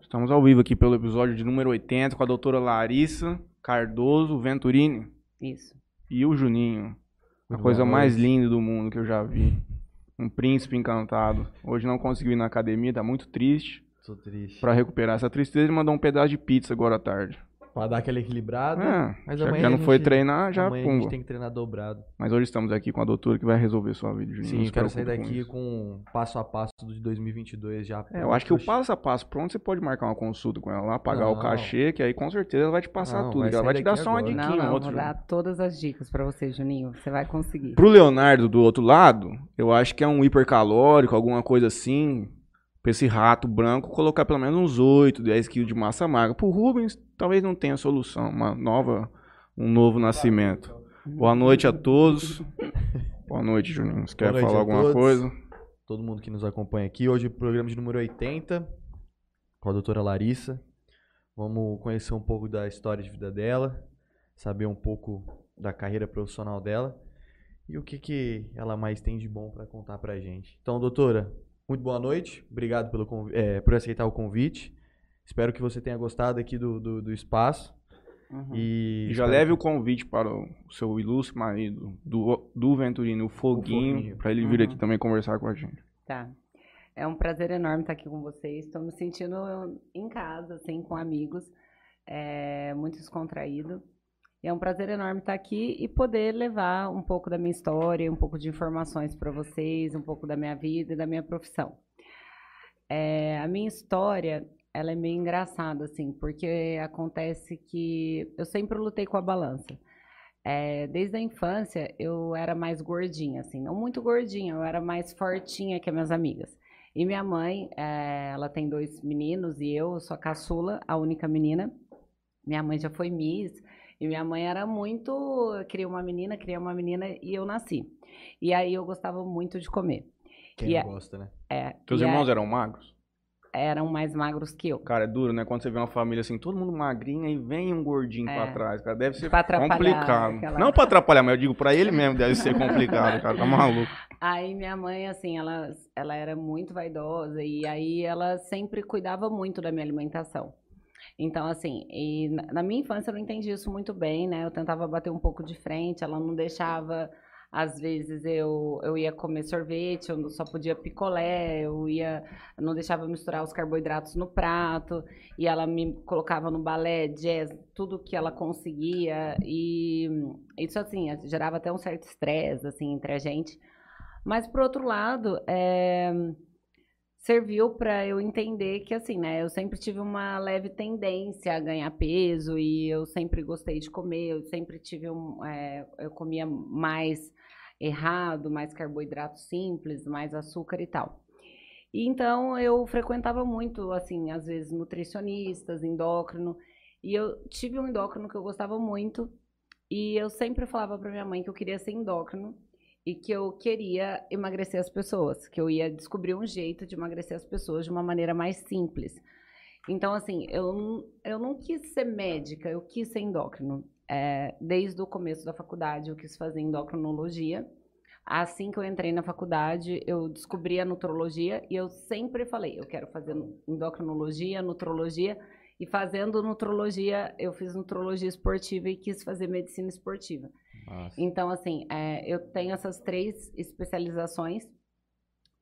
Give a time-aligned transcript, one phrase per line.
[0.00, 5.06] Estamos ao vivo aqui pelo episódio de número 80 com a doutora Larissa Cardoso Venturini
[5.40, 5.74] Isso.
[6.10, 6.96] e o Juninho.
[7.48, 9.56] A coisa mais linda do mundo que eu já vi.
[10.18, 11.46] Um príncipe encantado.
[11.62, 13.84] Hoje não conseguiu ir na academia, tá muito triste.
[14.04, 14.60] Tô triste.
[14.60, 17.38] Pra recuperar essa tristeza, ele mandou um pedaço de pizza agora à tarde.
[17.72, 18.82] Pra dar aquela equilibrada.
[18.82, 21.02] É, mas já, amanhã já a não foi gente- treinar, já amanhã a pumba.
[21.02, 22.02] gente tem que treinar dobrado.
[22.18, 24.44] Mas hoje estamos aqui com a doutora que vai resolver sua vida, Juninho.
[24.50, 25.48] Sim, eu quero sair com daqui isso.
[25.50, 28.04] com passo a passo de 2022 já.
[28.12, 30.70] É, eu acho que o passo a passo pronto, você pode marcar uma consulta com
[30.70, 31.42] ela lá, pagar o Não.
[31.42, 33.42] cachê, que aí com certeza ela vai te passar Não, tudo.
[33.42, 34.88] vai que ela vai te dar só uma diquinha Não, não, outra.
[34.90, 36.92] vou dar todas as dicas pra você, Juninho.
[36.94, 37.74] Você vai conseguir.
[37.74, 42.28] Pro Leonardo do outro lado, eu acho que é um hipercalórico, alguma coisa assim.
[42.82, 46.34] Pra esse rato branco, colocar pelo menos uns 8, 10 quilos de massa magra.
[46.34, 48.30] Pro Rubens, talvez não tenha solução.
[48.30, 49.10] Uma nova,
[49.56, 50.74] um novo nascimento.
[51.04, 52.42] Boa noite a todos.
[53.28, 54.08] Boa noite, Juninho.
[54.08, 54.94] Você quer falar alguma todos.
[54.94, 55.32] coisa?
[55.86, 57.08] Todo mundo que nos acompanha aqui.
[57.08, 58.66] Hoje o programa de número 80
[59.60, 60.60] com a doutora Larissa.
[61.36, 63.86] Vamos conhecer um pouco da história de vida dela,
[64.34, 67.00] saber um pouco da carreira profissional dela
[67.68, 70.58] e o que, que ela mais tem de bom para contar pra gente.
[70.60, 71.32] Então, doutora,
[71.70, 72.44] muito boa noite.
[72.50, 74.74] Obrigado pelo, eh, por aceitar o convite.
[75.24, 77.72] Espero que você tenha gostado aqui do, do, do espaço.
[78.28, 78.54] Uhum.
[78.54, 83.28] E já espero leve o convite para o seu ilustre marido, do, do Venturino, o
[83.28, 84.16] Foguinho, Foguinho.
[84.16, 84.66] para ele vir Uhum.
[84.66, 85.80] aqui também conversar com a gente.
[86.04, 86.28] Tá.
[86.96, 88.66] É um prazer enorme estar aqui com vocês.
[88.66, 89.36] Estou me sentindo
[89.94, 91.44] em casa, assim, com amigos.
[92.04, 93.80] É, muito descontraído.
[94.42, 98.10] E é um prazer enorme estar aqui e poder levar um pouco da minha história,
[98.10, 101.76] um pouco de informações para vocês, um pouco da minha vida e da minha profissão.
[102.88, 109.04] É, a minha história, ela é meio engraçada, assim, porque acontece que eu sempre lutei
[109.04, 109.78] com a balança.
[110.42, 115.12] É, desde a infância, eu era mais gordinha, assim, não muito gordinha, eu era mais
[115.12, 116.56] fortinha que as minhas amigas.
[116.94, 121.28] E minha mãe, é, ela tem dois meninos e eu sou a caçula, a única
[121.28, 121.70] menina.
[122.44, 123.52] Minha mãe já foi Miss
[124.00, 125.12] e minha mãe era muito.
[125.68, 127.82] Queria uma menina, queria uma menina e eu nasci.
[128.40, 130.04] E aí eu gostava muito de comer.
[130.56, 131.28] Quem e não é- gosta, né?
[131.48, 132.98] É, Teus irmãos é- eram magros?
[133.52, 134.78] eram mais magros que eu.
[134.78, 135.44] Cara, é duro, né?
[135.44, 138.34] Quando você vê uma família assim, todo mundo magrinho e vem um gordinho É.
[138.36, 138.96] pra trás, cara.
[138.96, 140.36] Deve ser Pra atrapalhar complicado.
[140.36, 143.36] aquela- Não pra atrapalhar, mas eu digo pra ele mesmo, deve ser complicado, cara.
[143.36, 143.90] Tá maluco.
[144.20, 149.60] Aí minha mãe, assim, ela, ela era muito vaidosa e aí ela sempre cuidava muito
[149.60, 150.54] da minha alimentação.
[151.22, 151.86] Então, assim,
[152.50, 154.46] na minha infância eu não entendi isso muito bem, né?
[154.46, 157.10] Eu tentava bater um pouco de frente, ela não deixava,
[157.52, 162.24] às vezes eu, eu ia comer sorvete, eu só podia picolé, eu ia,
[162.58, 165.04] não deixava misturar os carboidratos no prato,
[165.38, 170.08] e ela me colocava no balé, jazz, tudo que ela conseguia, e
[170.56, 173.60] isso, assim, gerava até um certo estresse, assim, entre a gente.
[174.24, 176.12] Mas, por outro lado, é,
[177.20, 181.90] serviu para eu entender que, assim, né, eu sempre tive uma leve tendência a ganhar
[181.92, 185.44] peso e eu sempre gostei de comer, eu sempre tive um.
[185.44, 187.30] é, eu comia mais
[187.78, 191.22] errado, mais carboidrato simples, mais açúcar e tal.
[191.92, 196.56] E então eu frequentava muito, assim, às vezes nutricionistas, endócrino,
[197.02, 199.30] e eu tive um endócrino que eu gostava muito,
[199.90, 202.56] e eu sempre falava para minha mãe que eu queria ser endócrino
[203.04, 207.36] e que eu queria emagrecer as pessoas, que eu ia descobrir um jeito de emagrecer
[207.36, 209.14] as pessoas de uma maneira mais simples.
[209.88, 213.84] Então, assim, eu, eu não quis ser médica, eu quis ser endócrino.
[214.08, 217.66] É, desde o começo da faculdade, eu quis fazer endocrinologia.
[218.26, 222.86] Assim que eu entrei na faculdade, eu descobri a nutrologia e eu sempre falei, eu
[222.86, 223.34] quero fazer
[223.66, 225.38] endocrinologia, nutrologia.
[225.78, 230.50] E fazendo nutrologia, eu fiz nutrologia esportiva e quis fazer medicina esportiva.
[231.16, 234.64] Então, assim, é, eu tenho essas três especializações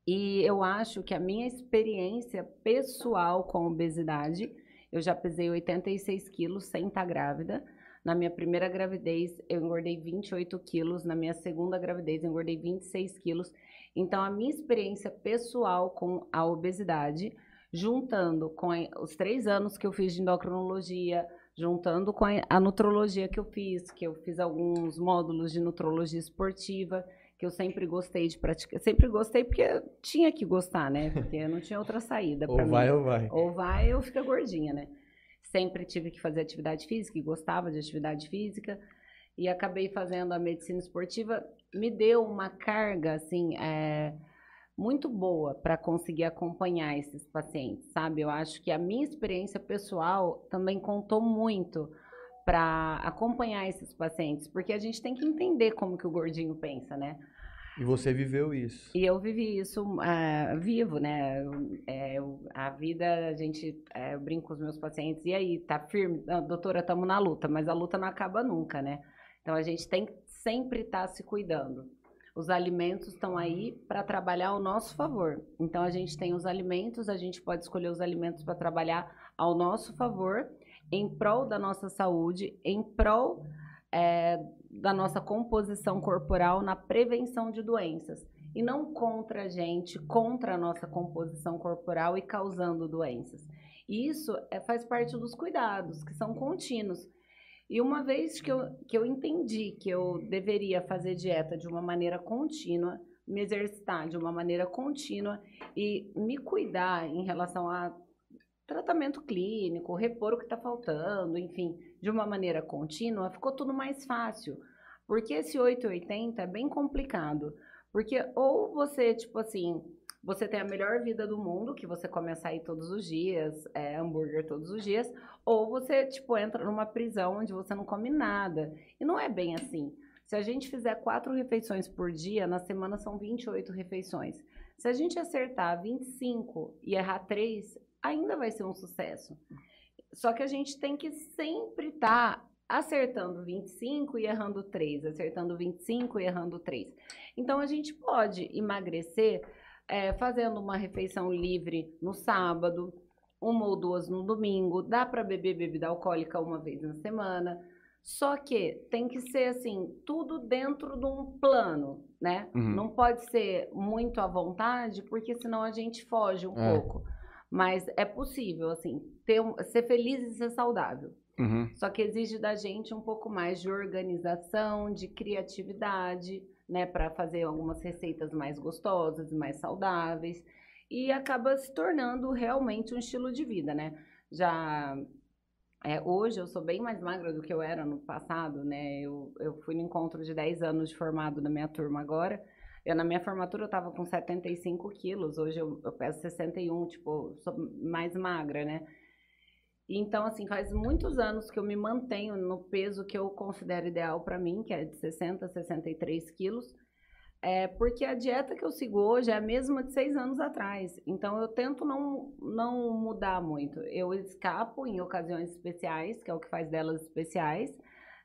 [0.06, 4.50] e eu acho que a minha experiência pessoal com obesidade,
[4.90, 7.62] eu já pesei 86 quilos sem estar grávida.
[8.02, 11.04] Na minha primeira gravidez, eu engordei 28 quilos.
[11.04, 13.52] Na minha segunda gravidez, eu engordei 26 quilos.
[13.94, 17.36] Então, a minha experiência pessoal com a obesidade,
[17.70, 18.70] juntando com
[19.02, 21.28] os três anos que eu fiz de endocrinologia,
[21.58, 26.20] juntando com a, a nutrologia que eu fiz, que eu fiz alguns módulos de nutrologia
[26.20, 27.04] esportiva,
[27.36, 28.80] que eu sempre gostei de praticar.
[28.80, 31.10] Sempre gostei porque eu tinha que gostar, né?
[31.10, 32.70] Porque não tinha outra saída para Ou mim.
[32.70, 33.28] vai ou vai.
[33.30, 34.86] Ou vai ou fica gordinha, né?
[35.42, 38.78] Sempre tive que fazer atividade física e gostava de atividade física.
[39.36, 41.44] E acabei fazendo a medicina esportiva.
[41.74, 44.14] Me deu uma carga, assim, é,
[44.78, 48.20] muito boa para conseguir acompanhar esses pacientes, sabe?
[48.20, 51.90] Eu acho que a minha experiência pessoal também contou muito
[52.44, 56.96] para acompanhar esses pacientes, porque a gente tem que entender como que o gordinho pensa,
[56.96, 57.18] né?
[57.76, 58.90] E você viveu isso.
[58.94, 61.44] E eu vivi isso uh, vivo, né?
[61.86, 62.16] É,
[62.54, 66.22] a vida, a gente, é, eu brinco com os meus pacientes, e aí, tá firme?
[66.24, 69.00] Não, doutora, estamos na luta, mas a luta não acaba nunca, né?
[69.42, 71.97] Então a gente tem que sempre estar tá se cuidando.
[72.38, 75.44] Os alimentos estão aí para trabalhar ao nosso favor.
[75.58, 79.56] Então a gente tem os alimentos, a gente pode escolher os alimentos para trabalhar ao
[79.56, 80.48] nosso favor,
[80.92, 83.42] em prol da nossa saúde, em prol
[83.90, 84.38] é,
[84.70, 88.24] da nossa composição corporal na prevenção de doenças
[88.54, 93.48] e não contra a gente, contra a nossa composição corporal e causando doenças.
[93.88, 97.04] isso é, faz parte dos cuidados, que são contínuos.
[97.68, 101.82] E uma vez que eu, que eu entendi que eu deveria fazer dieta de uma
[101.82, 105.40] maneira contínua, me exercitar de uma maneira contínua
[105.76, 107.94] e me cuidar em relação a
[108.66, 114.04] tratamento clínico, repor o que está faltando, enfim, de uma maneira contínua, ficou tudo mais
[114.04, 114.58] fácil.
[115.06, 117.54] Porque esse 880 é bem complicado.
[117.90, 119.82] Porque ou você, tipo assim,
[120.28, 123.96] você tem a melhor vida do mundo, que você come açaí todos os dias, é,
[123.96, 125.10] hambúrguer todos os dias,
[125.42, 128.70] ou você, tipo, entra numa prisão onde você não come nada.
[129.00, 129.90] E não é bem assim.
[130.26, 134.36] Se a gente fizer quatro refeições por dia, na semana são 28 refeições.
[134.76, 139.34] Se a gente acertar 25 e errar 3, ainda vai ser um sucesso.
[140.12, 145.56] Só que a gente tem que sempre estar tá acertando 25 e errando 3, acertando
[145.56, 146.94] 25 e errando 3.
[147.34, 149.40] Então, a gente pode emagrecer
[149.88, 152.92] é, fazendo uma refeição livre no sábado,
[153.40, 157.58] uma ou duas no domingo, dá para beber bebida alcoólica uma vez na semana.
[158.02, 162.48] Só que tem que ser assim, tudo dentro de um plano, né?
[162.54, 162.74] Uhum.
[162.74, 166.72] Não pode ser muito à vontade, porque senão a gente foge um é.
[166.72, 167.04] pouco.
[167.50, 171.12] Mas é possível, assim, ter ser feliz e ser saudável.
[171.38, 171.70] Uhum.
[171.74, 177.42] Só que exige da gente um pouco mais de organização, de criatividade, né, para fazer
[177.42, 180.42] algumas receitas mais gostosas, mais saudáveis,
[180.90, 183.94] e acaba se tornando realmente um estilo de vida, né?
[184.30, 184.96] Já
[185.84, 189.00] é, hoje eu sou bem mais magra do que eu era no passado, né?
[189.00, 192.42] Eu, eu fui no encontro de 10 anos de formado na minha turma agora.
[192.84, 197.36] Eu, na minha formatura eu tava com 75 quilos, hoje eu, eu peso 61, tipo,
[197.40, 198.86] sou mais magra, né?
[199.88, 204.20] Então, assim, faz muitos anos que eu me mantenho no peso que eu considero ideal
[204.20, 206.74] para mim, que é de 60 63 quilos.
[207.40, 211.00] É porque a dieta que eu sigo hoje é a mesma de seis anos atrás.
[211.06, 213.80] Então, eu tento não, não mudar muito.
[213.84, 217.74] Eu escapo em ocasiões especiais, que é o que faz delas especiais.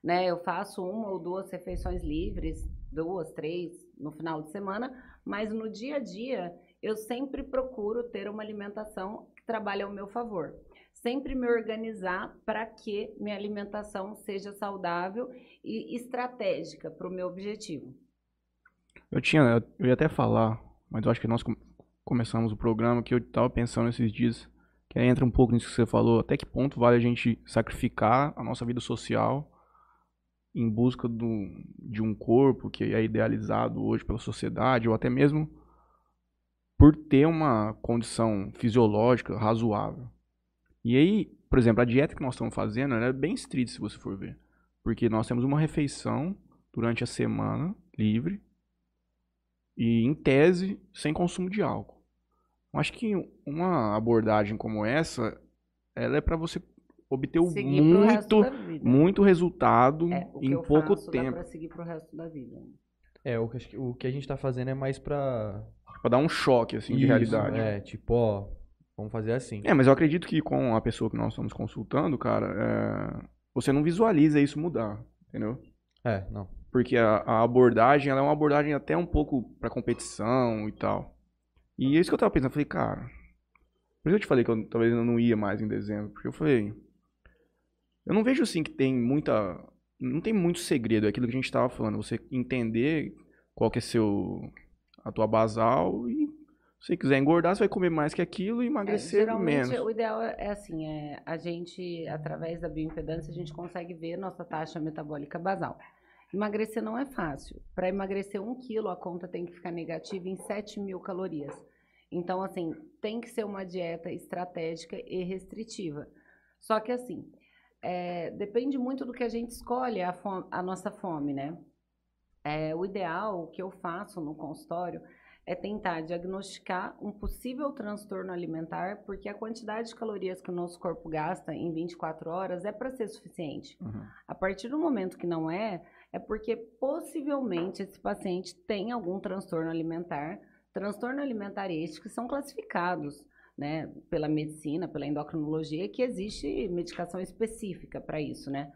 [0.04, 0.26] Né?
[0.26, 4.92] Eu faço uma ou duas refeições livres, duas, três, no final de semana.
[5.24, 10.08] Mas no dia a dia, eu sempre procuro ter uma alimentação que trabalhe ao meu
[10.08, 10.54] favor
[11.04, 15.30] sempre me organizar para que minha alimentação seja saudável
[15.62, 17.94] e estratégica para o meu objetivo.
[19.12, 21.44] Eu tinha, eu ia até falar, mas eu acho que nós
[22.06, 24.50] começamos o programa que eu estava pensando esses dias,
[24.90, 28.34] que entra um pouco nisso que você falou, até que ponto vale a gente sacrificar
[28.38, 29.52] a nossa vida social
[30.56, 31.26] em busca do,
[31.80, 35.50] de um corpo que é idealizado hoje pela sociedade, ou até mesmo
[36.78, 40.13] por ter uma condição fisiológica razoável.
[40.84, 43.98] E aí, por exemplo, a dieta que nós estamos fazendo é bem estrita, se você
[43.98, 44.38] for ver.
[44.84, 46.36] Porque nós temos uma refeição
[46.74, 48.42] durante a semana livre
[49.78, 52.04] e, em tese, sem consumo de álcool.
[52.74, 53.14] Eu acho que
[53.46, 55.40] uma abordagem como essa,
[55.96, 56.62] ela é para você
[57.10, 58.42] obter Seguir muito,
[58.82, 61.26] muito resultado é, em pouco faço, tempo.
[61.26, 62.58] Dá pra seguir pro resto da vida.
[63.24, 65.64] É, o que, o que a gente tá fazendo é mais pra...
[66.02, 67.58] Pra dar um choque, assim, Isso, de realidade.
[67.58, 68.50] É, tipo, ó,
[68.96, 69.62] Vamos fazer assim.
[69.66, 73.28] É, mas eu acredito que com a pessoa que nós estamos consultando, cara, é...
[73.54, 75.62] você não visualiza isso mudar, entendeu?
[76.04, 76.48] É, não.
[76.72, 81.18] Porque a, a abordagem, ela é uma abordagem até um pouco pra competição e tal.
[81.78, 83.10] E é isso que eu tava pensando, eu falei, cara...
[84.04, 86.28] Por isso eu te falei que eu, talvez eu não ia mais em dezembro, porque
[86.28, 86.74] eu falei...
[88.06, 89.58] Eu não vejo, assim, que tem muita...
[90.00, 91.96] Não tem muito segredo, é aquilo que a gente tava falando.
[91.98, 93.16] Você entender
[93.56, 94.42] qual que é seu...
[95.06, 96.23] A tua basal e
[96.84, 99.86] se quiser engordar, você vai comer mais que aquilo e emagrecer é, geralmente, menos.
[99.86, 104.44] O ideal é assim, é, a gente, através da bioimpedância, a gente consegue ver nossa
[104.44, 105.80] taxa metabólica basal.
[106.34, 107.62] Emagrecer não é fácil.
[107.74, 111.56] Para emagrecer um quilo, a conta tem que ficar negativa em 7 mil calorias.
[112.12, 116.06] Então, assim, tem que ser uma dieta estratégica e restritiva.
[116.60, 117.32] Só que, assim,
[117.82, 121.58] é, depende muito do que a gente escolhe a, fome, a nossa fome, né?
[122.44, 125.02] É, o ideal, o que eu faço no consultório,
[125.46, 130.80] é tentar diagnosticar um possível transtorno alimentar, porque a quantidade de calorias que o nosso
[130.80, 133.78] corpo gasta em 24 horas é para ser suficiente.
[133.82, 134.06] Uhum.
[134.28, 135.84] A partir do momento que não é,
[136.14, 140.40] é porque possivelmente esse paciente tem algum transtorno alimentar,
[140.72, 143.26] transtorno alimentar este que são classificados
[143.58, 148.72] né, pela medicina, pela endocrinologia, que existe medicação específica para isso, né?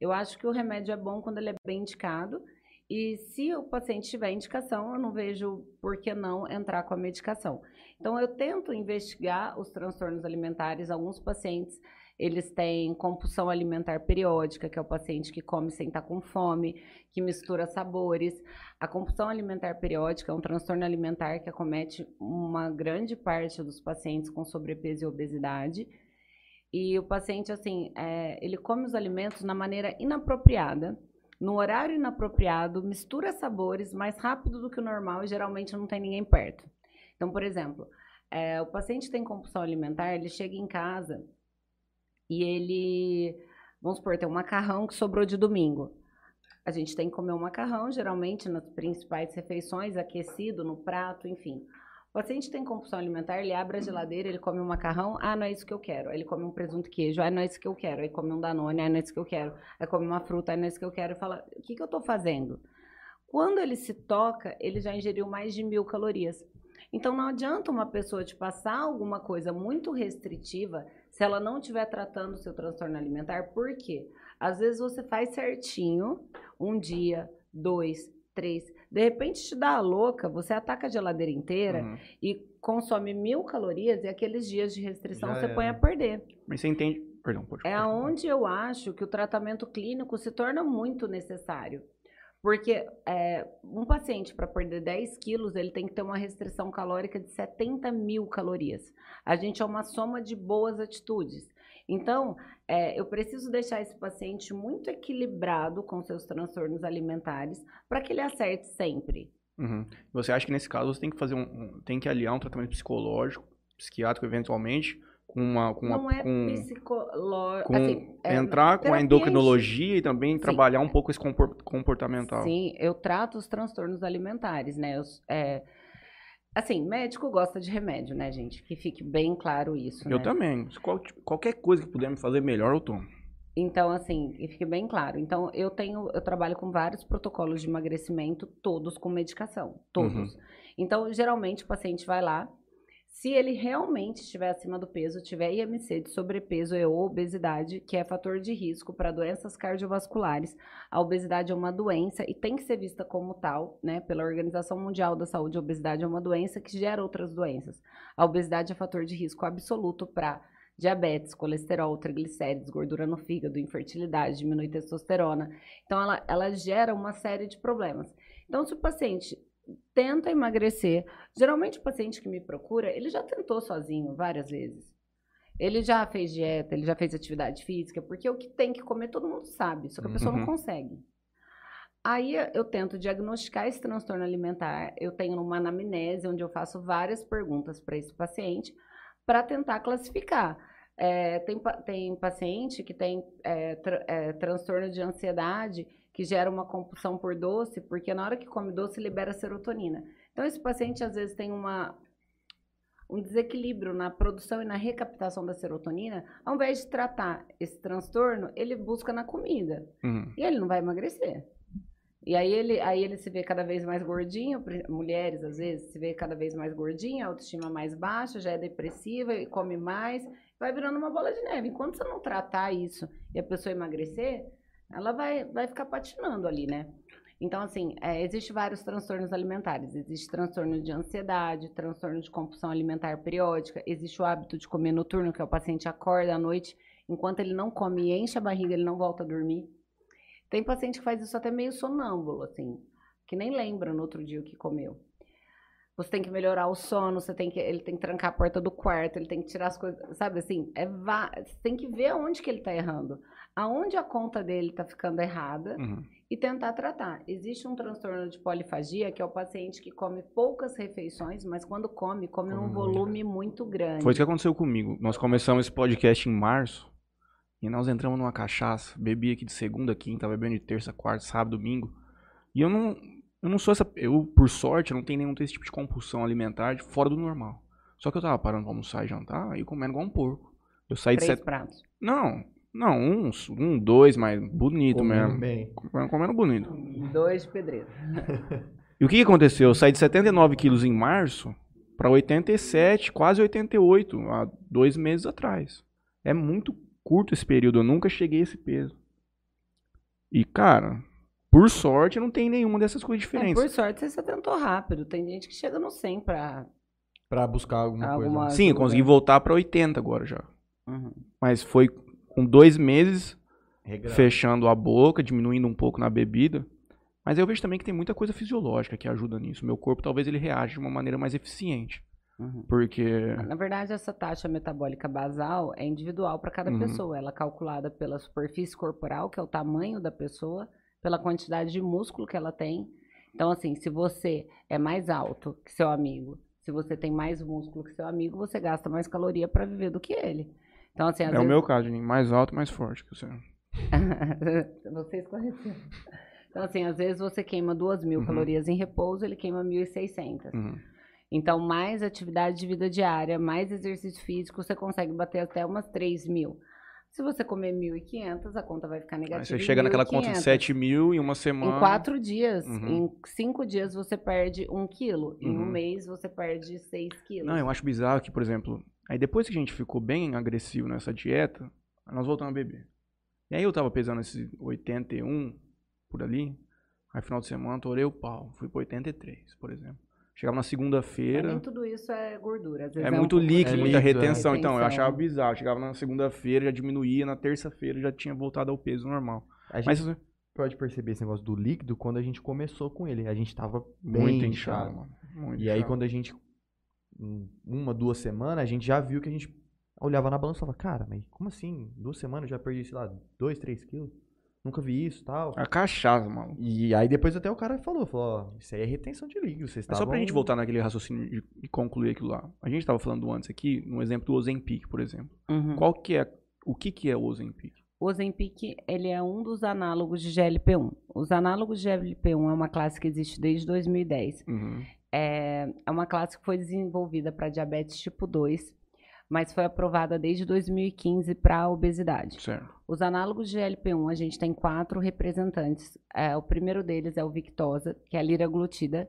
[0.00, 2.42] Eu acho que o remédio é bom quando ele é bem indicado
[2.90, 6.96] e se o paciente tiver indicação, eu não vejo por que não entrar com a
[6.96, 7.62] medicação.
[8.00, 10.90] Então, eu tento investigar os transtornos alimentares.
[10.90, 11.80] Alguns pacientes,
[12.18, 16.82] eles têm compulsão alimentar periódica, que é o paciente que come sem estar com fome,
[17.12, 18.34] que mistura sabores.
[18.80, 24.28] A compulsão alimentar periódica é um transtorno alimentar que acomete uma grande parte dos pacientes
[24.30, 25.86] com sobrepeso e obesidade.
[26.72, 30.98] E o paciente, assim, é, ele come os alimentos na maneira inapropriada,
[31.40, 35.98] no horário inapropriado, mistura sabores mais rápido do que o normal e geralmente não tem
[35.98, 36.68] ninguém perto.
[37.16, 37.88] Então, por exemplo,
[38.30, 41.24] é, o paciente tem compulsão alimentar, ele chega em casa
[42.28, 43.36] e ele,
[43.80, 45.96] vamos supor, tem um macarrão que sobrou de domingo.
[46.64, 51.66] A gente tem que comer um macarrão, geralmente nas principais refeições, aquecido no prato, enfim.
[52.10, 55.46] O paciente tem compulsão alimentar, ele abre a geladeira, ele come um macarrão, ah, não
[55.46, 56.10] é isso que eu quero.
[56.10, 58.02] Aí ele come um presunto e queijo, ah, não é isso que eu quero.
[58.02, 59.54] Aí come um danone, ah, não é isso que eu quero.
[59.78, 61.12] Aí come uma fruta, ah, não é isso que eu quero.
[61.12, 62.60] E fala, o que, que eu estou fazendo?
[63.28, 66.44] Quando ele se toca, ele já ingeriu mais de mil calorias.
[66.92, 71.86] Então não adianta uma pessoa te passar alguma coisa muito restritiva se ela não estiver
[71.86, 73.52] tratando o seu transtorno alimentar.
[73.54, 74.04] Por quê?
[74.40, 78.64] Às vezes você faz certinho, um dia, dois, três.
[78.90, 81.96] De repente te dá a louca, você ataca a geladeira inteira uhum.
[82.20, 85.54] e consome mil calorias e aqueles dias de restrição Já você é.
[85.54, 86.22] põe a perder.
[86.46, 87.00] Mas você entende.
[87.22, 91.82] Perdão, pode É onde eu acho que o tratamento clínico se torna muito necessário.
[92.42, 97.20] Porque é, um paciente, para perder 10 quilos, ele tem que ter uma restrição calórica
[97.20, 98.82] de 70 mil calorias.
[99.26, 101.46] A gente é uma soma de boas atitudes.
[101.88, 108.12] Então, é, eu preciso deixar esse paciente muito equilibrado com seus transtornos alimentares para que
[108.12, 109.32] ele acerte sempre.
[109.58, 109.86] Uhum.
[110.12, 112.38] Você acha que nesse caso você tem que fazer um, um, tem que aliar um
[112.38, 113.46] tratamento psicológico,
[113.76, 119.00] psiquiátrico eventualmente, com uma com não uma, é com, psicológico assim, é entrar com a
[119.00, 120.40] endocrinologia e também Sim.
[120.40, 121.20] trabalhar um pouco esse
[121.64, 122.42] comportamental.
[122.42, 124.96] Sim, eu trato os transtornos alimentares, né?
[124.96, 125.62] Eu, é,
[126.54, 128.62] Assim, médico gosta de remédio, né, gente?
[128.64, 130.08] Que fique bem claro isso.
[130.08, 130.24] Eu né?
[130.24, 130.68] também.
[130.82, 133.06] Qual, qualquer coisa que puder me fazer melhor, eu tomo.
[133.56, 135.18] Então, assim, que fique bem claro.
[135.18, 139.80] Então, eu tenho, eu trabalho com vários protocolos de emagrecimento, todos com medicação.
[139.92, 140.34] Todos.
[140.34, 140.40] Uhum.
[140.78, 142.48] Então, geralmente, o paciente vai lá,
[143.10, 148.04] se ele realmente estiver acima do peso, tiver IMC de sobrepeso e obesidade, que é
[148.04, 150.56] fator de risco para doenças cardiovasculares,
[150.90, 154.00] a obesidade é uma doença e tem que ser vista como tal, né?
[154.00, 157.78] Pela Organização Mundial da Saúde, a obesidade é uma doença que gera outras doenças.
[158.16, 160.40] A obesidade é fator de risco absoluto para
[160.78, 165.50] diabetes, colesterol, triglicéridos, gordura no fígado, infertilidade, diminui testosterona.
[165.84, 168.10] Então, ela, ela gera uma série de problemas.
[168.48, 169.36] Então, se o paciente
[169.94, 171.04] tenta emagrecer.
[171.36, 174.90] Geralmente o paciente que me procura, ele já tentou sozinho várias vezes.
[175.58, 179.08] Ele já fez dieta, ele já fez atividade física, porque o que tem que comer
[179.08, 180.38] todo mundo sabe, só que a pessoa uhum.
[180.38, 180.98] não consegue.
[182.02, 187.22] Aí eu tento diagnosticar esse transtorno alimentar, eu tenho uma anamnese onde eu faço várias
[187.22, 188.72] perguntas para esse paciente
[189.26, 190.56] para tentar classificar.
[190.96, 195.86] É, tem, tem paciente que tem é, tra, é, transtorno de ansiedade
[196.20, 200.04] que gera uma compulsão por doce, porque na hora que come doce libera serotonina.
[200.30, 201.96] Então esse paciente às vezes tem uma
[203.08, 208.50] um desequilíbrio na produção e na recaptação da serotonina, ao invés de tratar esse transtorno,
[208.54, 209.88] ele busca na comida.
[210.04, 210.30] Uhum.
[210.36, 211.48] E ele não vai emagrecer.
[212.24, 215.98] E aí ele, aí ele se vê cada vez mais gordinho, mulheres às vezes se
[215.98, 220.22] vê cada vez mais gordinha, autoestima mais baixa, já é depressiva e come mais,
[220.58, 221.68] vai virando uma bola de neve.
[221.68, 224.44] Enquanto você não tratar isso e a pessoa emagrecer,
[224.92, 226.86] ela vai, vai ficar patinando ali, né?
[227.40, 229.94] Então, assim, é, existe vários transtornos alimentares.
[229.94, 235.32] Existe transtorno de ansiedade, transtorno de compulsão alimentar periódica, existe o hábito de comer noturno,
[235.32, 236.76] que é o paciente acorda à noite,
[237.08, 239.66] enquanto ele não come e enche a barriga, ele não volta a dormir.
[240.50, 242.78] Tem paciente que faz isso até meio sonâmbulo, assim,
[243.26, 245.00] que nem lembra no outro dia o que comeu.
[245.96, 248.60] Você tem que melhorar o sono, você tem que, ele tem que trancar a porta
[248.60, 250.72] do quarto, ele tem que tirar as coisas, sabe assim?
[250.74, 253.20] É, você tem que ver aonde que ele está errando
[253.54, 256.02] aonde a conta dele está ficando errada uhum.
[256.30, 257.22] e tentar tratar.
[257.26, 261.88] Existe um transtorno de polifagia, que é o paciente que come poucas refeições, mas quando
[261.88, 264.02] come, come num volume muito grande.
[264.02, 264.96] Foi isso que aconteceu comigo.
[265.00, 266.90] Nós começamos esse podcast em março
[267.60, 271.56] e nós entramos numa cachaça, bebi aqui de segunda, quinta, bebendo de terça, quarta, sábado,
[271.56, 271.92] domingo.
[272.54, 272.96] E eu não,
[273.42, 273.90] eu não sou essa.
[273.96, 277.62] Eu, por sorte, eu não tenho nenhum desse tipo de compulsão alimentar fora do normal.
[277.98, 280.54] Só que eu tava parando pra almoçar e jantar e comendo igual um porco.
[280.88, 281.44] Eu saí Três de sete.
[281.44, 281.82] pratos.
[282.00, 282.42] Não,
[282.72, 285.40] Não, uns, um, dois, mas bonito Comendo mesmo.
[285.40, 285.72] bem.
[286.08, 286.70] Comendo bonito.
[287.12, 287.86] Dois de pedreiro.
[289.00, 289.70] E o que, que aconteceu?
[289.70, 291.54] Eu saí de 79 quilos em março
[291.96, 295.82] para 87, quase 88, há dois meses atrás.
[296.22, 298.94] É muito curto esse período, eu nunca cheguei a esse peso.
[300.30, 301.02] E, cara,
[301.50, 303.60] por sorte, não tem nenhuma dessas coisas É, diferentes.
[303.62, 305.04] por sorte, você se atentou rápido.
[305.04, 306.66] Tem gente que chega no 100 pra...
[307.28, 308.56] Pra buscar alguma, Alguma- coisa.
[308.56, 310.42] Sim, eu consegui voltar para 80 agora já.
[310.88, 311.12] Uhum.
[311.40, 311.88] Mas foi
[312.26, 313.38] com dois meses
[313.84, 314.14] Regrado.
[314.16, 316.66] fechando a boca, diminuindo um pouco na bebida.
[317.24, 319.64] Mas eu vejo também que tem muita coisa fisiológica que ajuda nisso.
[319.64, 322.02] Meu corpo talvez ele reage de uma maneira mais eficiente.
[322.38, 322.64] Uhum.
[322.68, 323.36] Porque.
[323.46, 326.78] Na verdade, essa taxa metabólica basal é individual para cada Uhum.
[326.80, 327.16] pessoa.
[327.18, 330.66] Ela é calculada pela superfície corporal, que é o tamanho da pessoa,
[331.02, 332.88] pela quantidade de músculo que ela tem.
[333.34, 337.84] Então, assim, se você é mais alto que seu amigo, se você tem mais músculo
[337.84, 340.50] que seu amigo, você gasta mais caloria para viver do que ele.
[340.92, 341.46] Então, assim, É o vezes...
[341.46, 342.04] meu caso, Juninho.
[342.04, 343.26] mais alto, mais forte que você.
[344.92, 345.72] você esclareceu.
[346.50, 348.26] Então, assim, às vezes você queima 2 mil Uhum.
[348.26, 350.52] calorias em repouso, ele queima 1.600.
[350.52, 350.76] Uhum.
[351.32, 356.26] Então, mais atividade de vida diária, mais exercício físico, você consegue bater até umas 3
[356.26, 356.58] mil.
[357.10, 359.44] Se você comer 1.500, a conta vai ficar Aí negativa.
[359.44, 360.42] você em chega naquela conta de 1.500.
[360.42, 361.76] 7 mil em uma semana.
[361.76, 362.86] Em quatro dias, Uhum.
[362.88, 365.36] em cinco dias você perde um quilo.
[365.40, 365.66] Em um Uhum.
[365.66, 367.46] mês você perde 6 quilos.
[367.46, 370.86] Não, eu acho bizarro que, por exemplo, aí depois que a gente ficou bem agressivo
[370.86, 371.64] nessa dieta,
[372.06, 372.86] aí nós voltamos a beber.
[373.50, 375.58] E aí eu tava pesando esse 81
[376.08, 376.56] por ali,
[377.12, 379.98] aí final de semana torei o pau, fui pro 83, por exemplo.
[380.34, 382.86] Chegava na segunda-feira, nem tudo isso é gordura.
[382.86, 384.22] Às vezes é, é um muito de- líquido, é muita líquido, é.
[384.22, 385.54] retenção, então eu achava bizarro.
[385.56, 389.46] Chegava na segunda-feira, já diminuía, na terça-feira já tinha voltado ao peso normal.
[389.70, 390.16] A gente Mas
[390.54, 393.26] pode perceber esse negócio do líquido quando a gente começou com ele.
[393.28, 394.90] A gente tava bem muito inchado.
[394.90, 395.10] inchado, mano.
[395.34, 395.88] Muito E aí inchado.
[395.88, 396.34] quando a gente,
[397.18, 399.54] em uma, duas semanas, a gente já viu que a gente
[400.00, 401.92] olhava na balança e falava, cara, mas como assim?
[401.96, 404.10] Duas semanas eu já perdi, sei lá, dois, três quilos?
[404.64, 405.54] Nunca vi isso tal.
[405.56, 406.54] A cachaça, mano.
[406.58, 409.66] E aí depois até o cara falou, falou, ó, isso aí é retenção de líquido,
[409.68, 412.46] vocês Mas só pra estavam- gente voltar naquele raciocínio e concluir aquilo lá.
[412.60, 415.30] A gente tava falando antes aqui, no exemplo do Ozempic, por exemplo.
[415.50, 415.76] Uhum.
[415.76, 416.30] Qual que é,
[416.66, 417.72] o que que é o Ozempic?
[417.98, 420.90] O Ozempic, ele é um dos análogos de GLP-1.
[421.14, 424.42] Os análogos de GLP-1 é uma classe que existe desde 2010.
[424.48, 424.82] Uhum.
[425.12, 428.72] É, é uma classe que foi desenvolvida para diabetes tipo 2,
[429.30, 432.42] mas foi aprovada desde 2015 para obesidade.
[432.42, 432.68] Certo.
[432.86, 435.96] Os análogos de GLP-1, a gente tem quatro representantes.
[436.12, 439.08] É, o primeiro deles é o Victosa, que é a liraglutida.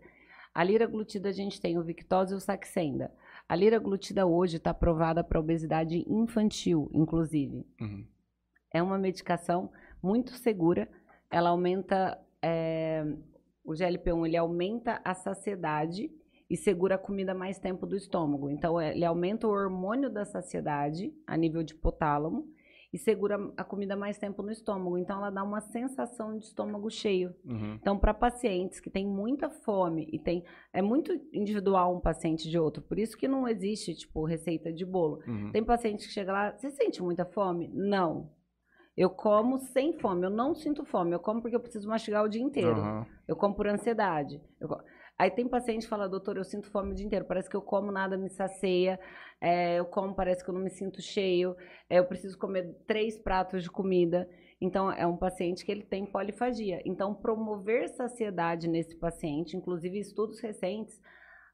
[0.54, 3.12] A liraglutida a gente tem o Victosa e o Saxenda.
[3.50, 7.66] A liraglutida hoje está aprovada para obesidade infantil, inclusive.
[7.82, 8.06] Uhum.
[8.72, 9.72] É uma medicação
[10.04, 10.88] muito segura.
[11.32, 12.20] Ela aumenta.
[12.44, 13.04] é,
[13.64, 16.12] o GLP-1 ele aumenta a saciedade
[16.52, 18.50] e segura a comida mais tempo do estômago.
[18.50, 22.46] Então, é, ele aumenta o hormônio da saciedade a nível de hipotálamo
[22.94, 24.98] e segura a comida mais tempo no estômago.
[24.98, 27.34] Então, ela dá uma sensação de estômago cheio.
[27.46, 27.76] Uhum.
[27.80, 30.44] Então, para pacientes que têm muita fome e tem.
[30.74, 32.84] É muito individual um paciente de outro.
[32.84, 35.22] Por isso que não existe, tipo, receita de bolo.
[35.26, 35.52] Uhum.
[35.54, 37.70] Tem paciente que chega lá, você sente muita fome?
[37.74, 38.30] Não.
[38.98, 41.14] Eu como sem fome, eu não sinto fome.
[41.14, 42.82] Eu como porque eu preciso mastigar o dia inteiro.
[42.82, 43.06] Aham.
[43.26, 44.42] Eu como por ansiedade.
[44.60, 44.84] Eu co-
[45.22, 47.26] Aí tem paciente que fala, doutor, eu sinto fome o dia inteiro.
[47.26, 49.00] Parece que eu como, nada me sacia.
[49.40, 51.56] É, eu como, parece que eu não me sinto cheio.
[51.88, 54.28] É, eu preciso comer três pratos de comida.
[54.60, 56.82] Então, é um paciente que ele tem polifagia.
[56.86, 61.00] Então, promover saciedade nesse paciente, inclusive estudos recentes,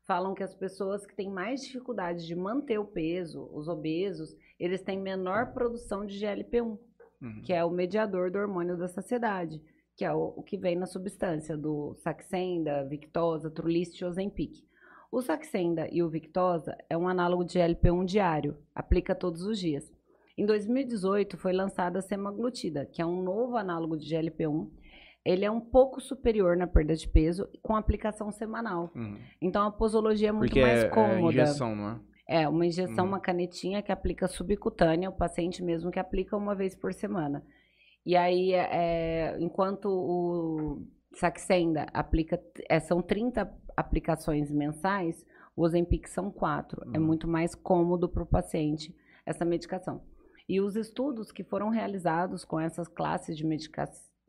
[0.05, 4.81] falam que as pessoas que têm mais dificuldade de manter o peso, os obesos, eles
[4.81, 6.79] têm menor produção de GLP-1
[7.21, 7.41] Uhum.
[7.41, 9.59] que é o mediador do hormônio da saciedade,
[9.97, 14.63] que é o, o que vem na substância do Saxenda, Victosa, Trulicity e Ozempic.
[15.11, 19.91] O Saxenda e o Victosa é um análogo de GLP-1 diário, aplica todos os dias.
[20.37, 24.69] Em 2018 foi lançada a semaglutida, que é um novo análogo de GLP-1.
[25.25, 28.91] Ele é um pouco superior na perda de peso com aplicação semanal.
[28.95, 29.17] Uhum.
[29.41, 31.33] Então a posologia é muito Porque mais é, é cômoda.
[31.33, 31.99] injeção, não é?
[32.29, 33.07] É, uma injeção, Hum.
[33.07, 37.43] uma canetinha que aplica subcutânea, o paciente mesmo que aplica uma vez por semana.
[38.07, 40.81] E aí, é, enquanto o
[41.13, 46.89] Saxenda aplica, é, são 30 aplicações mensais, o Ozempic são 4.
[46.93, 47.03] É Hum.
[47.03, 50.01] muito mais cômodo para o paciente essa medicação.
[50.47, 53.83] E os estudos que foram realizados com essas classes de, medica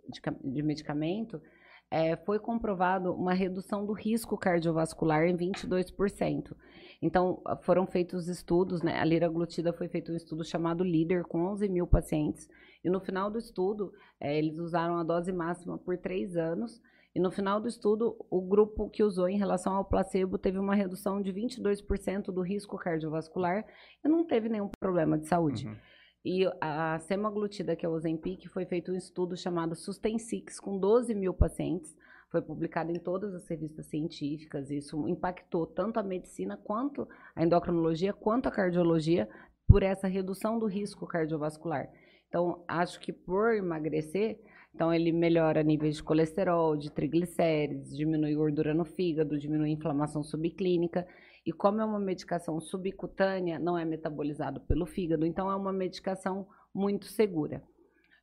[0.09, 0.21] de,
[0.53, 1.41] de medicamento,
[1.91, 6.55] é, foi comprovado uma redução do risco cardiovascular em 22%.
[7.01, 8.99] Então, ah, foram feitos estudos, né?
[8.99, 12.49] A liraglutida foi feito um estudo chamado LEADER, com 11 mil pacientes.
[12.85, 16.81] E no final do estudo, eh, eles usaram a dose máxima por três anos.
[17.15, 20.75] E no final do estudo, o grupo que usou em relação ao placebo teve uma
[20.75, 23.65] redução de 22% do risco cardiovascular
[24.05, 25.67] e não teve nenhum problema de saúde.
[25.67, 25.77] Uhum.
[26.25, 30.17] E a semaglutida, que é o Ozempic, foi feito um estudo chamado Sustain
[30.61, 31.97] com 12 mil pacientes.
[32.31, 34.71] Foi publicado em todas as revistas científicas.
[34.71, 39.29] Isso impactou tanto a medicina quanto a endocrinologia, quanto a cardiologia,
[39.67, 41.89] por essa redução do risco cardiovascular.
[42.29, 44.39] Então, acho que por emagrecer,
[44.75, 51.07] então ele melhora níveis de colesterol, de triglicérides, diminui gordura no fígado, diminui inflamação subclínica.
[51.49, 56.47] E como é uma medicação subcutânea, não é metabolizado pelo fígado, então é uma medicação
[56.75, 57.65] muito segura.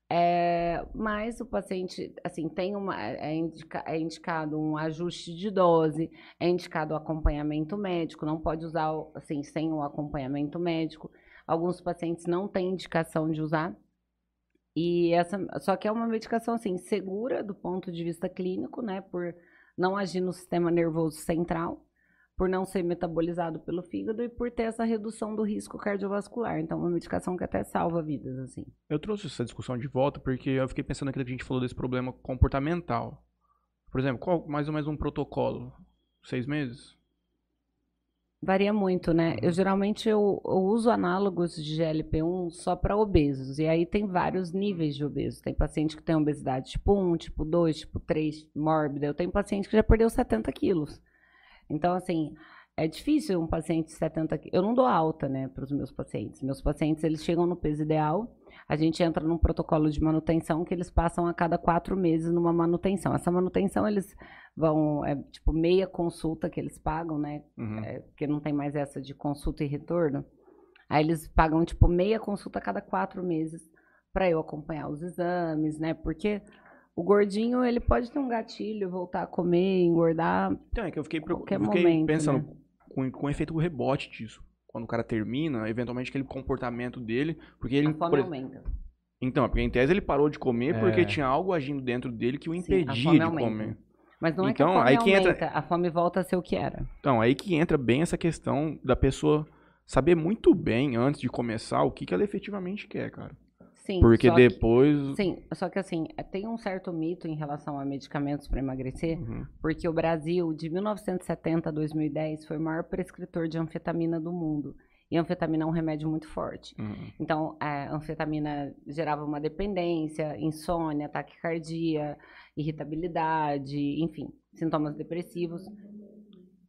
[0.07, 6.11] É, mas o paciente, assim, tem uma, é, indica, é, indicado um ajuste de dose,
[6.39, 11.09] é indicado o acompanhamento médico, não pode usar, assim, sem o acompanhamento médico.
[11.47, 13.75] Alguns pacientes não têm indicação de usar.
[14.75, 19.01] E essa, só que é uma medicação, assim, segura do ponto de vista clínico, né,
[19.01, 19.33] por
[19.75, 21.85] não agir no sistema nervoso central
[22.37, 26.59] por não ser metabolizado pelo fígado e por ter essa redução do risco cardiovascular.
[26.59, 28.65] Então, uma medicação que até salva vidas, assim.
[28.89, 31.61] Eu trouxe essa discussão de volta porque eu fiquei pensando naquilo que a gente falou
[31.61, 33.23] desse problema comportamental.
[33.89, 35.71] Por exemplo, qual mais ou menos um protocolo?
[36.23, 36.97] Seis meses?
[38.41, 39.37] Varia muito, né?
[39.41, 39.51] Eu uhum.
[39.51, 43.57] geralmente eu, eu uso análogos de GLP-1 só para obesos.
[43.57, 45.41] E aí tem vários níveis de obeso.
[45.41, 49.05] Tem paciente que tem obesidade tipo 1, tipo 2, tipo 3, mórbida.
[49.07, 51.01] Eu tenho paciente que já perdeu 70 quilos.
[51.69, 52.33] Então, assim,
[52.77, 56.41] é difícil um paciente de 70 Eu não dou alta, né, para os meus pacientes.
[56.41, 58.35] Meus pacientes, eles chegam no peso ideal,
[58.67, 62.51] a gente entra num protocolo de manutenção que eles passam a cada quatro meses numa
[62.51, 63.13] manutenção.
[63.13, 64.13] Essa manutenção, eles
[64.55, 67.79] vão, é tipo meia consulta que eles pagam, né, uhum.
[67.79, 70.25] é, porque não tem mais essa de consulta e retorno.
[70.89, 73.61] Aí eles pagam, tipo, meia consulta a cada quatro meses
[74.13, 76.41] para eu acompanhar os exames, né, porque
[76.95, 80.57] o gordinho, ele pode ter um gatilho, voltar a comer, engordar.
[80.71, 82.55] Então, é que eu fiquei, eu fiquei momento, pensando né?
[82.89, 84.41] com, com o efeito rebote disso.
[84.67, 87.37] Quando o cara termina, eventualmente aquele comportamento dele.
[87.59, 87.87] Porque ele.
[87.89, 88.19] A fome por...
[88.19, 88.63] aumenta.
[89.21, 90.79] Então, porque em tese ele parou de comer é.
[90.79, 93.49] porque tinha algo agindo dentro dele que o impedia Sim, de aumenta.
[93.49, 93.77] comer.
[94.21, 95.47] Mas não então, é que a então, fome aí aumenta, entra...
[95.49, 96.85] a fome volta a ser o que era.
[96.99, 99.45] Então, aí que entra bem essa questão da pessoa
[99.85, 103.35] saber muito bem, antes de começar, o que, que ela efetivamente quer, cara.
[103.85, 103.99] Sim.
[103.99, 105.09] Porque depois.
[105.09, 108.59] Que, sim, só que assim, é, tem um certo mito em relação a medicamentos para
[108.59, 109.45] emagrecer, uhum.
[109.61, 114.75] porque o Brasil, de 1970 a 2010, foi o maior prescritor de anfetamina do mundo.
[115.11, 116.73] E anfetamina é um remédio muito forte.
[116.79, 117.11] Uhum.
[117.19, 122.17] Então, a anfetamina gerava uma dependência, insônia, taquicardia,
[122.57, 125.61] irritabilidade, enfim, sintomas depressivos.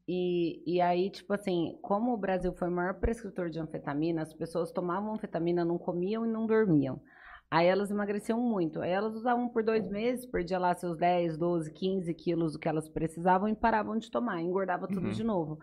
[0.09, 4.33] E, e aí, tipo assim, como o Brasil foi o maior prescritor de anfetamina, as
[4.33, 7.01] pessoas tomavam anfetamina, não comiam e não dormiam.
[7.51, 8.81] Aí elas emagreciam muito.
[8.81, 12.69] Aí elas usavam por dois meses, perdia lá seus 10, 12, 15 quilos do que
[12.69, 15.12] elas precisavam e paravam de tomar, engordava tudo uhum.
[15.12, 15.59] de novo.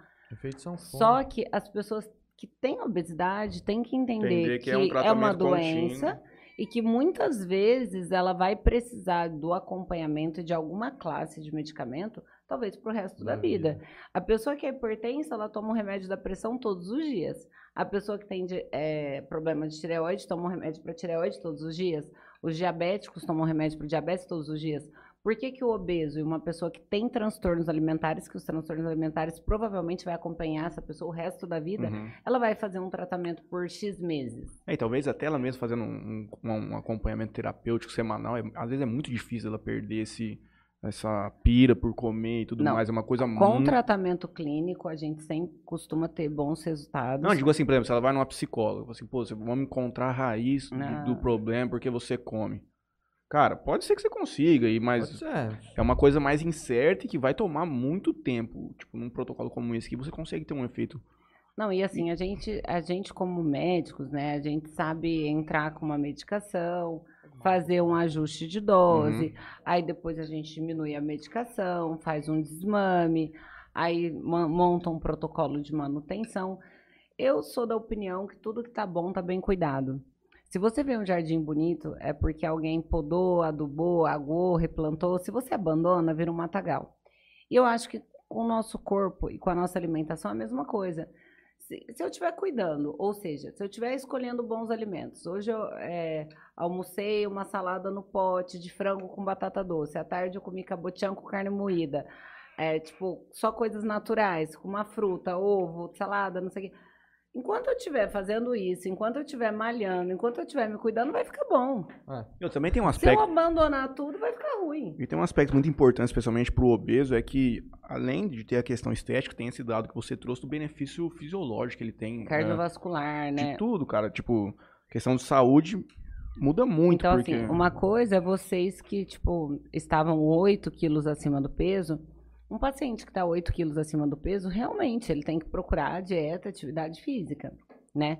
[0.58, 4.78] São Só que as pessoas que têm obesidade têm que entender, entender que, que, é,
[4.78, 6.28] um é uma doença contínuo.
[6.58, 12.76] e que muitas vezes ela vai precisar do acompanhamento de alguma classe de medicamento talvez
[12.76, 13.80] para o resto da vida.
[14.14, 17.50] A pessoa que é hipertensa, ela toma um remédio da pressão todos os dias.
[17.74, 21.76] A pessoa que tem é, problema de tireoide toma um remédio para tireoide todos os
[21.76, 22.10] dias.
[22.44, 24.88] Os diabéticos tomam um remédio para diabetes todos os dias.
[25.24, 28.86] Por que, que o obeso e uma pessoa que tem transtornos alimentares, que os transtornos
[28.86, 32.12] alimentares provavelmente vai acompanhar essa pessoa o resto da vida, uhum.
[32.26, 34.62] ela vai fazer um tratamento por X meses.
[34.68, 38.70] É, e talvez até ela mesma fazendo um, um, um acompanhamento terapêutico semanal, é, às
[38.70, 40.38] vezes é muito difícil ela perder esse,
[40.84, 42.74] essa pira por comer e tudo Não.
[42.74, 42.90] mais.
[42.90, 43.58] É uma coisa Com muito.
[43.58, 47.24] Com tratamento clínico, a gente sempre costuma ter bons resultados.
[47.24, 50.12] Não, digo assim, por exemplo, se ela vai numa psicóloga, assim, pô, vamos encontrar a
[50.12, 52.62] raiz do, do, problema porque você come.
[53.30, 55.22] Cara, pode ser que você consiga, mas
[55.76, 58.76] é uma coisa mais incerta e que vai tomar muito tempo.
[58.78, 61.02] Tipo, num protocolo como esse que você consegue ter um efeito.
[61.58, 65.86] Não, e assim, a gente, a gente como médicos, né, a gente sabe entrar com
[65.86, 67.04] uma medicação,
[67.44, 69.34] fazer um ajuste de dose, uhum.
[69.66, 73.34] aí depois a gente diminui a medicação, faz um desmame,
[73.76, 76.58] aí monta um protocolo de manutenção.
[77.18, 80.02] Eu sou da opinião que tudo que tá bom tá bem cuidado.
[80.50, 85.20] Se você vê um jardim bonito, é porque alguém podou, adubou, aguou, replantou.
[85.20, 86.96] Se você abandona, vira um matagal.
[87.50, 90.38] E eu acho que com o nosso corpo e com a nossa alimentação é a
[90.38, 91.10] mesma coisa.
[91.74, 95.66] Se, se eu estiver cuidando, ou seja, se eu estiver escolhendo bons alimentos, hoje eu
[95.78, 100.64] é, almocei uma salada no pote de frango com batata doce, à tarde eu comi
[100.64, 102.06] cabotião com carne moída,
[102.58, 106.78] é, tipo, só coisas naturais, com uma fruta, ovo, salada, não sei o quê.
[107.36, 111.26] Enquanto eu estiver fazendo isso, enquanto eu estiver malhando, enquanto eu estiver me cuidando, vai
[111.26, 111.84] ficar bom.
[112.08, 112.26] É.
[112.40, 113.20] Eu também tenho um aspecto.
[113.20, 114.96] Se eu abandonar tudo, vai ficar ruim.
[115.00, 118.58] E tem um aspecto muito importante, especialmente para o obeso, é que, além de ter
[118.58, 122.24] a questão estética, tem esse dado que você trouxe do benefício fisiológico que ele tem.
[122.26, 123.52] Cardiovascular, é, né?
[123.54, 124.12] De tudo, cara.
[124.12, 124.56] Tipo,
[124.92, 125.84] questão de saúde
[126.38, 127.02] muda muito.
[127.02, 127.34] Então, porque...
[127.34, 132.00] assim, uma coisa é vocês que, tipo, estavam 8 quilos acima do peso.
[132.54, 136.50] Um paciente que está 8 quilos acima do peso, realmente, ele tem que procurar dieta,
[136.50, 137.52] atividade física,
[137.96, 138.20] né?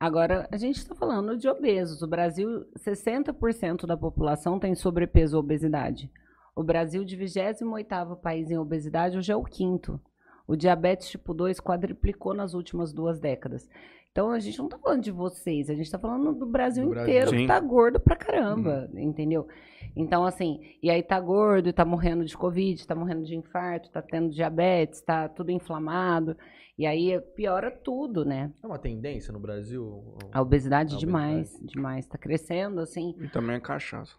[0.00, 2.00] Agora, a gente está falando de obesos.
[2.00, 6.10] O Brasil, 60% da população tem sobrepeso ou obesidade.
[6.56, 10.00] O Brasil, de 28º país em obesidade, hoje é o quinto.
[10.46, 13.68] O diabetes tipo 2 quadriplicou nas últimas duas décadas.
[14.12, 16.90] Então, a gente não está falando de vocês, a gente está falando do Brasil Do
[16.90, 17.10] Brasil.
[17.12, 19.46] inteiro, que está gordo pra caramba, entendeu?
[19.94, 23.90] Então, assim, e aí tá gordo, e tá morrendo de Covid, tá morrendo de infarto,
[23.90, 26.34] tá tendo diabetes, tá tudo inflamado.
[26.78, 28.52] E aí piora tudo, né?
[28.62, 30.16] É uma tendência no Brasil?
[30.32, 32.06] A obesidade A demais, demais.
[32.06, 34.14] Tá crescendo, assim, E também é cachaça.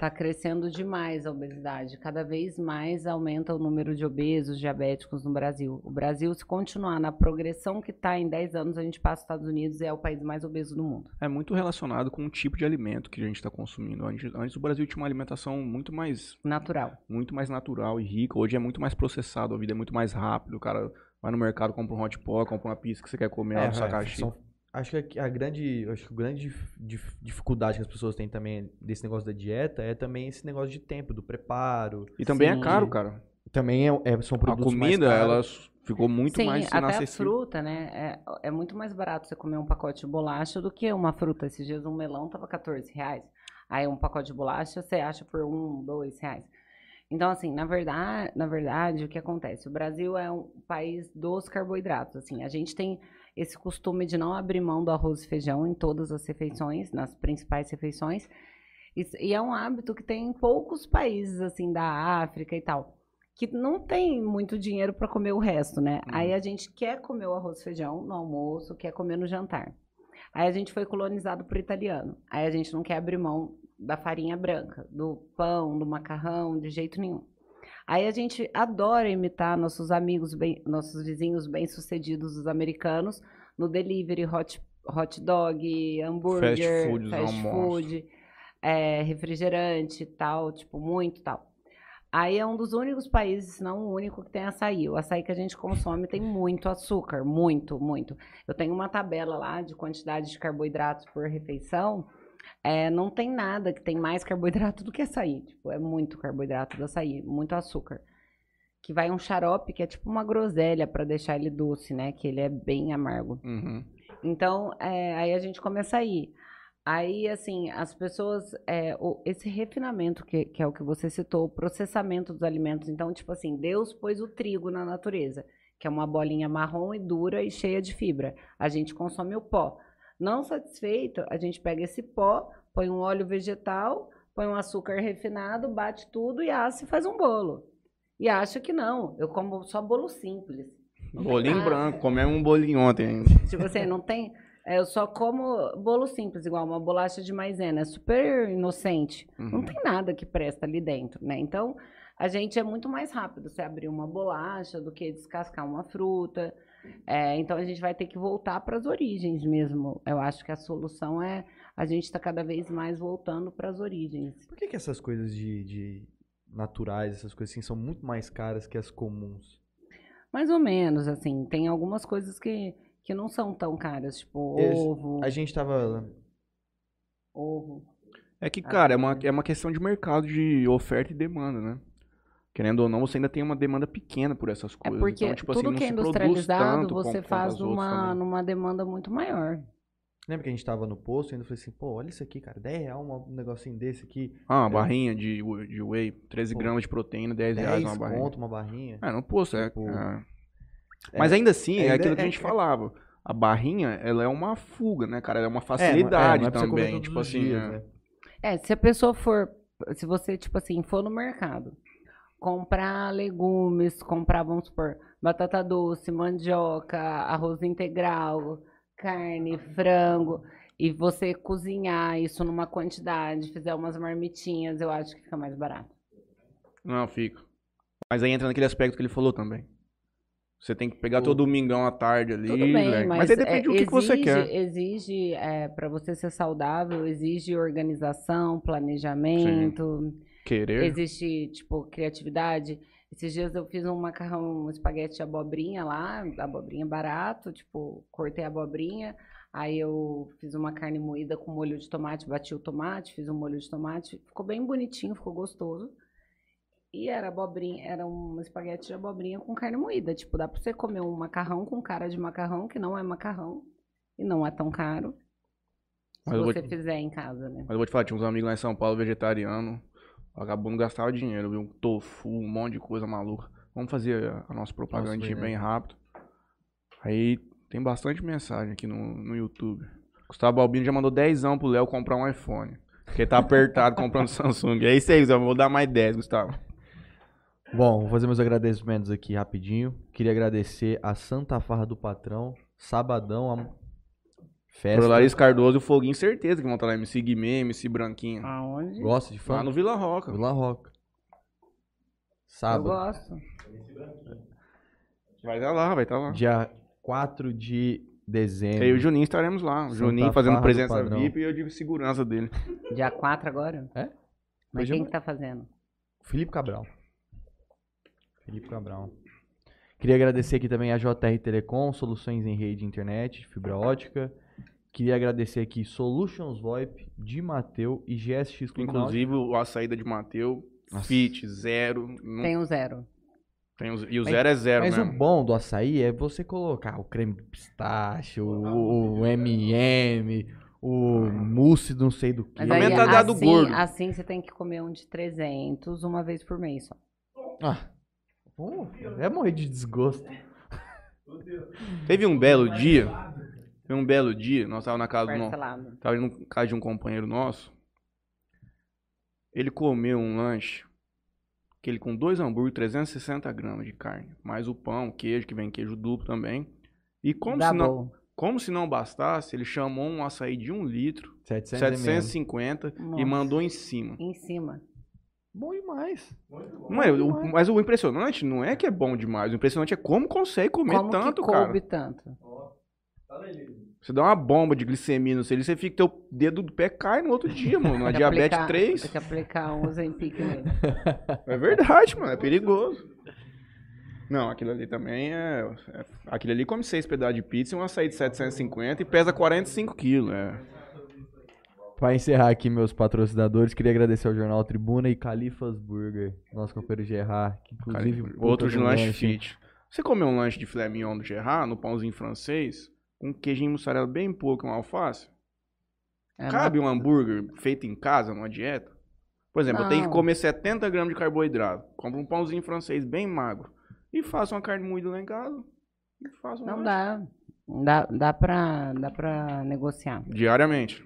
[0.00, 1.98] Tá crescendo demais a obesidade.
[1.98, 5.78] Cada vez mais aumenta o número de obesos, diabéticos no Brasil.
[5.84, 9.24] O Brasil, se continuar na progressão que tá em 10 anos, a gente passa os
[9.24, 11.10] Estados Unidos e é o país mais obeso do mundo.
[11.20, 14.06] É muito relacionado com o tipo de alimento que a gente está consumindo.
[14.06, 16.96] Antes, antes o Brasil tinha uma alimentação muito mais, Natural.
[17.06, 18.38] muito mais natural e rica.
[18.38, 20.56] Hoje é muito mais processado, a vida é muito mais rápido.
[20.56, 23.28] O cara vai no mercado, compra um hot pot, compra uma pizza que você quer
[23.28, 24.28] comer lá no sua caixinha.
[24.28, 27.88] É, são- acho que a grande, acho que a grande dif- dif- dificuldade que as
[27.88, 32.06] pessoas têm também desse negócio da dieta é também esse negócio de tempo, do preparo.
[32.18, 32.54] E também Sim.
[32.54, 33.22] é caro, cara.
[33.52, 35.42] Também é, é- são A produtos mais comida, ela
[35.84, 37.32] ficou muito Sim, mais até a inacessível.
[37.32, 37.90] fruta, né?
[37.92, 41.46] É, é muito mais barato você comer um pacote de bolacha do que uma fruta.
[41.46, 43.22] Esses dias um melão tava 14 reais.
[43.68, 46.44] Aí um pacote de bolacha você acha por um, dois reais.
[47.10, 49.68] Então, assim, na verdade, na verdade, o que acontece?
[49.68, 52.16] O Brasil é um país dos carboidratos.
[52.16, 53.00] Assim, a gente tem
[53.36, 57.14] esse costume de não abrir mão do arroz e feijão em todas as refeições, nas
[57.14, 58.28] principais refeições.
[58.96, 62.96] E é um hábito que tem em poucos países, assim, da África e tal
[63.40, 66.02] que não tem muito dinheiro para comer o resto, né?
[66.06, 66.14] Uhum.
[66.14, 69.74] Aí a gente quer comer o arroz e feijão no almoço, quer comer no jantar.
[70.30, 72.18] Aí a gente foi colonizado por italiano.
[72.30, 76.68] Aí a gente não quer abrir mão da farinha branca, do pão, do macarrão, de
[76.68, 77.24] jeito nenhum.
[77.86, 83.22] Aí a gente adora imitar nossos amigos, bem, nossos vizinhos bem-sucedidos, os americanos,
[83.58, 88.04] no delivery, hot, hot dog, hambúrguer, Fast food, fast food,
[88.62, 91.50] é, refrigerante e tal, tipo, muito tal.
[92.12, 94.88] Aí é um dos únicos países, se não o único, que tem açaí.
[94.88, 98.16] O açaí que a gente consome tem muito açúcar, muito, muito.
[98.48, 102.04] Eu tenho uma tabela lá de quantidade de carboidratos por refeição.
[102.62, 105.40] É, não tem nada que tem mais carboidrato do que açaí.
[105.42, 108.00] Tipo, é muito carboidrato do açaí, muito açúcar.
[108.82, 112.12] Que vai um xarope, que é tipo uma groselha para deixar ele doce, né?
[112.12, 113.38] Que ele é bem amargo.
[113.44, 113.84] Uhum.
[114.24, 116.32] Então, é, aí a gente começa a ir.
[116.84, 118.52] Aí, assim, as pessoas.
[118.66, 122.88] é, o- esse refinamento, que, que é o que você citou, o processamento dos alimentos.
[122.88, 125.44] Então, tipo assim, Deus pôs o trigo na natureza,
[125.78, 128.34] que é uma bolinha marrom e dura e cheia de fibra.
[128.58, 129.78] A gente consome o pó.
[130.20, 135.68] Não satisfeito, a gente pega esse pó, põe um óleo vegetal, põe um açúcar refinado,
[135.68, 137.64] bate tudo e assa e faz um bolo.
[138.18, 140.66] E acha que não, eu como só bolo simples.
[141.14, 141.68] Não Bolinho nada.
[141.70, 143.30] branco, comemos um bolinho ontem ainda.
[143.48, 144.32] Tipo assim, não tem.
[144.66, 147.80] é, Eu só como bolo simples, igual uma bolacha de maisena.
[147.80, 149.26] É super inocente.
[149.38, 149.64] Não Uhum.
[149.64, 151.38] tem nada que presta ali dentro, né?
[151.38, 151.74] Então,
[152.18, 156.54] a gente é muito mais rápido você abrir uma bolacha do que descascar uma fruta.
[157.06, 160.00] É, então, a gente vai ter que voltar para as origens mesmo.
[160.06, 161.44] Eu acho que a solução é
[161.76, 164.34] a gente está cada vez mais voltando para as origens.
[164.46, 166.08] Por que, que essas coisas de, de
[166.46, 169.60] naturais, essas coisas assim, são muito mais caras que as comuns?
[170.32, 171.46] Mais ou menos, assim.
[171.46, 175.24] Tem algumas coisas que, que não são tão caras, tipo ovo.
[175.24, 176.08] A gente tava.
[177.32, 177.82] Ovo.
[178.40, 181.80] É que, cara, é uma, é uma questão de mercado de oferta e demanda, né?
[182.54, 184.98] Querendo ou não, você ainda tem uma demanda pequena por essas É coisas.
[185.00, 189.10] porque então, tipo assim, tudo não que é industrializado você faz numa, numa demanda muito
[189.10, 189.60] maior.
[190.28, 192.40] Lembra que a gente tava no posto e ainda falei assim, pô, olha isso aqui,
[192.40, 194.32] cara, 10 reais um negocinho desse aqui.
[194.48, 194.72] Ah, uma É.
[194.72, 198.20] barrinha de, whey- de whey, 13 Pô, gramas de proteína, 10 reais 10 uma barrinha.
[198.20, 198.98] conto uma barrinha.
[199.02, 199.68] É, no posto, é.
[199.68, 200.24] Tipo, é.
[201.16, 202.92] Mas ainda assim, é ainda aquilo que a é- gente falava.
[203.24, 205.38] A barrinha, ela é uma fuga, né, cara?
[205.38, 207.00] Ela é uma É, é, facilidade é também.
[207.00, 207.68] Tipo assim, dias, é.
[207.68, 207.82] né?
[208.42, 209.50] É, se a pessoa for,
[209.94, 211.76] se você, tipo assim, for no mercado,
[212.40, 218.58] comprar legumes, comprar, vamos supor, batata doce, mandioca, arroz integral,
[218.96, 220.42] carne, frango,
[220.78, 225.94] e você cozinhar isso numa quantidade, fizer umas marmitinhas, eu acho que fica mais barato.
[226.82, 227.42] Não, fica.
[228.10, 229.68] Mas aí entra naquele aspecto que ele falou também.
[230.58, 232.48] Você tem que pegar O- teu domingão à tarde ali.
[232.48, 233.08] Tudo bem, leque.
[233.08, 234.54] mas, aí depende é, do que, que você exige- quer.
[234.54, 235.32] Exige,
[235.76, 240.14] para você ser saudável, exige organização, planejamento,
[240.58, 240.84] Querer.
[240.84, 242.80] existe, tipo, criatividade.
[243.12, 248.44] Esses dias eu fiz um macarrão, um espaguete de abobrinha lá, abobrinha barato, tipo, cortei
[248.44, 249.16] a abobrinha,
[249.52, 253.34] Aí eu fiz uma carne moída com molho de tomate, bati o tomate, fiz um
[253.34, 255.90] molho de tomate, ficou bem bonitinho, ficou gostoso.
[256.92, 260.14] E era abobrinha, era um espaguete de abobrinha com carne moída.
[260.14, 263.64] Tipo, dá pra você comer um macarrão com cara de macarrão, que não é macarrão
[264.18, 265.12] e não é tão caro.
[265.12, 267.62] Se Mas eu vou você te- fizer em casa, né?
[267.62, 269.82] Mas eu vou te falar, tinha uns amigos lá em São Paulo vegetariano.
[270.40, 271.70] Vagabundo gastava dinheiro, viu?
[271.82, 273.46] Tofu, um monte de coisa maluca.
[273.74, 275.94] Vamos fazer a- nossa propagandinha bem rápido.
[277.04, 279.84] Aí tem bastante mensagem aqui no, no YouTube.
[280.26, 282.78] Gustavo Albino já mandou 10 pro Léo comprar um iPhone.
[283.04, 284.78] Porque tá apertado comprando Samsung.
[284.82, 285.44] É isso aí, Gustavo.
[285.44, 286.58] Vou dar mais 10, Gustavo.
[287.74, 289.94] Bom, vou fazer meus agradecimentos aqui rapidinho.
[290.14, 293.50] Queria agradecer a Santa Farra do Patrão, sabadão,
[294.72, 295.00] festa.
[295.00, 296.94] Pro Larissa Cardoso e o Foguinho, certeza que vão estar lá.
[296.94, 298.44] MC Guimê, MC Branquinho.
[298.46, 299.00] Aonde?
[299.00, 299.62] Gosta de Lá fã?
[299.62, 300.32] no Vila Roca.
[300.32, 300.90] Vila Roca.
[300.90, 300.98] Eu
[302.46, 303.36] Sábado, gosto.
[305.42, 306.30] Vai estar lá, vai estar lá.
[306.32, 306.70] dia
[307.02, 308.84] 4 de dezembro.
[308.84, 309.86] Eu e o Juninho estaremos lá.
[309.88, 311.02] O Juninho fazendo presença.
[311.04, 312.50] VIP e eu de segurança dele.
[312.94, 313.90] Dia 4 agora?
[313.94, 314.10] É?
[314.72, 315.66] Mas Hoje quem é- que tá fazendo?
[316.22, 316.86] Felipe Cabral.
[318.44, 319.10] Felipe Cabral.
[319.98, 324.32] Queria agradecer aqui também a JR Telecom, soluções em rede de internet, fibra ótica.
[324.92, 330.02] Queria agradecer aqui Solutions VoIP, de Mateu e GSX Clube Inclusive o- a saída de
[330.04, 331.04] Mateu, Nossa.
[331.06, 332.08] fit, zero.
[332.22, 333.06] Não Tem um zero.
[333.78, 335.18] tem os- e o Mas- zero é zero Mas o mesmo.
[335.18, 340.46] bom do açaí é você colocar o creme de pistache, o, o M&M,
[340.82, 342.58] o mousse não sei do que.
[342.58, 343.72] Mas A aí, assim, gordo.
[343.74, 346.96] assim você tem que comer um de 300 uma vez por mês só.
[347.62, 347.78] Ah,
[348.56, 348.86] pô,
[349.18, 350.28] é morrer de desgosto.
[352.06, 353.06] Teve um belo dia.
[353.90, 354.68] Teve um belo dia.
[354.68, 355.50] Nós tava na casa do
[355.98, 357.72] tava indo na casa de um companheiro nosso.
[359.52, 360.84] Ele comeu um lanche.
[361.82, 364.30] Que ele com dois hambúrgueres, 360 gramas de carne.
[364.44, 366.72] Mais o pão, queijo, que vem queijo duplo também.
[367.24, 368.12] E como Dá se, não, bom.
[368.36, 372.22] como se não bastasse, ele chamou um açaí de um litro, 700 ml.
[372.22, 373.26] 750, e Nossa.
[373.26, 374.14] mandou em cima.
[374.20, 374.80] Em cima.
[375.52, 376.32] Bom demais.
[376.88, 379.50] Não é, o- mas o impressionante não é que é bom demais.
[379.50, 381.64] O impressionante é como consegue comer Como tanto, que cara.
[381.64, 382.38] coube tanto?
[384.00, 387.20] Você dá uma bomba de glicemia no seu, você fica, teu dedo do pé cai
[387.20, 388.06] no outro dia, mano.
[388.06, 389.02] Que diabetes aplicar- 3.
[389.02, 390.64] Tem que aplicar um Ozempic nele.
[391.46, 392.32] É verdade, mano.
[392.32, 393.08] É perigoso.
[394.30, 395.68] Não, aquilo ali também é.
[395.92, 399.32] é- aquilo ali come seis pedaços de pizza e um açaí de 750 e pesa
[399.32, 400.30] 45 quilos.
[400.32, 400.54] É.
[401.98, 407.04] Para encerrar aqui meus patrocinadores, queria agradecer ao Jornal Tribuna e Califas Burger, nosso companheiro
[407.04, 408.32] Gerard, que inclusive...
[408.38, 409.58] Outro de lanche fit.
[409.90, 412.88] Você comeu um lanche de filé mignon do Gerard, no pãozinho francês,
[413.20, 415.28] um queijinho mussarela bem pouco um alface?
[416.38, 418.90] É, Cabe um hambúrguer feito em casa, numa dieta?
[419.52, 420.14] Por exemplo, eu tenho que Não.
[420.14, 421.84] comer 70 gramas de carboidrato.
[421.96, 423.72] Compro um pãozinho francês bem magro.
[424.12, 425.62] E faço uma carne moída lá em casa.
[426.22, 427.20] E faço um Não dá.
[427.84, 430.22] Dá, dá, pra, dá pra negociar.
[430.28, 431.04] Diariamente.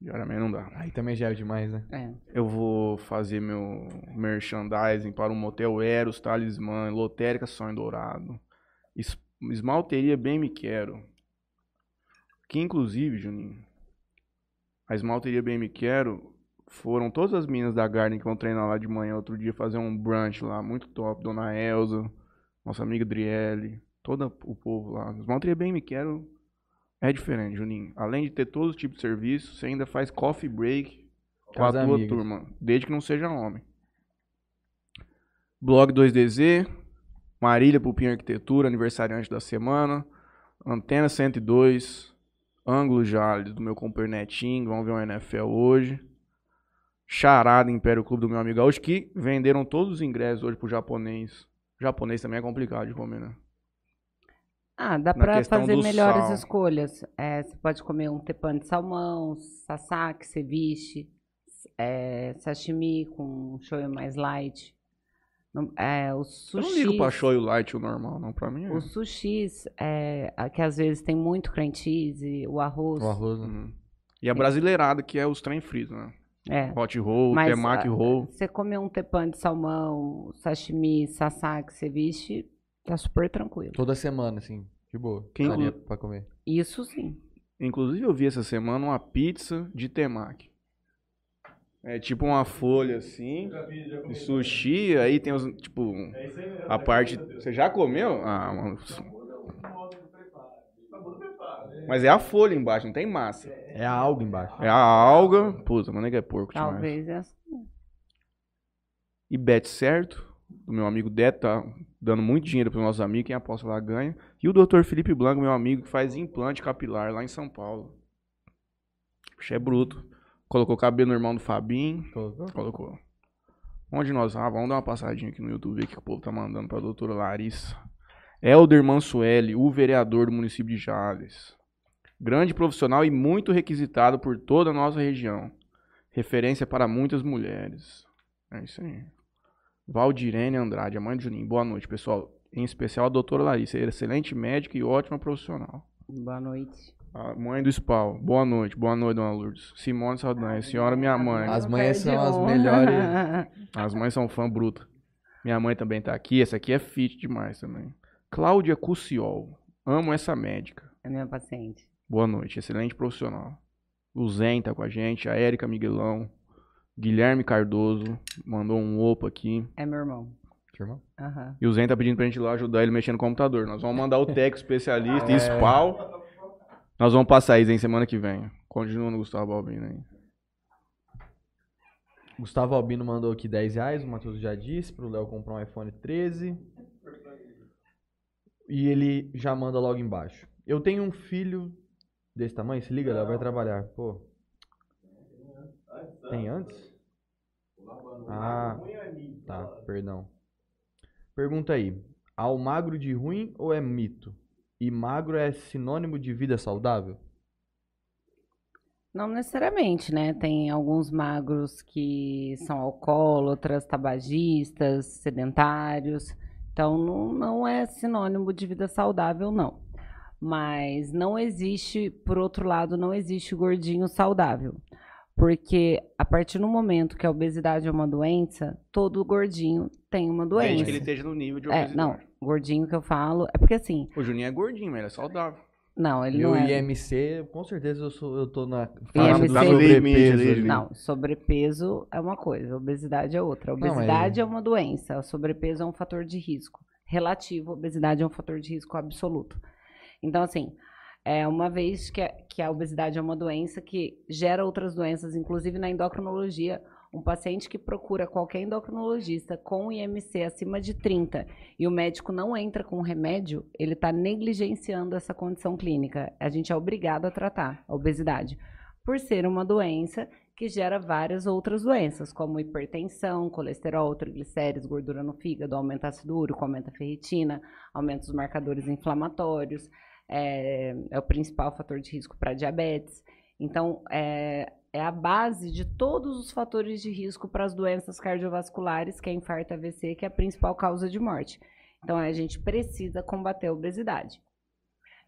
[0.00, 0.70] Diariamente não dá.
[0.76, 1.84] Aí também já é demais, né?
[1.92, 2.14] É.
[2.38, 8.38] Eu vou fazer meu merchandising para o Motel Eros, Talismã, Lotérica Sonho Dourado.
[9.42, 11.02] Es- Esmalteria Bem Me Quero.
[12.48, 13.64] Que inclusive, Juninho,
[14.88, 16.34] a esmalteria Bem Me Quero
[16.68, 19.78] foram todas as meninas da Garden que vão treinar lá de manhã outro dia fazer
[19.78, 21.22] um brunch lá, muito top.
[21.22, 22.10] Dona Elza,
[22.64, 25.12] nossa amiga Driele, todo o povo lá.
[25.12, 26.28] Esmalteria Bem Me Quero
[27.00, 27.92] é diferente, Juninho.
[27.96, 31.08] Além de ter todo tipo de serviço, você ainda faz coffee break
[31.46, 33.62] com a tua turma, desde que não seja homem.
[35.60, 36.66] Blog 2DZ,
[37.40, 40.04] Marília Pupim Arquitetura, aniversariante da semana.
[40.64, 42.14] Antena 102,
[42.66, 45.98] Ângulo Jales, do meu companheiro Netinho, vamos ver um NFL hoje.
[47.06, 51.42] Charada Império Clube do meu amigo Gaúcho, que venderam todos os ingressos hoje pro japonês.
[51.80, 53.34] O japonês também é complicado de comer, né?
[54.76, 56.34] Ah, dá questão fazer melhores sal.
[56.34, 57.04] escolhas.
[57.18, 61.10] É, você pode comer um tepan de salmão, sasaki, ceviche,
[61.76, 64.74] é, sashimi com um shoyu mais light.
[65.52, 68.32] Não- é, o Eu sushi, não ligo pra shoyu light o normal, não.
[68.32, 68.72] Pra mim é.
[68.72, 73.02] Os sushis, é, a- que às vezes tem muito cream cheese, o arroz.
[73.02, 73.46] O arroz, né?
[73.46, 73.72] Uhum.
[74.22, 76.12] E a brasileirada, que é os trem fritos, né?
[76.48, 76.72] É.
[76.78, 78.26] Hot roll, Mas, temaki ah, roll.
[78.26, 82.48] Você comer um tepan de salmão, sashimi, sasaki, ceviche,
[82.84, 83.72] tá super tranquilo.
[83.72, 85.28] Toda semana, assim, de boa.
[85.34, 86.26] Quem Daria inclu- pra comer.
[86.46, 87.20] Isso sim.
[87.58, 90.49] Inclusive, eu vi essa semana uma pizza de temaki.
[91.82, 93.52] É tipo uma folha assim,
[94.06, 95.92] de sushi, aí tem os, tipo,
[96.66, 97.18] a parte...
[97.38, 98.22] Você já comeu?
[98.24, 98.76] Ah, uma-
[101.86, 103.52] Mas é a folha embaixo, não tem massa.
[103.74, 104.54] É a alga embaixo.
[104.62, 105.52] É a alga...
[105.64, 106.72] Puta, mano, é que é porco demais.
[106.72, 107.34] Talvez essa.
[109.30, 111.64] E bet certo, do meu amigo Deto, tá
[112.00, 114.16] dando muito dinheiro para os nossos amigos, quem aposta lá ganha.
[114.42, 114.82] E o Dr.
[114.84, 117.96] Felipe Blanco, meu amigo, que faz implante capilar lá em São Paulo.
[119.36, 120.04] Puxa, é bruto.
[120.50, 122.02] Colocou cabelo no irmão do Fabinho.
[122.10, 122.52] Colocou?
[122.52, 122.98] Colocou.
[123.92, 124.34] Onde nós?
[124.34, 126.66] Ah, vamos dar uma passadinha aqui no YouTube, ver o que o povo tá mandando
[126.66, 127.76] pra doutora Larissa.
[128.42, 131.56] Helder Mansueli, o vereador do município de Jales.
[132.20, 135.52] Grande profissional e muito requisitado por toda a nossa região.
[136.10, 138.04] Referência para muitas mulheres.
[138.50, 139.04] É isso aí.
[139.86, 141.46] Valdirene Andrade, a mãe do Juninho.
[141.46, 142.28] Boa noite, pessoal.
[142.52, 145.88] Em especial a doutora Larissa, excelente médica e ótima profissional.
[146.08, 146.92] Boa noite.
[147.12, 148.18] A mãe do Spal.
[148.18, 149.72] Boa noite, boa noite, dona Lourdes.
[149.76, 151.48] Simone Saldanha, senhora minha mãe.
[151.48, 152.94] As mães são as melhores.
[153.74, 154.86] As mães são fã bruta.
[155.44, 156.40] Minha mãe também tá aqui.
[156.40, 157.94] Essa aqui é fit demais também.
[158.30, 159.58] Cláudia Cuciol.
[159.84, 160.88] Amo essa médica.
[161.02, 161.88] É minha paciente.
[162.08, 162.58] Boa noite.
[162.58, 163.56] Excelente profissional.
[164.14, 165.28] O Zen tá com a gente.
[165.28, 166.28] A Érica Miguelão.
[166.98, 168.18] Guilherme Cardoso.
[168.44, 169.66] Mandou um opa aqui.
[169.76, 170.28] É meu irmão.
[170.76, 171.00] Seu irmão?
[171.18, 171.56] Aham.
[171.60, 173.66] E o Zen tá pedindo pra gente ir lá ajudar ele mexendo no computador.
[173.66, 175.34] Nós vamos mandar o técnico especialista É.
[175.36, 176.19] e Spal.
[177.00, 178.50] Nós vamos passar isso em semana que vem.
[178.68, 180.04] Continua no Gustavo Albino aí.
[182.38, 185.90] Gustavo Albino mandou aqui 10 reais, o Matheus já disse, pro Léo comprar um iPhone
[185.90, 186.58] 13.
[188.68, 190.46] E ele já manda logo embaixo.
[190.66, 191.74] Eu tenho um filho
[192.36, 193.84] desse tamanho, se liga, Léo, vai trabalhar.
[193.96, 194.20] Pô.
[196.28, 196.94] Tem antes?
[198.28, 198.78] Ah,
[199.46, 200.28] tá, perdão.
[201.34, 201.98] Pergunta aí.
[202.36, 204.38] Há o magro de ruim ou é mito?
[204.80, 207.16] E magro é sinônimo de vida saudável?
[209.12, 210.32] Não necessariamente, né?
[210.32, 216.34] Tem alguns magros que são alcoólatras, tabagistas, sedentários.
[216.72, 219.80] Então, não, não é sinônimo de vida saudável, não.
[220.40, 224.76] Mas não existe, por outro lado, não existe gordinho saudável.
[225.36, 230.46] Porque a partir do momento que a obesidade é uma doença, todo gordinho tem uma
[230.46, 230.84] Desde doença.
[230.84, 231.96] que ele esteja no nível de É, obesidade.
[231.96, 235.10] não, gordinho que eu falo, é porque assim, O Juninho é gordinho, mas ele é
[235.10, 235.60] saudável.
[235.96, 236.78] não, ele E não o é.
[236.78, 240.66] IMC, com certeza eu, sou, eu tô na IMC do sobrepeso.
[240.66, 243.72] Não, sobrepeso é uma coisa, obesidade é outra.
[243.72, 247.72] A Não, mas- Obesidade é uma doença, o sobrepeso é um fator de risco relativo,
[247.72, 249.60] a obesidade é um fator de risco absoluto.
[250.22, 250.72] Então, assim,
[251.24, 255.34] é uma vez que a, que a obesidade é uma doença que gera outras doenças,
[255.34, 256.80] inclusive na endocrinologia,
[257.12, 261.46] um paciente que procura qualquer endocrinologista com IMC acima de 30
[261.78, 266.32] e o médico não entra com remédio, ele está negligenciando essa condição clínica.
[266.38, 268.56] A gente é obrigado a tratar a obesidade,
[269.04, 275.32] por ser uma doença que gera várias outras doenças, como hipertensão, colesterol, triglicéridos, gordura no
[275.32, 277.62] fígado, aumenta ácido úrico, aumenta a ferritina,
[277.94, 279.88] aumenta os marcadores inflamatórios,
[280.28, 283.24] é, é o principal fator de risco para diabetes.
[283.58, 289.20] Então, é, é a base de todos os fatores de risco para as doenças cardiovasculares,
[289.20, 291.60] que é infarto AVC, que é a principal causa de morte.
[292.02, 294.40] Então, a gente precisa combater a obesidade.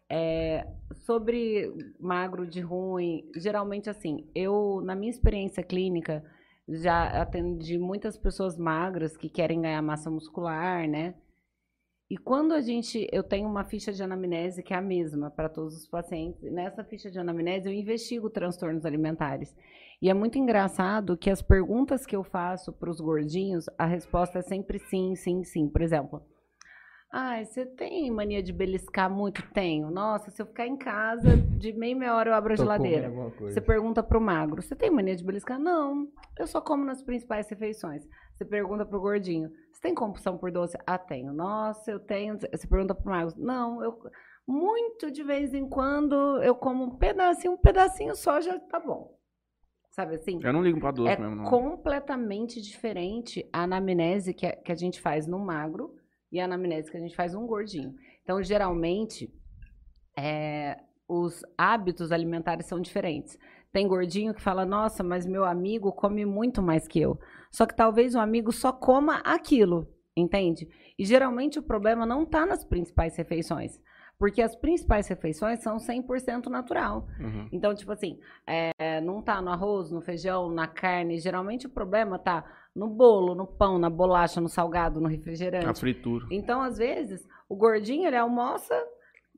[0.09, 0.67] É,
[1.05, 6.23] sobre magro de ruim, geralmente assim, eu, na minha experiência clínica,
[6.67, 11.15] já atendi muitas pessoas magras que querem ganhar massa muscular, né?
[12.09, 15.49] E quando a gente, eu tenho uma ficha de anamnese que é a mesma para
[15.49, 16.41] todos os pacientes.
[16.51, 19.55] Nessa ficha de anamnese eu investigo transtornos alimentares.
[20.01, 24.39] E é muito engraçado que as perguntas que eu faço para os gordinhos, a resposta
[24.39, 25.69] é sempre sim, sim, sim.
[25.69, 26.21] Por exemplo,
[27.15, 29.41] ah, você tem mania de beliscar muito?
[29.53, 29.91] Tenho.
[29.91, 33.11] Nossa, se eu ficar em casa, de meia meia hora eu abro a Tô geladeira.
[33.39, 35.59] Você pergunta pro magro, você tem mania de beliscar?
[35.59, 36.07] Não,
[36.39, 38.03] eu só como nas principais refeições.
[38.35, 40.77] Você pergunta pro gordinho, você tem compulsão por doce?
[40.85, 41.31] Ah, tenho.
[41.31, 42.37] Nossa, eu tenho.
[42.39, 43.97] Você pergunta pro magro, não, eu
[44.47, 49.17] muito de vez em quando eu como um pedacinho, um pedacinho só já tá bom.
[49.91, 50.39] Sabe assim?
[50.43, 51.45] Eu não ligo pra doce É mesmo, não.
[51.45, 55.95] completamente diferente a anamnese que a, que a gente faz no magro
[56.31, 57.93] e a anamnese que a gente faz no gordinho.
[58.23, 59.31] Então, geralmente,
[60.17, 60.77] é,
[61.07, 63.37] os hábitos alimentares são diferentes.
[63.73, 67.19] Tem gordinho que fala, nossa, mas meu amigo come muito mais que eu.
[67.51, 70.69] Só que talvez o amigo só coma aquilo, entende?
[70.97, 73.81] E geralmente o problema não está nas principais refeições.
[74.19, 77.07] Porque as principais refeições são 100% natural.
[77.19, 77.49] Uhum.
[77.51, 81.19] Então, tipo assim, é, não tá no arroz, no feijão, na carne.
[81.19, 82.45] Geralmente o problema tá
[82.75, 85.65] no bolo, no pão, na bolacha, no salgado, no refrigerante.
[85.65, 86.27] A fritura.
[86.29, 88.73] Então, às vezes, o gordinho, ele almoça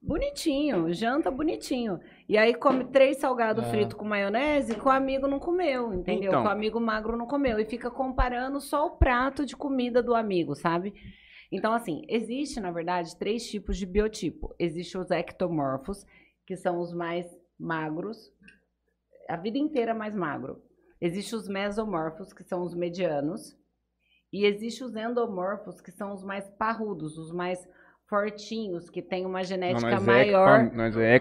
[0.06, 2.00] bonitinho, janta bonitinho.
[2.30, 3.70] E aí come três salgados É.
[3.70, 6.30] fritos com maionese que o amigo não comeu, entendeu?
[6.30, 6.44] Então.
[6.44, 7.60] Que o amigo magro não comeu.
[7.60, 10.94] E fica comparando só o prato de comida do amigo, sabe?
[11.52, 14.54] Então, assim, existe, na verdade, três tipos de biotipo.
[14.60, 16.06] Existe os ectomorfos,
[16.46, 17.26] que são os mais
[17.60, 18.32] magros,
[19.28, 20.62] a vida inteira mais magro.
[21.02, 23.58] Existe os mesomorfos, que são os medianos.
[24.32, 27.60] E existe os endomorfos, que são os mais parrudos, os mais
[28.08, 31.20] fortinhos, que tem uma Não, genética nós, é maior ectopa, nós é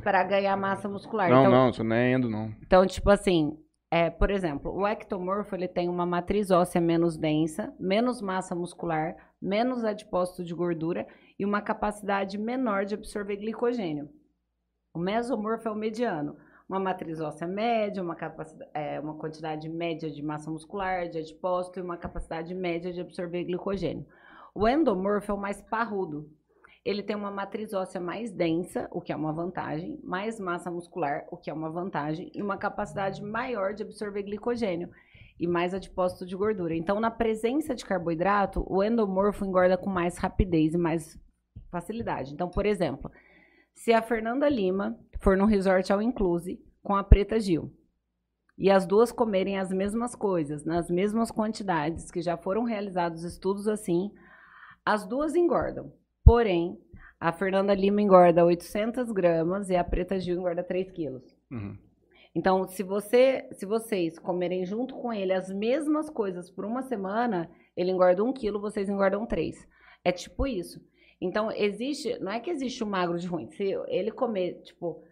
[0.00, 1.28] para ganhar massa muscular.
[1.28, 2.54] Não, então, não, isso não é endo, não.
[2.62, 3.58] então, tipo assim,
[3.90, 9.14] é, por exemplo, o ectomorfo ele tem uma matriz óssea menos densa, menos massa muscular,
[9.40, 11.06] menos adipócito de gordura
[11.38, 14.08] e uma capacidade menor de absorver glicogênio.
[14.94, 16.36] O mesomorfo é o mediano,
[16.68, 21.78] uma matriz óssea média, uma, capacidade, é, uma quantidade média de massa muscular, de adipócito
[21.78, 24.06] e uma capacidade média de absorver glicogênio.
[24.54, 26.30] O endomorfo é o mais parrudo.
[26.84, 31.26] Ele tem uma matriz óssea mais densa, o que é uma vantagem, mais massa muscular,
[31.28, 34.90] o que é uma vantagem, e uma capacidade maior de absorver glicogênio
[35.40, 36.76] e mais adipócito de gordura.
[36.76, 41.18] Então, na presença de carboidrato, o endomorfo engorda com mais rapidez e mais
[41.68, 42.32] facilidade.
[42.32, 43.10] Então, por exemplo,
[43.74, 47.72] se a Fernanda Lima for no resort ao inclusive com a Preta Gil
[48.56, 53.66] e as duas comerem as mesmas coisas, nas mesmas quantidades, que já foram realizados estudos
[53.66, 54.12] assim,
[54.84, 55.92] as duas engordam.
[56.24, 56.78] Porém,
[57.18, 61.24] a Fernanda Lima engorda 800 gramas e a Preta Gil engorda 3 quilos.
[61.50, 61.76] Uhum.
[62.34, 67.48] Então, se, você, se vocês comerem junto com ele as mesmas coisas por uma semana,
[67.76, 69.56] ele engorda um quilo, vocês engordam três.
[70.04, 70.80] É tipo isso.
[71.20, 72.18] Então, existe.
[72.18, 73.48] Não é que existe o magro de ruim.
[73.50, 75.02] Se ele comer, tipo.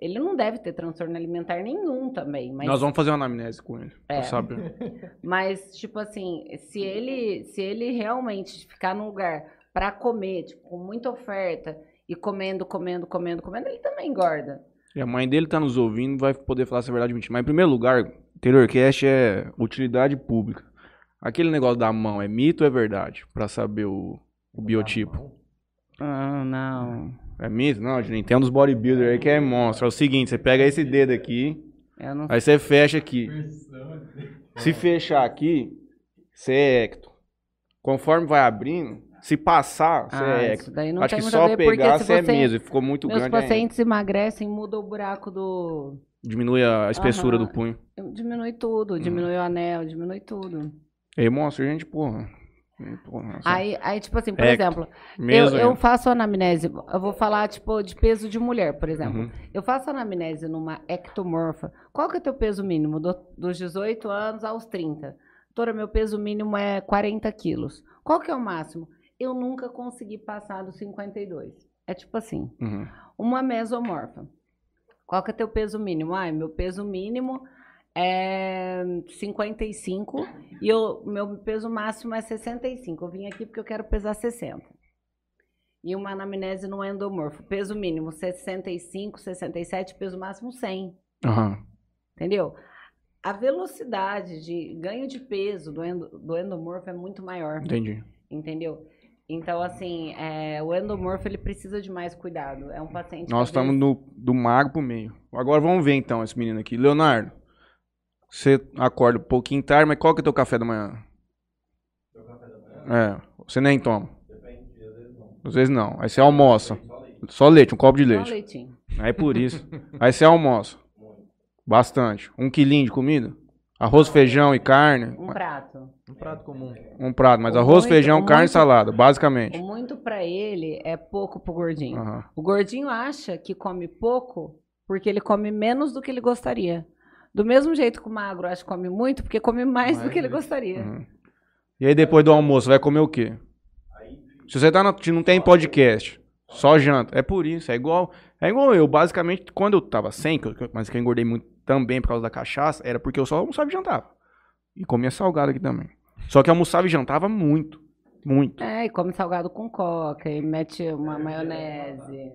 [0.00, 2.52] Ele não deve ter transtorno alimentar nenhum também.
[2.52, 3.92] Mas, Nós vamos fazer uma anamnese com ele.
[4.08, 4.16] É.
[4.16, 5.16] Pra saber.
[5.22, 10.78] mas tipo assim, se ele, se ele realmente ficar num lugar para comer, tipo, com
[10.78, 11.78] muita oferta,
[12.08, 14.60] e comendo, comendo, comendo, comendo, ele também engorda.
[14.94, 17.32] E a mãe dele tá nos ouvindo, vai poder falar se é verdade ou mentira.
[17.32, 18.04] Mas em primeiro lugar,
[18.40, 20.64] Terrorcast é utilidade pública.
[21.20, 23.24] Aquele negócio da mão é mito ou é verdade?
[23.32, 24.18] Pra saber o,
[24.52, 25.32] o biotipo.
[25.98, 27.14] Ah, não.
[27.42, 27.80] É mito?
[27.80, 29.84] Não, gente, tem um dos bodybuilders aí que é monstro.
[29.86, 31.60] É o seguinte, você pega esse dedo aqui,
[31.98, 33.28] não aí você fecha aqui.
[34.56, 35.72] Se fechar aqui,
[36.32, 37.10] você é ecto.
[37.82, 40.70] Conforme vai abrindo, se passar, você Ah, é ecto.
[40.70, 42.60] daí não Acho tem que só ver, porque pegar, se você é você- meso.
[42.60, 45.96] Ficou muito Meus grande, é pacientes emagrecem, muda o buraco do.
[46.22, 47.44] diminui a espessura Aham.
[47.46, 47.76] do punho.
[48.14, 48.98] Diminui tudo, Hum.
[49.00, 50.70] diminui o anel, diminui tudo.
[51.18, 52.28] Aí mostra, gente, porra.
[53.04, 54.62] Porra só- Aí, aí, tipo assim, por Ecto.
[54.62, 59.22] exemplo, eu, eu faço anamnese, eu vou falar, tipo, de peso de mulher, por exemplo.
[59.22, 59.30] Uhum.
[59.52, 61.72] Eu faço anamnese numa ectomorfa.
[61.92, 62.98] Qual que é o teu peso mínimo?
[62.98, 65.16] Do- dos 18 anos aos 30.
[65.48, 67.84] Doutora, meu peso mínimo é 40 quilos.
[68.02, 68.88] Qual que é o máximo?
[69.20, 71.52] Eu nunca consegui passar dos 52.
[71.86, 72.88] É tipo assim, Uhum.
[73.18, 74.26] uma mesomorfa.
[75.06, 76.14] Qual que é teu peso mínimo?
[76.14, 77.42] Ai, meu peso mínimo
[77.96, 78.82] é
[79.18, 80.26] 55
[80.60, 83.04] e o meu peso máximo é 65.
[83.04, 84.62] Eu vim aqui porque eu quero pesar 60.
[85.84, 87.42] E uma anamnese no endomorfo.
[87.42, 90.96] Peso mínimo 65, 67, peso máximo 100.
[91.24, 91.58] Aham.
[92.16, 92.54] Entendeu?
[93.22, 97.62] A velocidade de ganho de peso do, endo, do endomorfo é muito maior.
[97.64, 98.02] Entendi.
[98.30, 98.86] Entendeu?
[99.28, 102.70] Então, assim, é, o endomorfo ele precisa de mais cuidado.
[102.70, 103.30] É um paciente.
[103.30, 105.14] Nós estamos vezes- no, do mago pro meio.
[105.32, 106.76] Agora vamos ver então esse menino aqui.
[106.76, 107.32] Leonardo,
[108.34, 110.96] você acorda um pouquinho tarde, mas qual que é o teu café da manhã?
[112.88, 114.08] É, você nem toma.
[115.44, 115.96] Às vezes não.
[116.00, 116.78] Aí você almoça.
[117.28, 118.30] Só leite, um copo de Só leite.
[118.30, 118.76] leitinho.
[118.98, 119.64] Aí por isso.
[120.00, 120.76] Aí você almoça.
[121.66, 122.30] Bastante.
[122.38, 123.32] Um quilinho de comida.
[123.78, 125.16] Arroz, feijão e carne.
[125.18, 125.88] Um prato.
[126.08, 126.72] Um prato comum.
[127.00, 129.58] Um prato, mas O arroz, muito- feijão, o carne e muito- salada, basicamente.
[129.58, 131.98] O muito pra ele é pouco pro gordinho.
[132.00, 132.24] Aham.
[132.36, 134.56] O gordinho acha que come pouco
[134.86, 136.86] porque ele come menos do que ele gostaria.
[137.34, 140.12] Do mesmo jeito que o magro acha que come muito porque come mais, do Mais
[140.12, 140.36] que ele mesmo.
[140.36, 140.80] gostaria.
[140.80, 141.06] Uhum.
[141.80, 143.34] E aí depois do almoço, vai comer o quê?
[144.48, 147.18] Se você tá na, não tem podcast, só janta.
[147.18, 148.86] É por isso, é igual, é igual eu.
[148.86, 150.38] Basicamente, quando eu tava sem,
[150.72, 153.70] mas que eu engordei muito também por causa da cachaça, era porque eu só almoçava
[153.70, 154.10] e jantava.
[154.76, 155.88] E comia salgado aqui também.
[156.28, 157.80] Só que almoçava e jantava muito.
[158.24, 158.62] Muito.
[158.62, 162.32] É, e come salgado com coca, e mete uma maionese.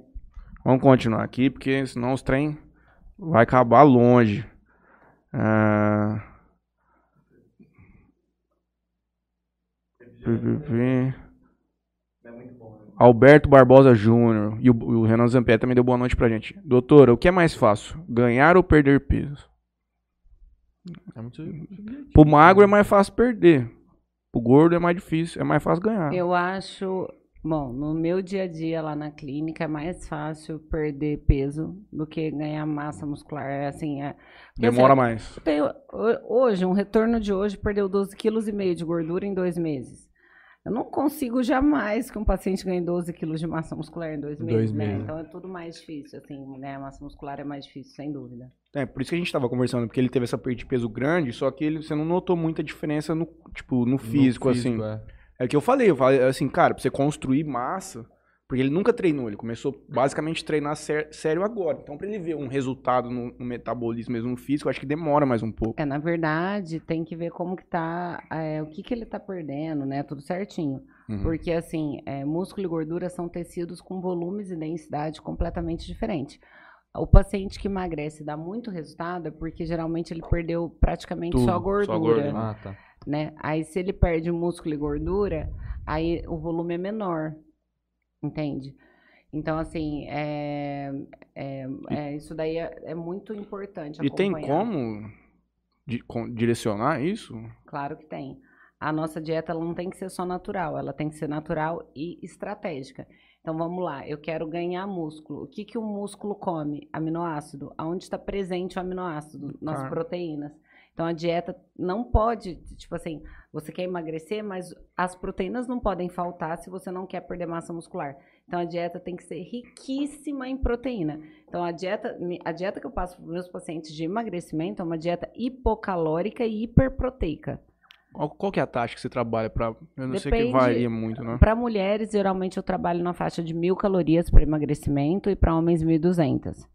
[0.66, 2.58] Vamos continuar aqui, porque senão os trem
[3.18, 4.46] vai acabar longe.
[5.40, 6.24] Ah...
[10.24, 11.14] PPP.
[12.98, 16.60] Alberto Barbosa Júnior e o, o Renan Zampé também deu boa noite pra gente.
[16.66, 18.04] Doutora, o que é mais fácil?
[18.10, 19.48] Ganhar ou perder peso?
[21.16, 21.44] É muito.
[22.12, 23.70] Pro magro é mais fácil perder.
[24.32, 26.12] Pro gordo é mais difícil, é mais fácil ganhar.
[26.14, 27.08] Eu acho,
[27.48, 32.06] bom, no meu dia a dia lá na clínica é mais fácil perder peso do
[32.06, 33.46] que ganhar massa muscular.
[33.50, 34.16] É assim, é.
[34.58, 35.38] Demora assim, mais.
[35.38, 39.58] eu tenho- ho- hoje, um retorno de hoje perdeu 12,5 kg de gordura em dois
[39.58, 40.08] meses.
[40.66, 44.38] Eu não consigo jamais que um paciente ganhe 12 quilos de massa muscular em dois
[44.38, 44.86] meses, Dois né?
[44.88, 45.04] meses.
[45.04, 46.76] Então é tudo mais difícil, assim, né?
[46.76, 48.52] A massa muscular é mais difícil, sem dúvida.
[48.76, 50.90] É, por isso que a gente tava conversando, porque ele teve essa perda de peso
[50.90, 53.26] grande, só que ele, você não notou muita diferença no,
[53.56, 54.82] tipo, no físico, No assim.
[54.84, 55.02] é.
[55.40, 58.06] É o que eu falei, eu falei assim, cara, pra você construir massa,
[58.48, 61.80] porque ele nunca treinou, ele começou basicamente a treinar sé- sério agora.
[61.82, 64.86] Então, pra ele ver um resultado no, no metabolismo mesmo no físico, eu acho que
[64.86, 65.80] demora mais um pouco.
[65.80, 69.20] É, na verdade, tem que ver como que tá, é, o que que ele tá
[69.20, 70.02] perdendo, né?
[70.02, 70.82] Tudo certinho.
[71.10, 71.22] Uhum.
[71.22, 76.40] Porque, assim, é, músculo e gordura são tecidos com volumes e densidade completamente diferentes.
[76.96, 81.46] O paciente que emagrece e dá muito resultado é porque geralmente ele perdeu praticamente Tudo,
[81.46, 82.34] só só gordura, gordura.
[82.34, 82.76] Ah, tá.
[83.06, 83.34] Né?
[83.38, 85.52] Aí se ele perde músculo e gordura,
[85.86, 87.36] aí o volume é menor,
[88.22, 88.76] entende?
[89.32, 90.92] Então, assim, é,
[91.36, 95.10] é- é- isso daí é, é muito importante E tem como
[95.86, 97.34] di- com- direcionar isso?
[97.66, 98.40] Claro que tem.
[98.80, 101.90] A nossa dieta ela não tem que ser só natural, ela tem que ser natural
[101.96, 103.08] e estratégica.
[103.42, 105.44] Então vamos lá, eu quero ganhar músculo.
[105.44, 106.88] O que, que o músculo come?
[106.92, 107.74] Aminoácido.
[107.78, 109.58] Aonde está presente o aminoácido?
[109.62, 109.90] Nas Carne.
[109.90, 110.52] proteínas.
[110.98, 113.22] Então a dieta não pode, tipo assim,
[113.54, 117.72] você quer emagrecer, mas as proteínas não podem faltar se você não quer perder massa
[117.72, 118.18] muscular.
[118.48, 121.22] Então a dieta tem que ser riquíssima em proteína.
[121.48, 124.86] Então a dieta, a dieta que eu passo para os meus pacientes de emagrecimento é
[124.86, 127.62] uma dieta hipocalórica e hiperproteica.
[128.12, 129.76] Qual, que é a taxa que você trabalha pra...
[129.96, 131.38] Eu não sei que Depende- varia muito, né?
[131.38, 135.84] Para mulheres, geralmente eu trabalho na faixa de mil calorias para emagrecimento e para homens
[135.84, 136.68] 1.200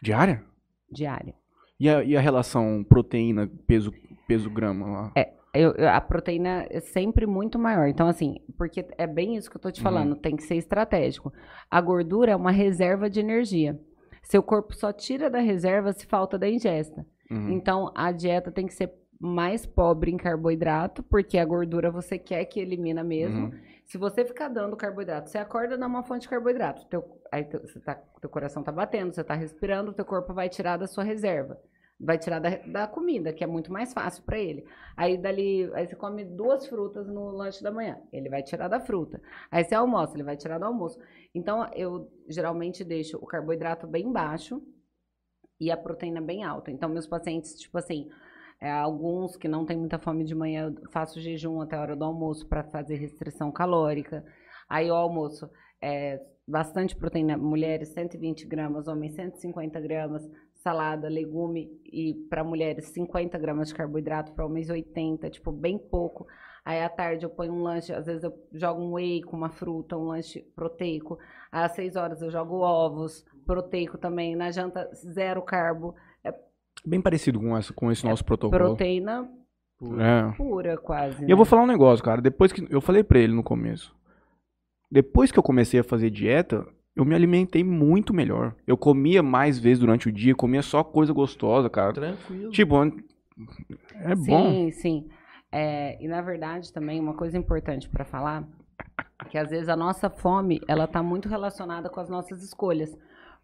[0.00, 0.42] Diária?
[0.90, 1.34] diária.
[1.78, 3.92] E a, e a relação proteína, peso,
[4.26, 5.12] peso grama lá?
[5.54, 7.88] Eu- eu- a proteína é sempre muito maior.
[7.88, 9.84] Então, assim, porque é bem isso que eu tô te Uhum.
[9.84, 11.32] falando, tem que ser estratégico.
[11.70, 13.78] A gordura é uma reserva de energia.
[14.22, 17.06] Seu corpo só tira da reserva se falta da ingesta.
[17.30, 17.50] Uhum.
[17.50, 22.44] Então, a dieta tem que ser mais pobre em carboidrato, porque a gordura você quer
[22.44, 23.46] que elimina mesmo.
[23.46, 23.60] Uhum.
[23.86, 27.78] Se você ficar dando carboidrato, você acorda numa fonte de carboidrato, teu, aí teu, você
[27.80, 31.60] tá, teu coração tá batendo, você tá respirando, teu corpo vai tirar da sua reserva.
[31.98, 34.66] Vai tirar da, da comida, que é muito mais fácil para ele.
[34.94, 38.78] Aí dali, aí você come duas frutas no lanche da manhã, ele vai tirar da
[38.78, 39.18] fruta.
[39.50, 40.98] Aí você almoça, ele vai tirar do almoço.
[41.34, 44.62] Então eu geralmente deixo o carboidrato bem baixo
[45.58, 46.70] e a proteína bem alta.
[46.70, 48.10] Então meus pacientes, tipo assim,
[48.60, 51.96] é, alguns que não têm muita fome de manhã, eu faço jejum até a hora
[51.96, 54.24] do almoço para fazer restrição calórica.
[54.68, 55.48] Aí o almoço
[55.80, 63.38] é bastante proteína, mulheres 120 gramas, homens 150 gramas, salada, legume e para mulheres 50
[63.38, 66.26] gramas de carboidrato, para homens 80, tipo bem pouco.
[66.64, 69.50] Aí à tarde eu ponho um lanche, às vezes eu jogo um whey com uma
[69.50, 71.18] fruta, um lanche proteico.
[71.52, 74.34] Às 6 horas eu jogo ovos, proteico também.
[74.34, 75.94] Na janta, zero carbo.
[76.86, 78.58] Bem parecido com, essa, com esse nosso protocolo.
[78.64, 79.28] Proteína
[79.98, 80.32] É.
[80.36, 81.22] pura, quase.
[81.22, 81.32] E né?
[81.32, 82.22] eu vou falar um negócio, cara.
[82.22, 82.66] Depois que.
[82.70, 83.94] Eu falei pra ele no começo.
[84.90, 86.64] Depois que eu comecei a fazer dieta,
[86.94, 88.54] eu me alimentei muito melhor.
[88.66, 91.92] Eu comia mais vezes durante o dia, comia só coisa gostosa, cara.
[91.92, 92.50] Tranquilo.
[92.50, 92.76] Tipo,
[93.94, 94.50] é bom.
[94.50, 95.08] Sim, sim.
[95.50, 98.46] É, e na verdade também uma coisa importante para falar
[99.28, 102.96] que às vezes a nossa fome ela tá muito relacionada com as nossas escolhas.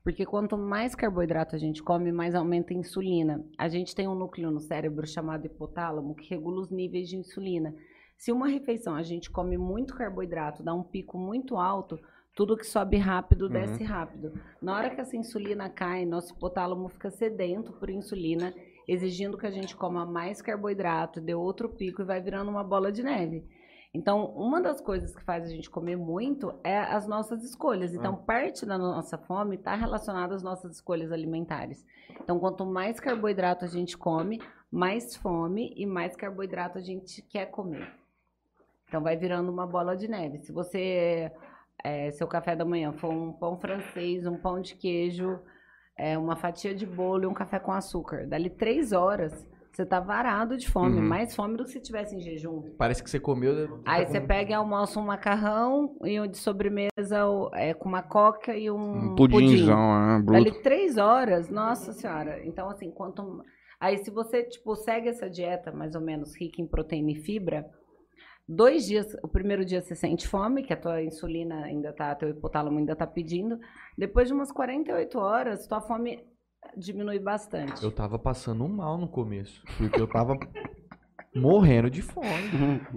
[0.03, 3.45] Porque quanto mais carboidrato a gente come, mais aumenta a insulina.
[3.57, 7.75] A gente tem um núcleo no cérebro chamado hipotálamo que regula os níveis de insulina.
[8.17, 11.99] Se uma refeição a gente come muito carboidrato, dá um pico muito alto,
[12.35, 14.33] tudo que sobe rápido desce rápido.
[14.61, 18.55] Na hora que essa insulina cai, nosso hipotálamo fica sedento por insulina,
[18.89, 22.91] exigindo que a gente coma mais carboidrato, dê outro pico e vai virando uma bola
[22.91, 23.45] de neve.
[23.95, 27.95] Então, uma das coisas que faz a gente comer muito é as nossas escolhas.
[27.95, 31.85] Então, parte da nossa fome está relacionada às nossas escolhas alimentares.
[32.23, 34.41] Então, quanto mais carboidrato a gente come,
[34.71, 37.93] mais fome e mais carboidrato a gente quer comer.
[38.89, 40.39] Então, vai virando uma bola de neve.
[40.39, 41.31] Se você,
[41.85, 45.39] é, seu café da manhã for um pão francês, um pão de queijo,
[45.99, 49.99] é, uma fatia de bolo e um café com açúcar, dali três horas, você tá
[49.99, 50.99] varado de fome.
[50.99, 51.09] Uhum.
[51.09, 52.75] Mais fome do que se estivesse em jejum.
[52.77, 53.81] Parece que você comeu.
[53.87, 56.91] Aí tá você pega e almoça um macarrão e de sobremesa
[57.55, 60.23] é, com uma coca e um, Um pudinzão, né?
[60.23, 60.45] Bruto.
[60.45, 62.45] Dali três horas, nossa senhora.
[62.45, 63.43] Então, assim, quanto.
[63.81, 67.67] Aí, se você, tipo, segue essa dieta mais ou menos rica em proteína e fibra,
[68.47, 72.29] dois dias, o primeiro dia você sente fome, que a tua insulina ainda tá, teu
[72.29, 73.59] hipotálamo ainda tá pedindo.
[73.97, 76.23] Depois de umas 48 horas, tua fome
[76.77, 77.83] diminui bastante.
[77.83, 79.63] Eu tava passando um mal no começo.
[79.79, 80.37] Porque eu tava
[81.35, 82.29] morrendo de fome.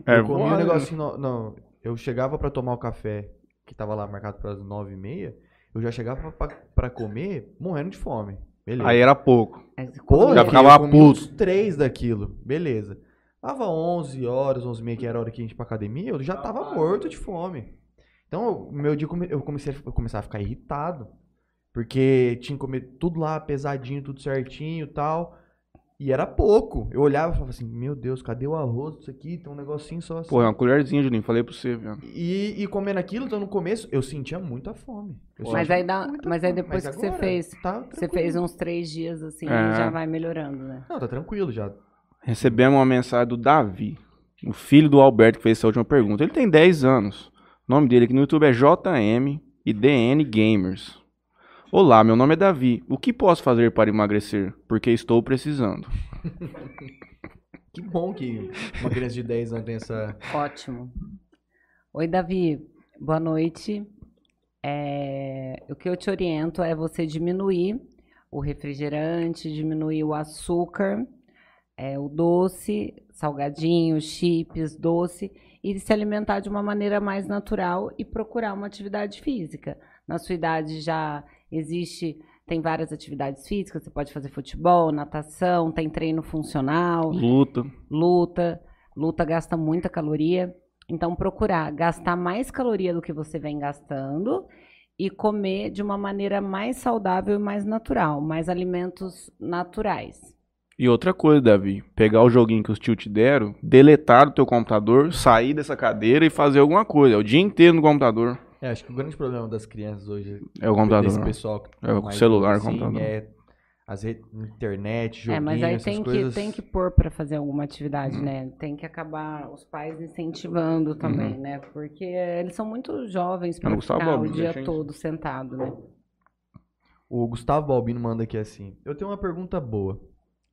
[0.05, 0.97] É, eu comia um negocinho.
[0.97, 3.29] No, não, eu chegava pra tomar o café,
[3.65, 5.35] que tava lá marcado pras nove e meia.
[5.73, 8.37] Eu já chegava pra, pra comer morrendo de fome.
[8.65, 8.89] Beleza.
[8.89, 9.63] Aí era pouco.
[9.77, 11.33] Você Pô, Já ficava puto.
[11.35, 12.37] três daquilo.
[12.45, 12.97] Beleza.
[13.43, 15.65] Dava 11 horas, 11 e meia, que era a hora que a gente ia pra
[15.65, 17.75] academia, eu já tava morto de fome.
[18.27, 21.07] Então, eu- meu dia eu comecei, a- eu começava a ficar irritado.
[21.75, 25.37] Porque tinha que comer tudo lá, pesadinho, tudo certinho e tal.
[25.99, 26.87] E era pouco.
[26.89, 29.37] Eu olhava e falava assim, meu Deus, cadê o arroz disso aqui?
[29.37, 30.29] Tem um negocinho só assim.
[30.29, 31.21] Pô, é uma colherzinha, Juninho.
[31.21, 31.97] Falei pra você, velho.
[32.13, 35.17] E, e comendo aquilo, então no começo, eu sentia muita fome.
[35.37, 36.61] Eu Mas aí, dá, mas aí fome.
[36.63, 39.75] depois Mas que você agora fez, tá você fez uns três dias assim, É.
[39.75, 40.85] já vai melhorando, né?
[40.89, 41.73] Não, tá tranquilo já.
[42.23, 43.97] Recebemos uma mensagem do Davi,
[44.47, 46.23] o filho do Alberto, que fez essa última pergunta.
[46.23, 47.27] Ele tem 10 anos.
[47.67, 51.03] O nome dele aqui no YouTube é JM e DN Gamers.
[51.71, 52.83] Olá, meu nome é Davi.
[52.87, 54.53] O que posso fazer para emagrecer?
[54.67, 55.87] Porque estou precisando.
[57.73, 58.49] Que bom que
[58.79, 60.17] uma criança de 10 anos tem essa.
[60.33, 60.89] Ótimo.
[61.93, 62.65] Oi, Davi.
[62.97, 63.85] Boa noite.
[64.63, 67.77] É, O que eu te oriento é você diminuir
[68.31, 71.05] o refrigerante, diminuir o açúcar,
[71.75, 75.29] é, o doce, salgadinho, chips, doce,
[75.61, 79.77] e se alimentar de uma maneira mais natural e procurar uma atividade física.
[80.07, 85.89] Na sua idade já existe, tem várias atividades físicas, você pode fazer futebol, natação, tem
[85.89, 87.65] treino funcional Luta.
[87.89, 88.61] luta,
[88.95, 90.53] luta gasta muita caloria.
[90.87, 94.45] Então, procurar gastar mais caloria do que você vem gastando
[94.97, 100.35] e comer de uma maneira mais saudável e mais natural, mais alimentos naturais.
[100.77, 104.45] E outra coisa, Davi, pegar o joguinho que os tio te deram, deletar do teu
[104.45, 107.15] computador, sair dessa cadeira e fazer alguma coisa.
[107.15, 108.37] É o dia inteiro no computador.
[108.65, 111.03] É, acho que o grande problema das crianças hoje, É o computador.
[111.11, 112.99] desse pessoal que É o celular, assim, computador.
[113.01, 113.27] é
[113.87, 116.33] as redes, internet, É, joguinho, mas aí essas tem que, coisas.
[116.33, 118.49] tem que pôr para fazer alguma atividade, né?
[118.57, 121.59] Tem que acabar os pais incentivando também, né?
[121.59, 123.75] Porque eles são muito jovens para Uhum.
[123.75, 125.71] Gustavo ficar o Balbino, dia todo sentado, né?
[127.07, 130.01] O Gustavo Balbino manda aqui assim: Eu tenho uma pergunta boa.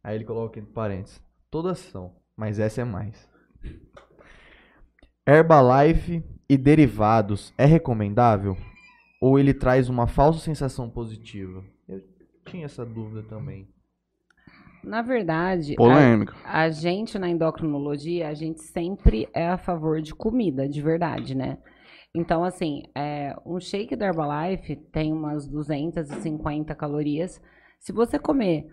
[0.04, 1.18] Aí ele coloca entre parênteses:
[1.50, 3.26] Todas são, mas essa é mais.
[5.26, 6.22] Herbalife
[6.52, 8.54] e derivados é recomendável?
[9.18, 11.64] Ou ele traz uma falsa sensação positiva?
[11.88, 12.02] Eu
[12.44, 13.66] tinha essa dúvida também.
[14.84, 16.34] Na verdade, a- Polêmica.
[16.44, 21.56] A gente na endocrinologia, a gente sempre é a favor de comida, de verdade, né?
[22.14, 27.40] Então, assim, é, um shake da Herbalife tem umas 250 calorias.
[27.80, 28.66] Se você comer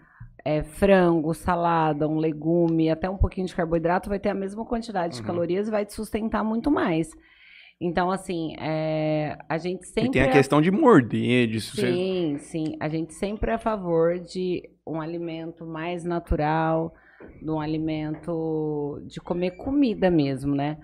[0.44, 5.16] é, frango, salada, um legume, até um pouquinho de carboidrato, vai ter a mesma quantidade
[5.16, 5.28] de Uhum.
[5.28, 7.10] calorias e vai te sustentar muito mais.
[7.82, 11.78] Então, assim, é, a gente sempre E tem a é questão de morder, de se
[11.78, 11.94] você...
[11.94, 12.76] Sim, sim.
[12.78, 16.94] A gente sempre é a favor de um alimento mais natural,
[17.42, 20.78] de um alimento de comer comida mesmo, né?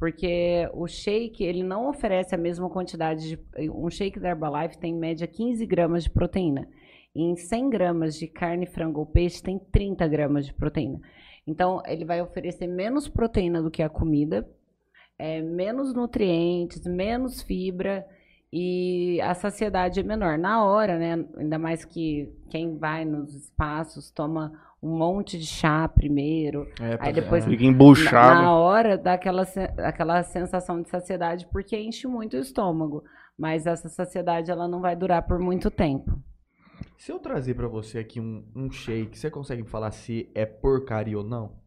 [0.00, 3.70] Porque o shake, ele não oferece a mesma quantidade de...
[3.70, 6.66] Um shake da Herbalife tem em média 15 gramas de proteína.
[7.14, 11.00] E em 100 gramas de carne, frango ou peixe tem 30 gramas de proteína.
[11.46, 14.44] Então, ele vai oferecer menos proteína do que a comida,
[15.22, 18.04] é, menos nutrientes, menos fibra
[18.52, 20.36] e a saciedade é menor.
[20.36, 21.24] Na hora, né?
[21.36, 24.52] Ainda mais que quem vai nos espaços toma
[24.82, 26.66] um monte de chá primeiro.
[26.80, 28.42] É, Aí depois- Fica Na, embuchado.
[28.42, 29.44] na hora dá aquela,
[29.78, 33.04] aquela sensação de saciedade porque enche muito o estômago.
[33.38, 36.20] Mas essa saciedade ela não vai durar por muito tempo.
[36.98, 41.16] Se eu trazer pra você aqui um, um shake, você consegue falar se é porcaria
[41.16, 41.61] ou não?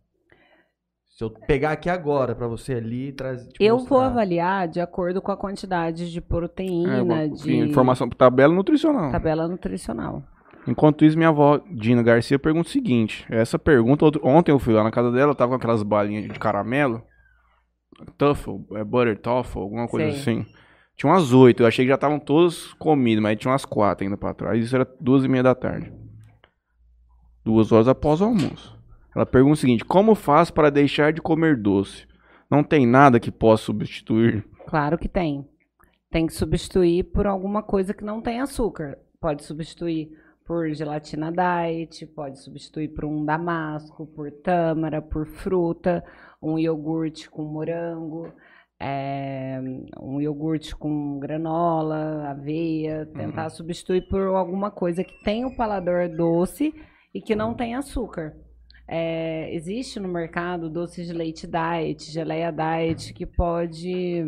[1.15, 3.49] Se eu pegar aqui agora pra você ali e trazer.
[3.57, 4.05] Eu vou mostrar.
[4.07, 9.11] avaliar de acordo com a quantidade de É, proteína, uma- de Informação por tabela nutricional.
[9.11, 10.21] tabela nutricional.
[10.67, 13.25] Enquanto isso, minha avó, Dina Garcia, pergunta o seguinte.
[13.29, 16.37] Essa pergunta, outro- ontem eu fui lá na casa dela, tava com aquelas balinhas de
[16.37, 17.01] caramelo.
[18.17, 20.19] Tuffle, é butter toffle, alguma coisa Sei.
[20.39, 20.45] assim.
[20.97, 24.17] Tinha umas oito, eu achei que já estavam todas comidas, mas tinha umas quatro ainda
[24.17, 24.61] pra trás.
[24.61, 25.93] Isso era duas e meia da tarde.
[27.45, 28.74] Duas horas após o almoço.
[29.15, 32.05] Ela pergunta o seguinte, como faz para deixar de comer doce?
[32.51, 34.45] Não tem nada que possa substituir?
[34.67, 35.47] Claro que tem.
[36.11, 38.97] Tem que substituir por alguma coisa que não tem açúcar.
[39.19, 40.09] Pode substituir
[40.45, 46.03] por gelatina diet, pode substituir por um damasco, por tâmara, por fruta,
[46.41, 48.31] um iogurte com morango,
[48.79, 49.59] é,
[49.99, 53.05] um iogurte com granola, aveia.
[53.07, 56.73] Tentar substituir por alguma coisa que tenha o paladar doce
[57.13, 58.44] e que não tem açúcar.
[58.87, 64.23] É, existe no mercado doce de leite diet, geleia diet, que pode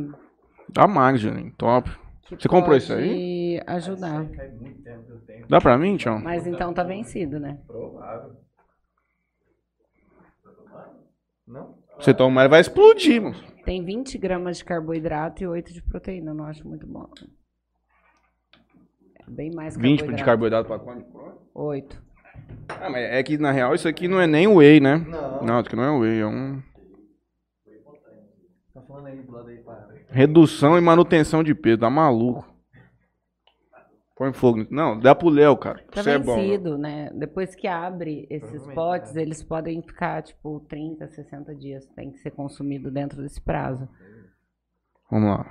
[0.69, 1.89] Dá mais, Juninho, top.
[2.27, 3.61] que Você comprou isso aí?
[3.67, 4.27] ajudar.
[5.47, 6.19] Dá pra mim, tchau?
[6.19, 7.59] Mas então tá vencido, né?
[11.47, 11.77] Não?
[11.99, 13.35] Você toma, ele vai explodir, mano.
[13.63, 16.31] Tem 20 gramas de carboidrato e 8 de proteína.
[16.31, 17.09] Eu não acho muito bom.
[19.19, 20.15] É bem mais 20 carboidrato.
[20.17, 21.05] de carboidrato pra quanto?
[21.53, 22.06] 8.
[22.69, 24.97] Ah, mas é que na real isso aqui não é nem whey, né?
[24.97, 25.43] Não.
[25.43, 26.61] Não, isso aqui não é whey, é um.
[29.07, 29.87] aí do lado aí, para.
[30.09, 32.47] Redução e manutenção de peso, tá maluco.
[34.15, 34.65] Põe fogo.
[34.71, 35.83] Não, dá pro Léo, cara.
[35.91, 36.35] Tá Isso é bom.
[36.35, 37.11] vencido, né?
[37.13, 39.21] Depois que abre esses potes, né?
[39.21, 41.85] eles podem ficar, tipo, 30, 60 dias.
[41.95, 43.87] Tem que ser consumido dentro desse prazo.
[45.11, 45.45] Vamos lá.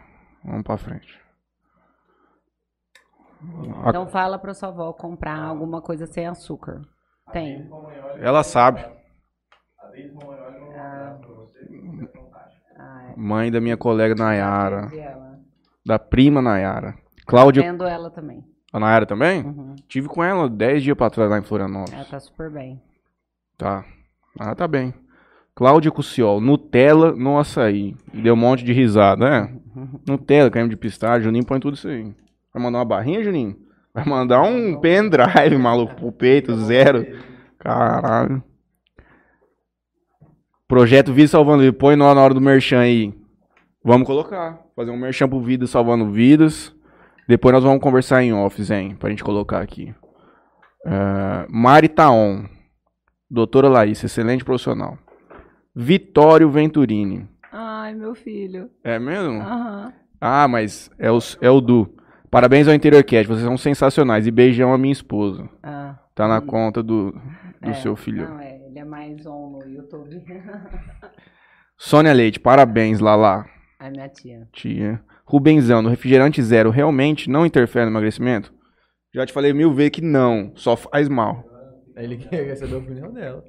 [0.45, 1.26] Vamos pra frente.
[3.89, 6.82] Então fala pra sua avó comprar alguma coisa sem açúcar.
[7.32, 7.68] Tem.
[8.20, 8.84] Ela sabe.
[12.78, 13.14] Ah, é.
[13.16, 14.91] Mãe da minha colega Nayara.
[15.84, 16.95] Da prima Nayara.
[17.26, 17.62] Cláudia.
[17.62, 18.45] Vendo ela também.
[18.72, 19.43] A Nayara também?
[19.45, 19.74] Uhum.
[19.89, 21.93] Tive com ela 10 dias pra trás lá em Florianópolis.
[21.95, 22.82] Ela tá super bem.
[23.57, 23.84] Tá.
[24.39, 24.93] Ah, tá bem.
[25.55, 27.97] Cláudia Cuciol, Nutella no açaí.
[28.12, 29.53] E deu um monte de risada, é?
[30.07, 32.14] Nutella, creme de pistache, Juninho põe tudo isso aí.
[32.57, 33.55] Vai mandar uma barrinha, Juninho?
[33.93, 37.07] Vai mandar um pendrive, maluco, pro peito, zero.
[37.59, 38.43] Caralho.
[40.67, 41.79] Projeto Vida Salvando Vidas.
[41.79, 43.13] Põe nó na hora do merchan aí.
[43.85, 44.59] Vamos colocar.
[44.75, 46.75] Fazer um merchan pro Vida Salvando Vidas.
[47.29, 48.97] Depois nós vamos conversar em off, hein?
[48.99, 49.95] Pra gente colocar aqui.
[50.87, 52.47] É, Mari Taon.
[53.31, 54.97] Doutora Larissa, excelente profissional.
[55.75, 57.29] Vitório Venturini.
[57.53, 58.71] Ai, meu filho.
[58.83, 59.43] É mesmo?
[59.43, 59.93] Aham.
[60.19, 61.95] Ah, mas é o, é o Du.
[62.37, 64.26] Parabéns ao Interior Cat, vocês são sensacionais.
[64.26, 65.49] E beijão a minha esposa.
[65.62, 66.47] Ah, Tá na Hum.
[66.47, 67.12] conta do,
[67.62, 67.72] do é.
[67.72, 68.28] seu filho.
[68.28, 70.22] Não, é, ele é mais on no YouTube.
[71.78, 73.47] Sônia Leite, parabéns, Lala.
[73.80, 74.47] Ai, minha tia.
[74.53, 75.01] Tia.
[75.24, 78.53] Rubenzão, no refrigerante zero realmente não interfere no emagrecimento?
[79.14, 81.43] Já te falei mil vezes que não, só faz mal.
[81.97, 83.43] Ele quer receber a opinião dela.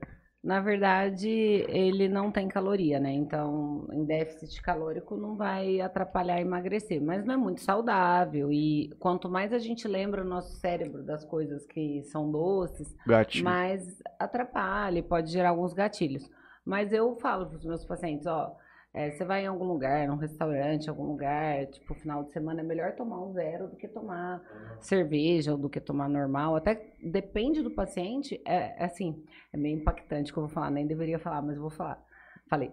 [0.48, 3.12] Na verdade, ele não tem caloria, né?
[3.12, 8.50] Então, em déficit calórico não vai atrapalhar emagrecer, mas não é muito saudável.
[8.50, 12.96] E quanto mais a gente lembra o nosso cérebro das coisas que são doces,
[13.44, 16.24] mais atrapalha e pode gerar alguns gatilhos.
[16.64, 18.56] Mas eu falo para os meus pacientes, ó,
[18.98, 22.64] é, você vai em algum lugar, num restaurante, algum lugar, tipo, final de semana, é
[22.64, 24.42] melhor tomar um zero do que tomar
[24.82, 26.56] cerveja ou do que tomar normal.
[26.56, 29.24] Até depende do paciente, é, é assim,
[29.54, 32.04] é meio impactante que eu vou falar, nem deveria falar, mas eu vou falar.
[32.50, 32.72] Falei.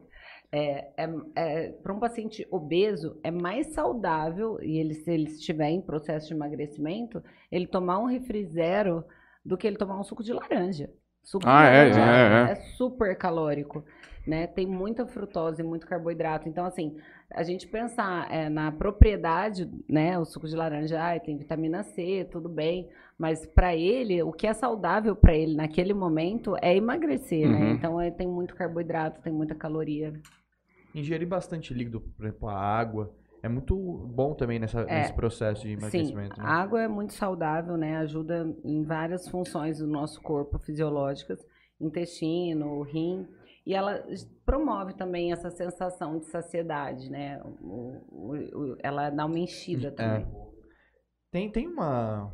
[0.56, 6.28] É, para um paciente obeso, é mais saudável, e ele, se ele estiver em processo
[6.28, 7.20] de emagrecimento,
[7.50, 9.04] ele tomar um refri zero
[9.44, 10.88] do que ele tomar um suco de laranja.
[11.24, 12.54] Suco Ah, de é, laranja é, é.
[12.76, 13.84] super calórico,
[14.26, 14.46] né?
[14.46, 16.48] Tem muita frutose, muito carboidrato.
[16.48, 16.96] Então, assim,
[17.30, 20.18] a gente pensar é, na propriedade, né?
[20.18, 22.88] O suco de laranja, ai, tem vitamina C, tudo bem.
[23.18, 27.58] Mas para ele, o que é saudável para ele naquele momento é emagrecer, né?
[27.58, 27.70] Uhum.
[27.72, 30.12] Então, ele tem muito carboidrato, tem muita caloria.
[30.94, 33.12] Ingerir bastante líquido, por exemplo, a água,
[33.42, 35.00] é muito bom também nessa, É.
[35.00, 36.40] nesse processo de Sim, emagrecimento.
[36.40, 36.46] né?
[36.46, 37.96] a água é muito saudável, né?
[37.98, 41.44] Ajuda em várias funções do nosso corpo fisiológicas,
[41.80, 43.26] intestino, rim,
[43.66, 44.04] e ela
[44.44, 47.40] promove também essa sensação de saciedade, né?
[47.62, 48.32] O- o-
[48.72, 50.26] o- ela dá uma enchida também,
[51.30, 52.30] Tem, tem uma,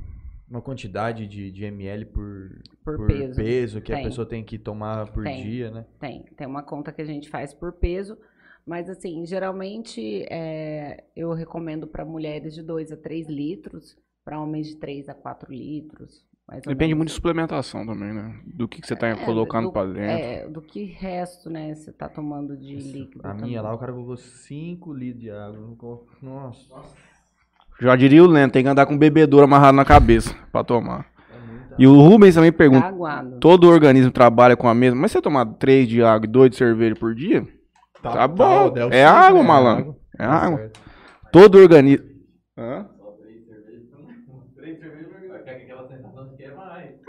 [0.49, 3.81] uma quantidade de, de ml por, por, por peso.
[3.81, 4.05] que a Tem.
[4.05, 5.43] pessoa tem que tomar por Tem.
[5.43, 5.87] dia, né?
[5.99, 8.19] Tem, tem uma conta que a gente faz por peso,
[8.67, 14.67] mas assim, geralmente é, eu recomendo para mulheres de 2 a 3 litros, para homens
[14.69, 16.29] de 3 a 4 litros.
[16.57, 16.97] Depende menos.
[16.97, 18.35] muito de suplementação também, né?
[18.45, 20.01] Do que, que você tá É, colocando do, pra dentro.
[20.01, 23.21] É, do que resto, né, você tá tomando de líquido.
[23.25, 23.47] A também.
[23.51, 26.01] minha lá, o cara colocou 5 litros de água.
[26.21, 26.61] Nossa.
[27.81, 31.07] Já diria o Lento, tem que andar com bebedouro amarrado na cabeça pra tomar.
[31.33, 33.39] É E o Rubens também Tá pergunta, aguado.
[33.41, 35.01] todo organismo trabalha com a mesma...
[35.01, 37.47] Mas você tomar 3 de água e 2 de cerveja por dia?
[38.03, 38.67] Tá bom.
[38.67, 39.97] o Del É cinco, água, malandro.
[40.19, 40.59] É Tá água.
[40.59, 40.81] certo.
[41.33, 42.05] Todo organismo...
[42.59, 42.87] Hã?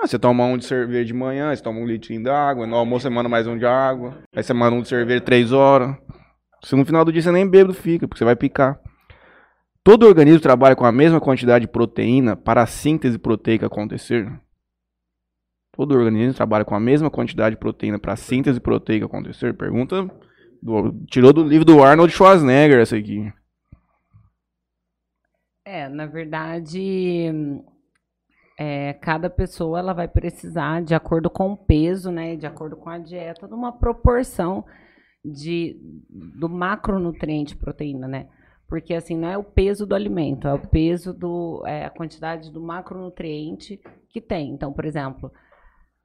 [0.02, 3.04] Ah, você toma um de cerveja de manhã, você toma um litrinho d'água, no almoço
[3.04, 5.95] você manda mais um de água, aí você manda um de cerveja três horas.
[6.64, 8.80] Se no final do dia você nem bêbado fica, porque você vai picar.
[9.84, 14.28] Todo organismo trabalha com a mesma quantidade de proteína para a síntese proteica acontecer?
[15.76, 19.54] Todo organismo trabalha com a mesma quantidade de proteína para a síntese proteica acontecer?
[19.56, 20.10] Pergunta.
[20.62, 23.32] do- tirou do livro do Arnold Schwarzenegger essa aqui.
[25.66, 27.32] É, na verdade,
[28.64, 32.91] é, cada pessoa ela vai precisar, de acordo com o peso, né, de acordo com
[32.91, 34.64] a dieta, de uma proporção
[35.26, 35.76] de,
[36.39, 38.28] do macronutriente proteína, né?
[38.68, 42.51] Porque assim, não é o peso do alimento, é o peso do, é a quantidade
[42.51, 44.51] do macronutriente que tem.
[44.51, 45.32] Então, por exemplo,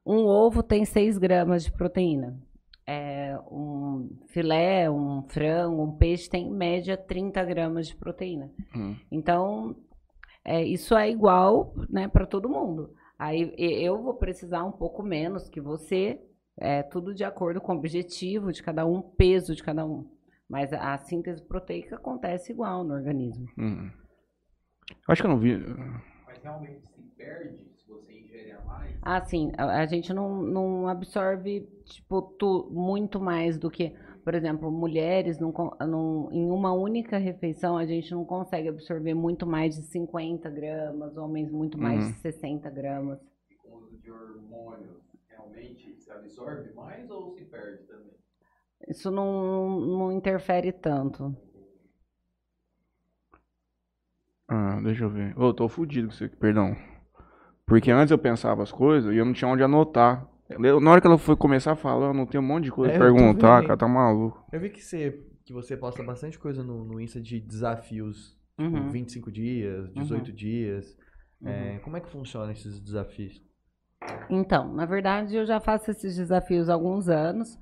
[0.05, 2.41] um ovo tem 6 gramas de proteína.
[2.89, 8.51] É, um filé, um frango, um peixe tem em média 30 gramas de proteína.
[8.75, 8.97] Hum.
[9.13, 9.77] Então,
[10.47, 12.91] é, isso é igual né, para todo mundo.
[13.19, 16.21] Aí e- eu vou precisar um pouco menos que você,
[16.57, 20.07] é, tudo de acordo com o objetivo de cada um, peso de cada um.
[20.49, 23.49] Mas a, a síntese proteica acontece igual no organismo.
[23.59, 23.91] Hum.
[25.09, 25.57] Acho que eu não vi.
[26.27, 28.95] Mas realmente se perde se você ingere a mais?
[29.03, 29.53] Ah, sim.
[29.57, 33.95] A, a gente não, não absorve, tipo, tu, muito mais do que,
[34.27, 35.53] por exemplo, mulheres, não,
[36.33, 41.49] em uma única refeição, a gente não consegue absorver muito mais de 50 gramas, homens
[41.49, 42.11] muito mais Uhum.
[42.11, 43.21] de 60 gramas.
[43.49, 45.01] E com o uso de hormônios,
[45.31, 48.15] realmente se absorve mais ou se perde também?
[48.89, 51.33] Isso não, não interfere tanto.
[54.49, 55.39] Ah, deixa eu ver.
[55.39, 56.77] Ô, eu tô fudido com isso aqui, perdão.
[57.67, 60.27] Porque antes eu pensava as coisas e eu não tinha onde anotar.
[60.49, 62.73] Eu- Na hora que ela foi começar a falar, eu não tenho um monte de
[62.73, 64.45] coisa É, pra perguntar, cara, tá maluco.
[64.53, 68.37] Eu vi que você, que você posta bastante coisa no, no Insta de desafios.
[68.59, 68.89] Tipo, Uhum.
[68.89, 70.97] 25 dias, 18 dias.
[71.43, 71.49] Uhum.
[71.51, 73.43] É, como é que funcionam esses desafios?
[74.31, 77.59] Então, na verdade, eu já faço esses desafios há alguns anos.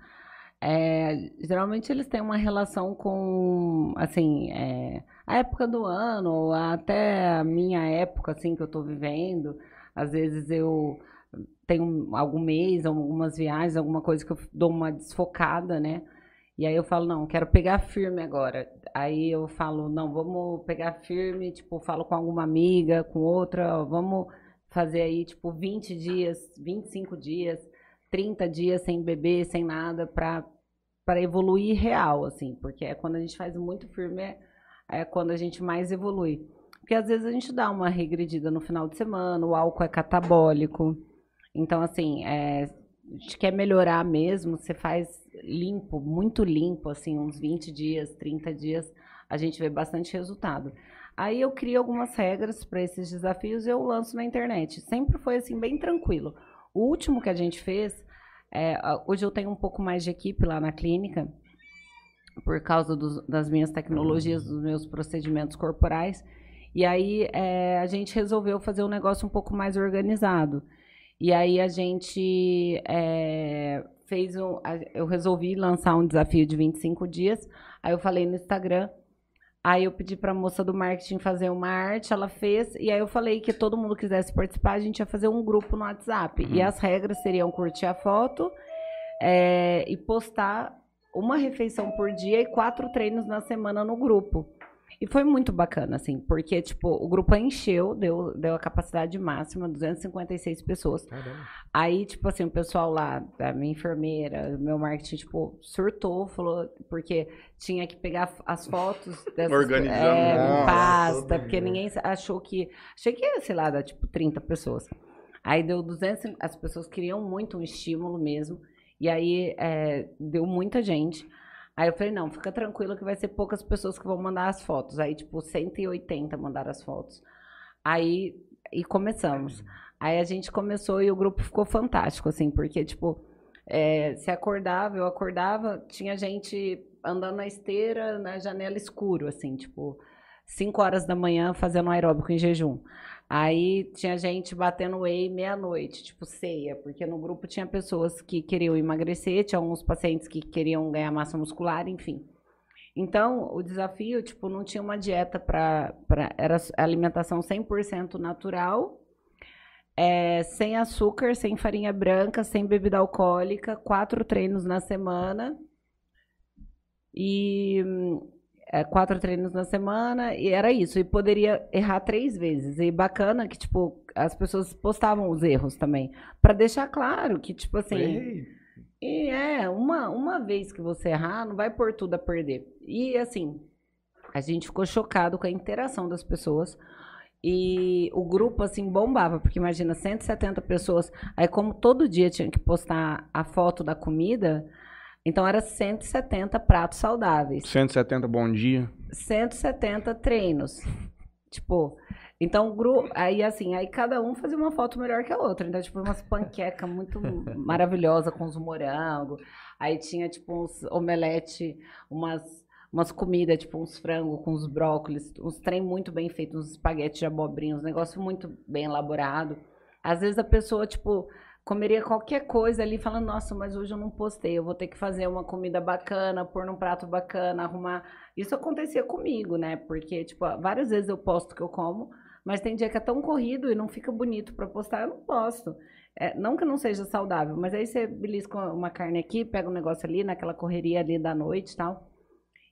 [0.60, 7.28] É, geralmente eles têm uma relação com, assim, é, a época do ano, ou até
[7.38, 9.58] a minha época, assim, que eu tô vivendo.
[9.94, 10.98] Às vezes eu
[11.66, 16.02] tenho algum mês, algumas viagens, alguma coisa que eu dou uma desfocada, né?
[16.56, 18.68] E aí eu falo, não, quero pegar firme agora.
[18.94, 24.28] Aí eu falo, não, vamos pegar firme, tipo, falo com alguma amiga, com outra, vamos
[24.70, 27.60] fazer aí, tipo, 20 dias, 25 dias,
[28.10, 30.44] 30 dias sem beber, sem nada, pra,
[31.04, 32.54] pra evoluir real, assim.
[32.60, 34.38] Porque é quando a gente faz muito firme, é,
[34.88, 36.48] é quando a gente mais evolui.
[36.78, 39.88] Porque às vezes a gente dá uma regredida no final de semana, o álcool é
[39.88, 40.96] catabólico.
[41.54, 45.08] Então, assim, é, a gente quer melhorar mesmo, você faz
[45.42, 48.92] limpo, muito limpo, assim, uns 20 dias, 30 dias,
[49.28, 50.72] a gente vê bastante resultado.
[51.16, 54.80] Aí eu crio algumas regras para esses desafios e eu lanço na internet.
[54.80, 56.34] Sempre foi assim, bem tranquilo.
[56.72, 58.04] O último que a gente fez,
[58.52, 58.76] é,
[59.06, 61.28] hoje eu tenho um pouco mais de equipe lá na clínica,
[62.44, 66.24] por causa dos- das minhas tecnologias, dos meus procedimentos corporais.
[66.74, 70.62] E aí é, a gente resolveu fazer um negócio um pouco mais organizado.
[71.24, 74.60] E aí a gente é, fez um.
[74.92, 77.48] Eu resolvi lançar um desafio de 25 dias.
[77.82, 78.90] Aí eu falei no Instagram.
[79.64, 82.98] Aí eu pedi para a moça do marketing fazer uma arte, ela fez, e aí
[82.98, 86.46] eu falei que todo mundo quisesse participar, a gente ia fazer um grupo no WhatsApp.
[86.52, 88.52] E as regras seriam curtir a foto
[89.22, 90.78] é, e postar
[91.14, 94.46] uma refeição por dia e quatro treinos na semana no grupo.
[95.00, 99.68] E foi muito bacana, assim, porque, tipo, o grupo encheu, deu, deu a capacidade máxima,
[99.68, 101.04] 256 pessoas.
[101.06, 101.46] Caramba.
[101.72, 107.28] Aí, tipo assim, o pessoal lá, a minha enfermeira, meu marketing, tipo, surtou, falou, porque
[107.58, 109.98] tinha que pegar as fotos dessas Organizando.
[109.98, 112.70] é, Nossa, pasta, porque ninguém achou que.
[112.96, 114.88] Achei que ia, sei lá, dar tipo 30 pessoas.
[115.42, 118.60] Aí deu 200, as pessoas queriam muito um estímulo mesmo.
[119.00, 121.28] E aí é, deu muita gente.
[121.76, 124.62] Aí eu falei, não, fica tranquilo que vai ser poucas pessoas que vão mandar as
[124.62, 124.98] fotos.
[124.98, 127.22] Aí, tipo, 180 mandaram as fotos.
[127.84, 128.36] Aí,
[128.72, 129.62] e começamos.
[129.98, 133.24] Aí a gente começou e o grupo ficou fantástico, assim, porque, tipo,
[133.66, 139.98] é, se acordava, eu acordava, tinha gente andando na esteira, na janela escuro, assim, tipo,
[140.46, 142.78] 5 horas da manhã fazendo aeróbico em jejum.
[143.28, 148.76] Aí tinha gente batendo whey meia-noite, tipo ceia, porque no grupo tinha pessoas que queriam
[148.76, 152.24] emagrecer, tinha alguns pacientes que queriam ganhar massa muscular, enfim.
[152.96, 155.94] Então, o desafio, tipo, não tinha uma dieta para
[156.38, 159.00] era alimentação 100% natural,
[159.96, 165.58] é, sem açúcar, sem farinha branca, sem bebida alcoólica, quatro treinos na semana.
[167.12, 168.33] E hum,
[168.66, 170.98] é, quatro treinos na semana, e era isso.
[170.98, 172.78] E poderia errar três vezes.
[172.78, 176.12] E bacana que, tipo, as pessoas postavam os erros também.
[176.40, 177.96] Pra deixar claro que, tipo assim.
[177.96, 178.46] Ei,
[179.00, 182.66] E é, uma, uma vez que você errar, não vai pôr tudo a perder.
[182.86, 183.60] E assim,
[184.32, 186.76] a gente ficou chocado com a interação das pessoas.
[187.46, 191.12] E o grupo, assim, bombava, porque imagina, 170 pessoas.
[191.36, 194.66] Aí, como todo dia tinha que postar a foto da comida,
[195.24, 197.66] então era 170 pratos saudáveis.
[197.66, 198.90] 170 bom dia.
[199.10, 200.80] 170 treinos.
[201.50, 201.96] Tipo,
[202.40, 202.76] então,
[203.14, 205.66] aí assim, aí cada um fazia uma foto melhor que a outra.
[205.66, 207.20] Então, tipo, umas panquecas muito
[207.56, 209.40] maravilhosas com os morangos.
[209.78, 211.78] Aí tinha, tipo, uns omelete,
[212.10, 212.42] umas,
[212.92, 217.20] umas comidas, tipo, uns frangos com os brócolis, uns trem muito bem feitos, uns espaguetes
[217.20, 219.56] de abobrinha, uns negócios muito bem elaborado.
[220.02, 221.28] Às vezes a pessoa, tipo,
[221.64, 224.98] comeria qualquer coisa ali, falando, nossa, mas hoje eu não postei, eu vou ter que
[224.98, 228.04] fazer uma comida bacana, pôr num prato bacana, arrumar.
[228.36, 229.76] Isso acontecia comigo, né?
[229.76, 232.10] Porque, tipo, várias vezes eu posto que eu como,
[232.44, 235.20] mas tem dia que é tão corrido e não fica bonito pra postar, eu não
[235.20, 235.74] posto.
[236.16, 239.72] É, não que não seja saudável, mas aí você belisca uma carne aqui, pega um
[239.72, 242.10] negócio ali, naquela correria ali da noite e tal.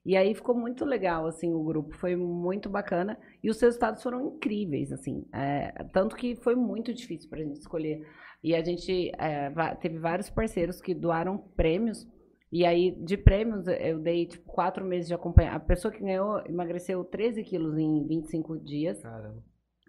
[0.04, 1.96] E aí ficou muito legal, assim, o grupo.
[1.96, 3.16] Foi muito bacana.
[3.42, 5.24] E os resultados foram incríveis, assim.
[5.32, 8.04] É, tanto que foi muito difícil pra gente escolher.
[8.42, 12.06] E a gente é, teve vários parceiros que doaram prêmios.
[12.50, 15.62] E aí, de prêmios, eu dei, tipo, quatro meses de acompanhamento.
[15.62, 19.00] A pessoa que ganhou emagreceu 13 quilos em 25 dias.
[19.02, 19.42] Caramba.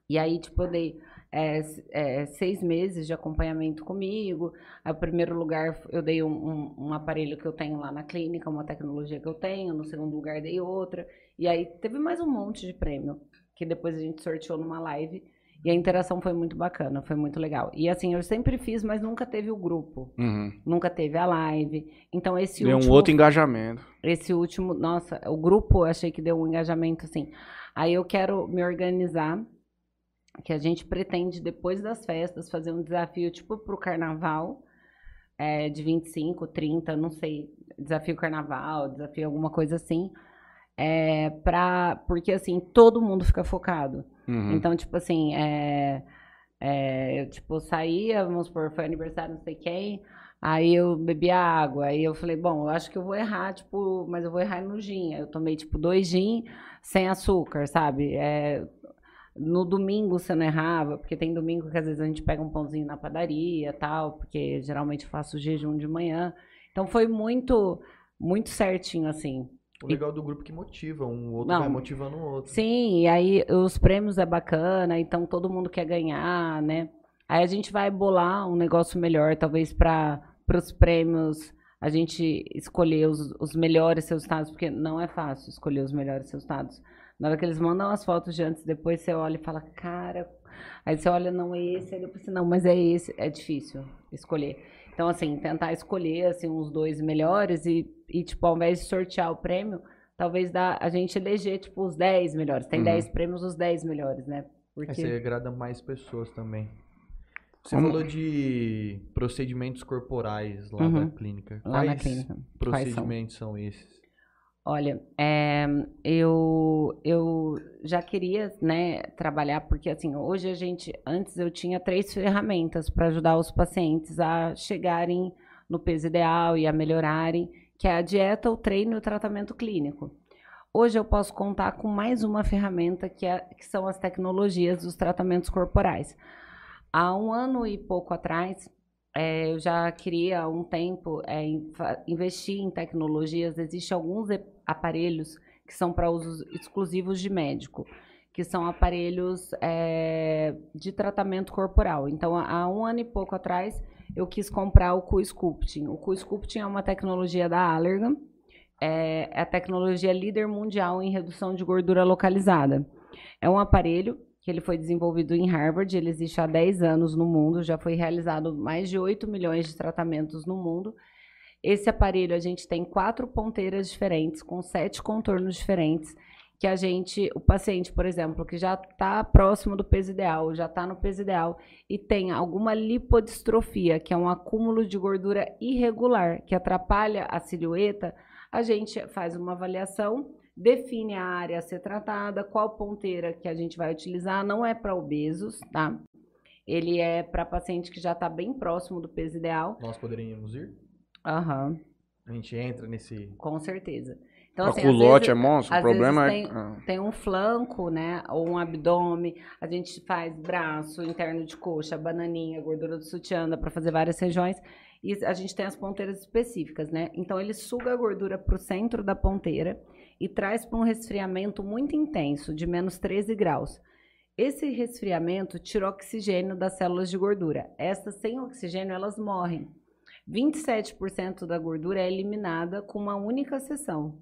[0.09, 0.99] E aí, tipo, eu dei
[1.31, 1.59] é,
[1.91, 4.53] é, seis meses de acompanhamento comigo.
[4.83, 8.03] Aí, o primeiro lugar, eu dei um, um- um aparelho que eu tenho lá na
[8.03, 9.73] clínica, uma tecnologia que eu tenho.
[9.73, 11.07] No segundo lugar, dei outra.
[11.39, 13.19] E aí, teve mais um monte de prêmio,
[13.55, 15.23] que depois a gente sorteou numa live.
[15.63, 17.71] E a interação foi muito bacana, foi muito legal.
[17.73, 20.13] E assim, eu sempre fiz, mas nunca teve o grupo.
[20.17, 20.51] Uhum.
[20.65, 21.85] Nunca teve a live.
[22.13, 23.85] Então, esse Deu um último outro engajamento.
[24.03, 27.31] esse último, nossa, o grupo eu achei que deu um engajamento assim.
[27.73, 29.41] Aí eu quero me organizar,
[30.43, 34.61] que a gente pretende, depois das festas, fazer um desafio tipo pro carnaval,
[35.37, 37.49] é, de 25, 30, não sei,
[37.79, 40.11] desafio carnaval, desafio alguma coisa assim.
[40.75, 44.03] É, pra, porque assim, todo mundo fica focado.
[44.27, 44.53] Uhum.
[44.53, 46.03] Então, tipo assim, é,
[46.59, 50.01] é, eu, tipo, saía, vamos supor, foi aniversário não sei quem,
[50.41, 54.05] aí eu bebi água, aí eu falei, bom, eu acho que eu vou errar, tipo,
[54.07, 55.13] mas eu vou errar no gin.
[55.13, 56.43] Eu tomei, tipo, dois gin
[56.81, 58.15] sem açúcar, sabe?
[58.15, 58.65] É,
[59.35, 62.49] no domingo você não errava, porque tem domingo que às vezes a gente pega um
[62.49, 66.33] pãozinho na padaria tal, porque geralmente eu faço jejum de manhã.
[66.71, 67.81] Então foi muito,
[68.19, 69.49] muito certinho, assim.
[69.83, 71.59] O legal do grupo é que motiva, um outro Não.
[71.59, 72.51] vai motivando o outro.
[72.51, 76.89] Sim, e aí os prêmios é bacana, então todo mundo quer ganhar, né?
[77.27, 80.21] Aí a gente vai bolar um negócio melhor, talvez para
[80.53, 85.91] os prêmios a gente escolher os, os melhores resultados, porque não é fácil escolher os
[85.91, 86.81] melhores resultados.
[87.19, 90.29] Na hora que eles mandam as fotos de antes, depois você olha e fala, cara.
[90.85, 93.13] Aí você olha, não é esse, aí depois você, não, mas é esse.
[93.17, 94.63] É difícil escolher.
[94.93, 99.31] Então, assim, tentar escolher assim, uns dois melhores e, e, tipo, ao invés de sortear
[99.31, 99.81] o prêmio,
[100.15, 102.67] talvez dá, a gente eleger, tipo, os 10 melhores.
[102.67, 102.85] Tem Uhum.
[102.85, 104.39] 10 prêmios, os 10 melhores, né?
[104.39, 104.93] É, Porque...
[104.93, 106.69] você agrada mais pessoas também.
[107.63, 110.91] Você Como- falou de procedimentos corporais lá Uhum.
[111.05, 111.61] na clínica.
[111.65, 112.27] Lá na Quais clínica.
[112.27, 112.57] Quais são?
[112.59, 114.02] procedimentos são esses?
[114.65, 115.67] Olha, é,
[116.05, 122.13] eu, eu já queria, né, trabalhar, porque assim, hoje a gente, antes eu tinha três
[122.13, 125.33] ferramentas para ajudar os pacientes a chegarem
[125.69, 129.53] no peso ideal e a melhorarem, que é a dieta, o treino e o tratamento
[129.53, 130.15] clínico.
[130.73, 134.95] Hoje eu posso contar com mais uma ferramenta que, é, que são as tecnologias dos
[134.95, 136.15] tratamentos corporais.
[136.91, 138.69] Há um ano e pouco atrás,
[139.15, 141.45] é, eu já queria há um tempo é,
[142.07, 143.57] investir em tecnologias.
[143.57, 144.29] Existem alguns
[144.65, 147.85] aparelhos que são para usos exclusivos de médico,
[148.33, 152.09] que são aparelhos é, de tratamento corporal.
[152.09, 153.81] Então, há um ano e pouco atrás,
[154.15, 155.87] eu quis comprar o Q-Sculpting.
[155.87, 158.15] O Q-Sculpting é uma tecnologia da Allergan,
[158.81, 162.85] é é a tecnologia líder mundial em redução de gordura localizada.
[163.39, 167.25] É um aparelho que ele foi desenvolvido em Harvard, ele existe há 10 anos no
[167.25, 170.93] mundo, já foi realizado mais de 8 milhões de tratamentos no mundo.
[171.63, 176.13] Esse aparelho a gente tem quatro ponteiras diferentes, com sete contornos diferentes,
[176.59, 180.65] que a gente, o paciente, por exemplo, que já está próximo do peso ideal, já
[180.65, 181.57] está no peso ideal
[181.89, 188.13] e tem alguma lipodistrofia, que é um acúmulo de gordura irregular, que atrapalha a silhueta,
[188.51, 193.55] a gente faz uma avaliação, define a área a ser tratada, qual ponteira que a
[193.55, 195.97] gente vai utilizar, não é para obesos, tá?
[196.65, 199.77] Ele é para paciente que já está bem próximo do peso ideal.
[199.81, 200.71] Nós poderíamos ir?
[201.25, 201.77] Aham,
[202.25, 203.27] A gente entra nesse.
[203.37, 204.17] com certeza.
[204.53, 206.53] Então, o assim, às culote é vezes- monstro, o problema vezes é.
[206.53, 206.77] Ah.
[206.85, 208.23] tem um flanco, né?
[208.29, 209.33] Ou um abdômen.
[209.59, 214.19] A gente faz braço, interno de coxa, bananinha, gordura do sutiã, dá para fazer várias
[214.19, 214.55] regiões.
[215.03, 217.09] E a gente tem as ponteiras específicas, né?
[217.15, 219.81] Então ele suga a gordura para o centro da ponteira
[220.19, 223.81] e traz para um resfriamento muito intenso, de menos 13 graus.
[224.37, 227.69] Esse resfriamento tira oxigênio das células de gordura.
[227.77, 229.67] Essas sem oxigênio, elas morrem.
[230.29, 234.17] 27% da gordura é eliminada com uma única sessão,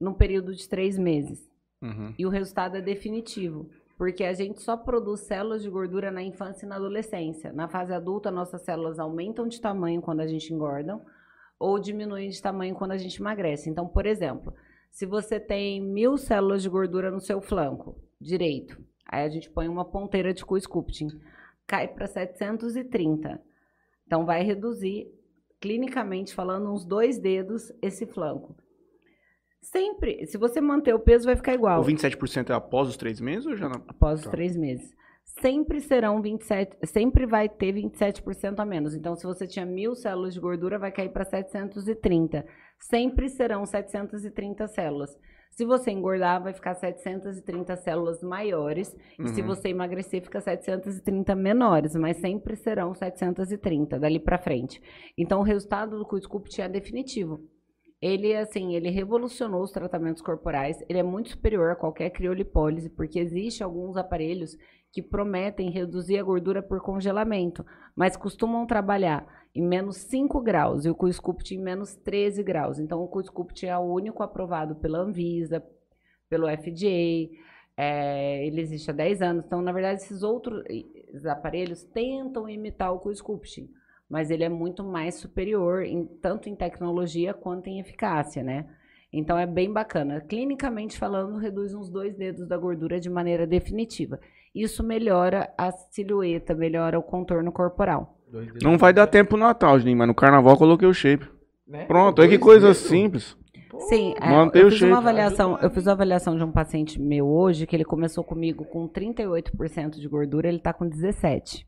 [0.00, 1.50] num período de três meses.
[1.80, 2.14] Uhum.
[2.18, 6.66] E o resultado é definitivo, porque a gente só produz células de gordura na infância
[6.66, 7.52] e na adolescência.
[7.52, 11.00] Na fase adulta, nossas células aumentam de tamanho quando a gente engorda
[11.58, 13.70] ou diminuem de tamanho quando a gente emagrece.
[13.70, 14.52] Então, por exemplo,
[14.92, 19.66] se você tem mil células de gordura no seu flanco direito, aí a gente põe
[19.66, 21.08] uma ponteira de Q-Sculpting,
[21.66, 23.40] cai para 730.
[24.06, 25.10] Então, vai reduzir,
[25.58, 28.54] clinicamente falando, uns dois dedos esse flanco.
[29.62, 33.20] Sempre, se você manter o peso, vai ficar igual O 27% é após os três
[33.20, 33.82] meses ou já não?
[33.88, 34.30] após os Tá.
[34.30, 34.92] três meses.
[35.40, 38.94] Sempre serão 27, sempre vai ter 27% a menos.
[38.94, 42.44] Então, se você tinha mil células de gordura, vai cair para 730.
[42.78, 45.16] Sempre serão 730 células.
[45.50, 48.96] Se você engordar, vai ficar 730 células maiores.
[49.18, 49.46] E se Uhum.
[49.48, 51.94] você emagrecer, fica 730 menores.
[51.94, 54.80] Mas sempre serão 730 dali para frente.
[55.16, 57.40] Então, o resultado do Q-Sculpt é definitivo.
[58.02, 60.76] Ele, assim, ele revolucionou os tratamentos corporais.
[60.88, 64.56] Ele é muito superior a qualquer criolipólise, porque existe alguns aparelhos
[64.92, 67.64] que prometem reduzir a gordura por congelamento,
[67.94, 69.24] mas costumam trabalhar
[69.54, 72.80] em menos 5 graus e o Q-Sculpt em menos 13 graus.
[72.80, 75.64] Então, o Q-Sculpt é o único aprovado pela Anvisa,
[76.28, 77.30] pelo FDA,
[77.76, 79.44] é, ele existe há 10 anos.
[79.46, 80.62] Então, na verdade, esses outros
[81.26, 83.70] aparelhos tentam imitar o Q-Sculpt,
[84.12, 88.66] mas ele é muito mais superior, em- tanto em tecnologia quanto em eficácia, né?
[89.10, 90.20] Então, é bem bacana.
[90.20, 94.20] Clinicamente falando, reduz uns dois dedos da gordura de maneira definitiva.
[94.54, 98.18] Isso melhora a silhueta, melhora o contorno corporal.
[98.62, 101.26] Não vai dar tempo no Natal, Juninho, mas no carnaval eu coloquei o shape.
[101.66, 101.86] Né?
[101.86, 102.78] Pronto, olha que coisa dedos.
[102.82, 103.36] simples.
[103.88, 104.92] Sim, é, Mantém eu o fiz shape.
[104.92, 108.64] uma avaliação, eu fiz uma avaliação de um paciente meu hoje, que ele começou comigo
[108.66, 111.66] com 38% de gordura, ele tá com 17.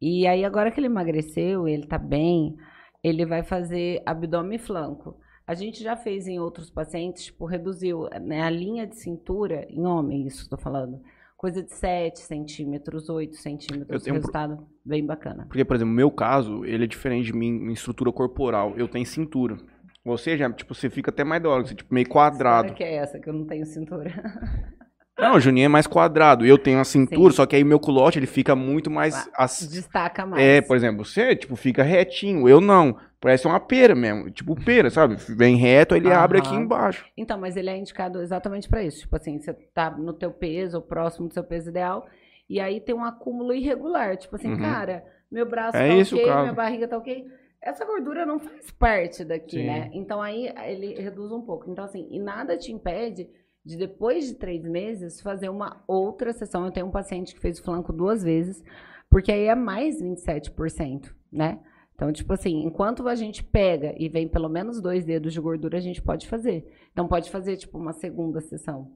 [0.00, 2.56] E aí agora que ele emagreceu, ele tá bem,
[3.02, 5.16] ele vai fazer abdômen e flanco.
[5.46, 9.84] A gente já fez em outros pacientes, tipo, reduziu né, a linha de cintura, em
[9.86, 11.00] homem, isso estou falando,
[11.36, 15.46] coisa de 7 centímetros, 8 Eu centímetros, um pro- resultado bem bacana.
[15.46, 18.74] Porque, por exemplo, meu caso, ele é diferente de mim em estrutura corporal.
[18.76, 19.56] Eu tenho cintura.
[20.04, 22.72] Ou seja, tipo, você fica até mais da hora, você tipo meio quadrado.
[22.74, 24.10] Que é essa, que eu não tenho cintura.
[25.18, 26.46] Não, o Juninho é mais quadrado.
[26.46, 27.36] Eu tenho a cintura, Sim.
[27.36, 29.28] só que aí meu culote ele fica muito mais.
[29.34, 30.42] Ac- Destaca mais.
[30.42, 32.48] É, por exemplo, você, tipo, fica retinho.
[32.48, 32.96] Eu não.
[33.20, 34.30] Parece uma pera mesmo.
[34.30, 35.16] Tipo, pera, sabe?
[35.16, 37.04] Vem reto, ele abre aqui embaixo.
[37.16, 39.00] Então, mas ele é indicado exatamente para isso.
[39.00, 42.06] Tipo assim, você tá no teu peso, ou próximo do seu peso ideal,
[42.48, 44.16] e aí tem um acúmulo irregular.
[44.16, 44.58] Tipo assim, Uhum.
[44.60, 46.40] cara, meu braço É tá isso ok, caso.
[46.42, 47.26] minha barriga tá ok.
[47.60, 49.66] Essa gordura não faz parte daqui, Sim.
[49.66, 49.90] né?
[49.92, 51.68] Então aí ele reduz um pouco.
[51.68, 53.28] Então, assim, e nada te impede
[53.64, 56.64] de depois de três meses fazer uma outra sessão.
[56.64, 58.62] Eu tenho um paciente que fez o flanco duas vezes,
[59.10, 61.60] porque aí é mais 27%, né?
[61.94, 65.78] Então, tipo assim, enquanto a gente pega e vem pelo menos dois dedos de gordura,
[65.78, 66.64] a gente pode fazer.
[66.92, 68.92] Então, pode fazer, tipo, uma segunda sessão.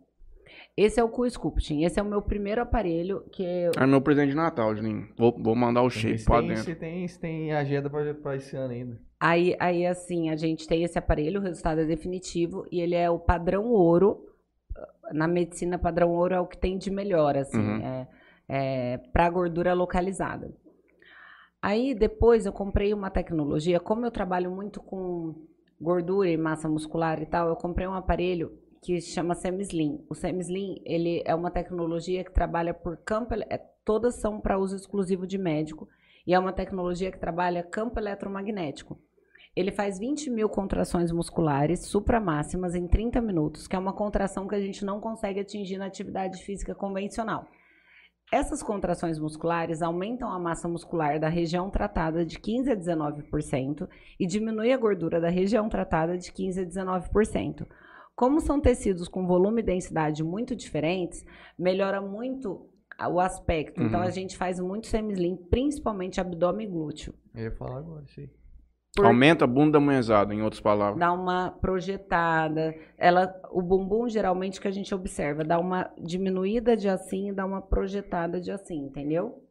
[0.77, 1.83] Esse é o Q-Sculpting.
[1.83, 3.73] Esse é o meu primeiro aparelho que eu...
[3.77, 5.09] É meu presente de Natal, Juninho.
[5.19, 6.63] Vou, vou mandar o shape pra tem, dentro.
[6.63, 9.01] se tem, se tem agenda pra, pra esse ano ainda.
[9.21, 13.11] Aí, aí, assim, a gente tem esse aparelho, o resultado é definitivo, e ele é
[13.11, 14.25] o padrão ouro.
[15.13, 17.83] Na medicina, padrão ouro é o que tem de melhor, assim, Uhum.
[17.83, 18.09] é,
[18.49, 20.51] é, para gordura localizada.
[21.61, 25.35] Aí, depois, eu comprei uma tecnologia, como eu trabalho muito com
[25.81, 30.05] gordura e massa muscular e tal, eu comprei um aparelho que se chama Semislim.
[30.09, 34.75] O Semislim, ele é uma tecnologia que trabalha por campo, é, todas são para uso
[34.77, 35.89] exclusivo de médico,
[36.27, 38.99] e é uma tecnologia que trabalha campo eletromagnético.
[39.55, 44.55] Ele faz 20 mil contrações musculares supramáximas em 30 minutos, que é uma contração que
[44.55, 47.47] a gente não consegue atingir na atividade física convencional.
[48.33, 53.87] Essas contrações musculares aumentam a massa muscular da região tratada de 15 a 19%
[54.19, 57.67] e diminui a gordura da região tratada de 15 a 19%.
[58.17, 61.23] Como são tecidos com volume e densidade muito diferentes,
[61.59, 62.71] melhora muito
[63.07, 63.83] o aspecto.
[63.83, 64.07] Então Uhum.
[64.07, 67.13] a gente faz muito semislim, principalmente abdômen e glúteo.
[67.35, 68.31] Eu ia falar agora, sim.
[68.95, 70.99] Por- Aumenta a bunda manhezada, em outras palavras.
[71.01, 72.75] dá uma projetada.
[72.99, 77.47] Ela, o bumbum geralmente que a gente observa, dá uma diminuída de assim e dá
[77.47, 79.43] uma projetada de assim, entendeu?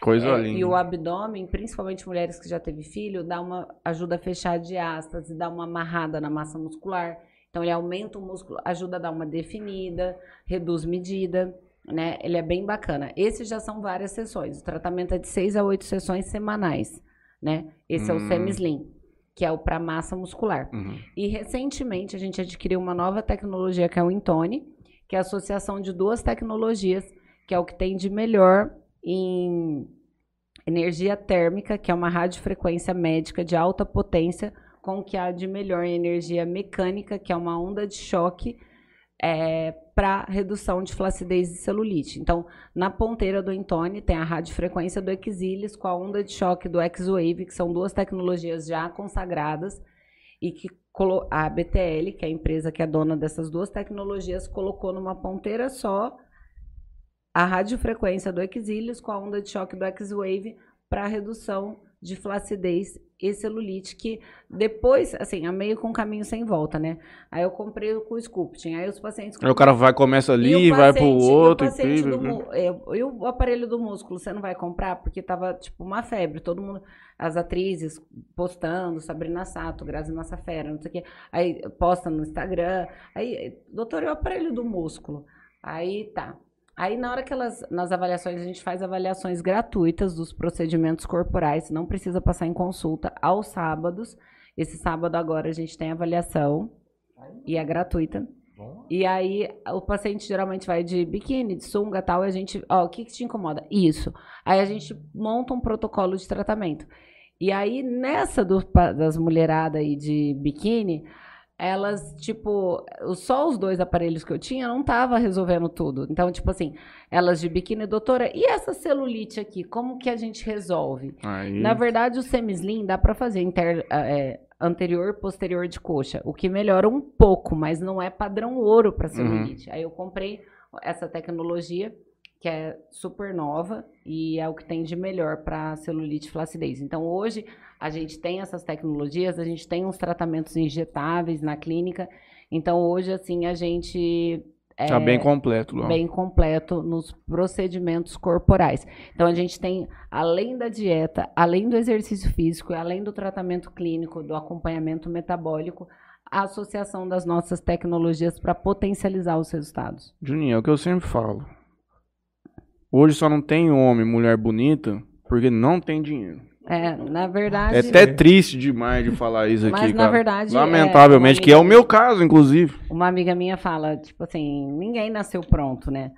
[0.00, 0.58] Coisa É, linda.
[0.58, 5.34] e o abdômen, principalmente mulheres que já teve filho, dá uma ajuda a fechar diástase,
[5.36, 7.18] dá uma amarrada na massa muscular.
[7.50, 11.54] Então ele aumenta o músculo, ajuda a dar uma definida, reduz medida,
[11.86, 12.18] né?
[12.22, 13.12] Ele é bem bacana.
[13.16, 14.60] Esses já são várias sessões.
[14.60, 17.00] O tratamento é de seis a oito sessões semanais,
[17.46, 17.68] né?
[17.88, 18.26] Esse é o Hum.
[18.26, 18.90] Semislim,
[19.32, 20.68] que é o para massa muscular.
[20.72, 20.98] Uhum.
[21.16, 24.66] E recentemente a gente adquiriu uma nova tecnologia que é o Intone,
[25.08, 27.04] que é a associação de duas tecnologias,
[27.46, 28.74] que é o que tem de melhor
[29.04, 29.86] em
[30.66, 34.52] energia térmica, que é uma radiofrequência médica de alta potência,
[34.82, 38.58] com o que há de melhor em energia mecânica, que é uma onda de choque
[39.94, 42.20] para redução de flacidez e celulite.
[42.20, 46.68] Então, na ponteira do Intone tem a radiofrequência do Exilis com a onda de choque
[46.68, 49.82] do X-Wave, que são duas tecnologias já consagradas
[50.40, 50.68] e que
[51.30, 55.68] a BTL, que é a empresa que é dona dessas duas tecnologias, colocou numa ponteira
[55.68, 56.16] só
[57.34, 60.56] a radiofrequência do Exílios com a onda de choque do X-Wave
[60.88, 66.44] para redução de flacidez e celulite, que depois, assim, é meio com um caminho sem
[66.44, 66.98] volta, né?
[67.30, 69.38] Aí eu comprei o com o Sculpting, aí os pacientes...
[69.42, 71.66] Aí o cara vai, começa ali, E vai pro paciente- e o outro.
[71.66, 74.96] paciente e- do é, E o aparelho do músculo, você não vai comprar?
[74.96, 76.40] Porque tava, tipo, uma febre.
[76.40, 76.82] Todo mundo,
[77.18, 77.98] as atrizes
[78.36, 81.04] postando, Sabrina Sato, Grazi Massafera, não sei o quê.
[81.32, 82.86] Aí posta no Instagram.
[83.14, 85.24] Aí, doutor, e o aparelho do músculo?
[85.62, 86.36] Aí tá.
[86.76, 91.70] Aí, na hora que elas, nas avaliações, a gente faz avaliações gratuitas dos procedimentos corporais,
[91.70, 94.14] não precisa passar em consulta aos sábados.
[94.54, 96.70] Esse sábado agora a gente tem avaliação
[97.46, 98.28] e é gratuita.
[98.90, 102.84] E aí o paciente geralmente vai de biquíni, de sunga tal, e a gente, ó,
[102.84, 103.66] o que, que te incomoda?
[103.70, 104.12] Isso.
[104.44, 106.86] Aí a gente monta um protocolo de tratamento.
[107.40, 108.62] E aí nessa do,
[108.96, 111.04] das mulheradas aí de biquíni,
[111.58, 112.84] elas, tipo,
[113.14, 116.06] só os dois aparelhos que eu tinha não tava resolvendo tudo.
[116.10, 116.74] Então, tipo assim,
[117.10, 121.14] elas de biquíni, doutora, e essa celulite aqui, como que a gente resolve?
[121.22, 126.34] Aí, Na verdade, o semislim dá para fazer inter- é, anterior posterior de coxa, o
[126.34, 129.70] que melhora um pouco, mas não é padrão ouro para celulite.
[129.70, 130.42] Aí eu comprei
[130.82, 131.94] essa tecnologia
[132.38, 136.82] que é super nova e é o que tem de melhor para celulite flacidez.
[136.82, 137.46] Então hoje
[137.78, 142.08] a gente tem essas tecnologias, a gente tem uns tratamentos injetáveis na clínica.
[142.50, 144.42] Então hoje assim a gente
[144.76, 145.86] tá bem completo lá.
[145.86, 148.86] bem completo nos procedimentos corporais.
[149.14, 153.70] Então a gente tem, além da dieta, além do exercício físico, e além do tratamento
[153.70, 155.88] clínico, do acompanhamento metabólico,
[156.30, 160.14] a associação das nossas tecnologias para potencializar os resultados.
[160.20, 161.46] Juninho, é o que eu sempre falo.
[162.90, 166.40] Hoje só não tem homem, mulher bonita, porque não tem dinheiro.
[166.68, 167.76] É, na verdade.
[167.76, 170.10] É até triste demais de falar isso aqui, Mas, na cara.
[170.12, 172.74] verdade, é, Lamentavelmente, uma que é o meu caso, inclusive.
[172.90, 176.10] Uma amiga minha fala, tipo assim, ninguém nasceu pronto, né?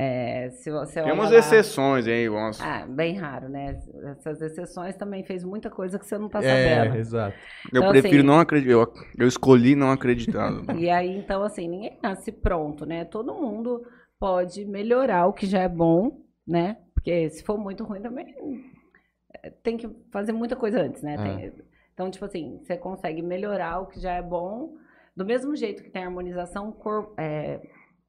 [0.00, 2.60] É, se você Tem umas lá- exceções aí, umas...
[2.60, 3.76] Ah, bem raro, né?
[4.12, 6.96] Essas exceções também fez muita coisa que você não tá É, sabendo.
[6.96, 7.36] exato.
[7.72, 8.70] Eu então, prefiro assim- não acreditar.
[8.72, 10.52] Eu, eu escolhi não acreditar.
[10.78, 13.04] E aí, então, assim, ninguém nasce pronto, né?
[13.04, 13.82] Todo mundo
[14.20, 16.76] pode melhorar o que já é bom, né?
[16.94, 18.26] Porque se for muito ruim também
[19.62, 21.14] tem que fazer muita coisa antes, né?
[21.14, 21.16] É.
[21.22, 21.52] Tem-
[21.94, 24.76] então, tipo assim, você consegue melhorar o que já é bom.
[25.16, 27.60] Do mesmo jeito que tem harmonização cor- eh,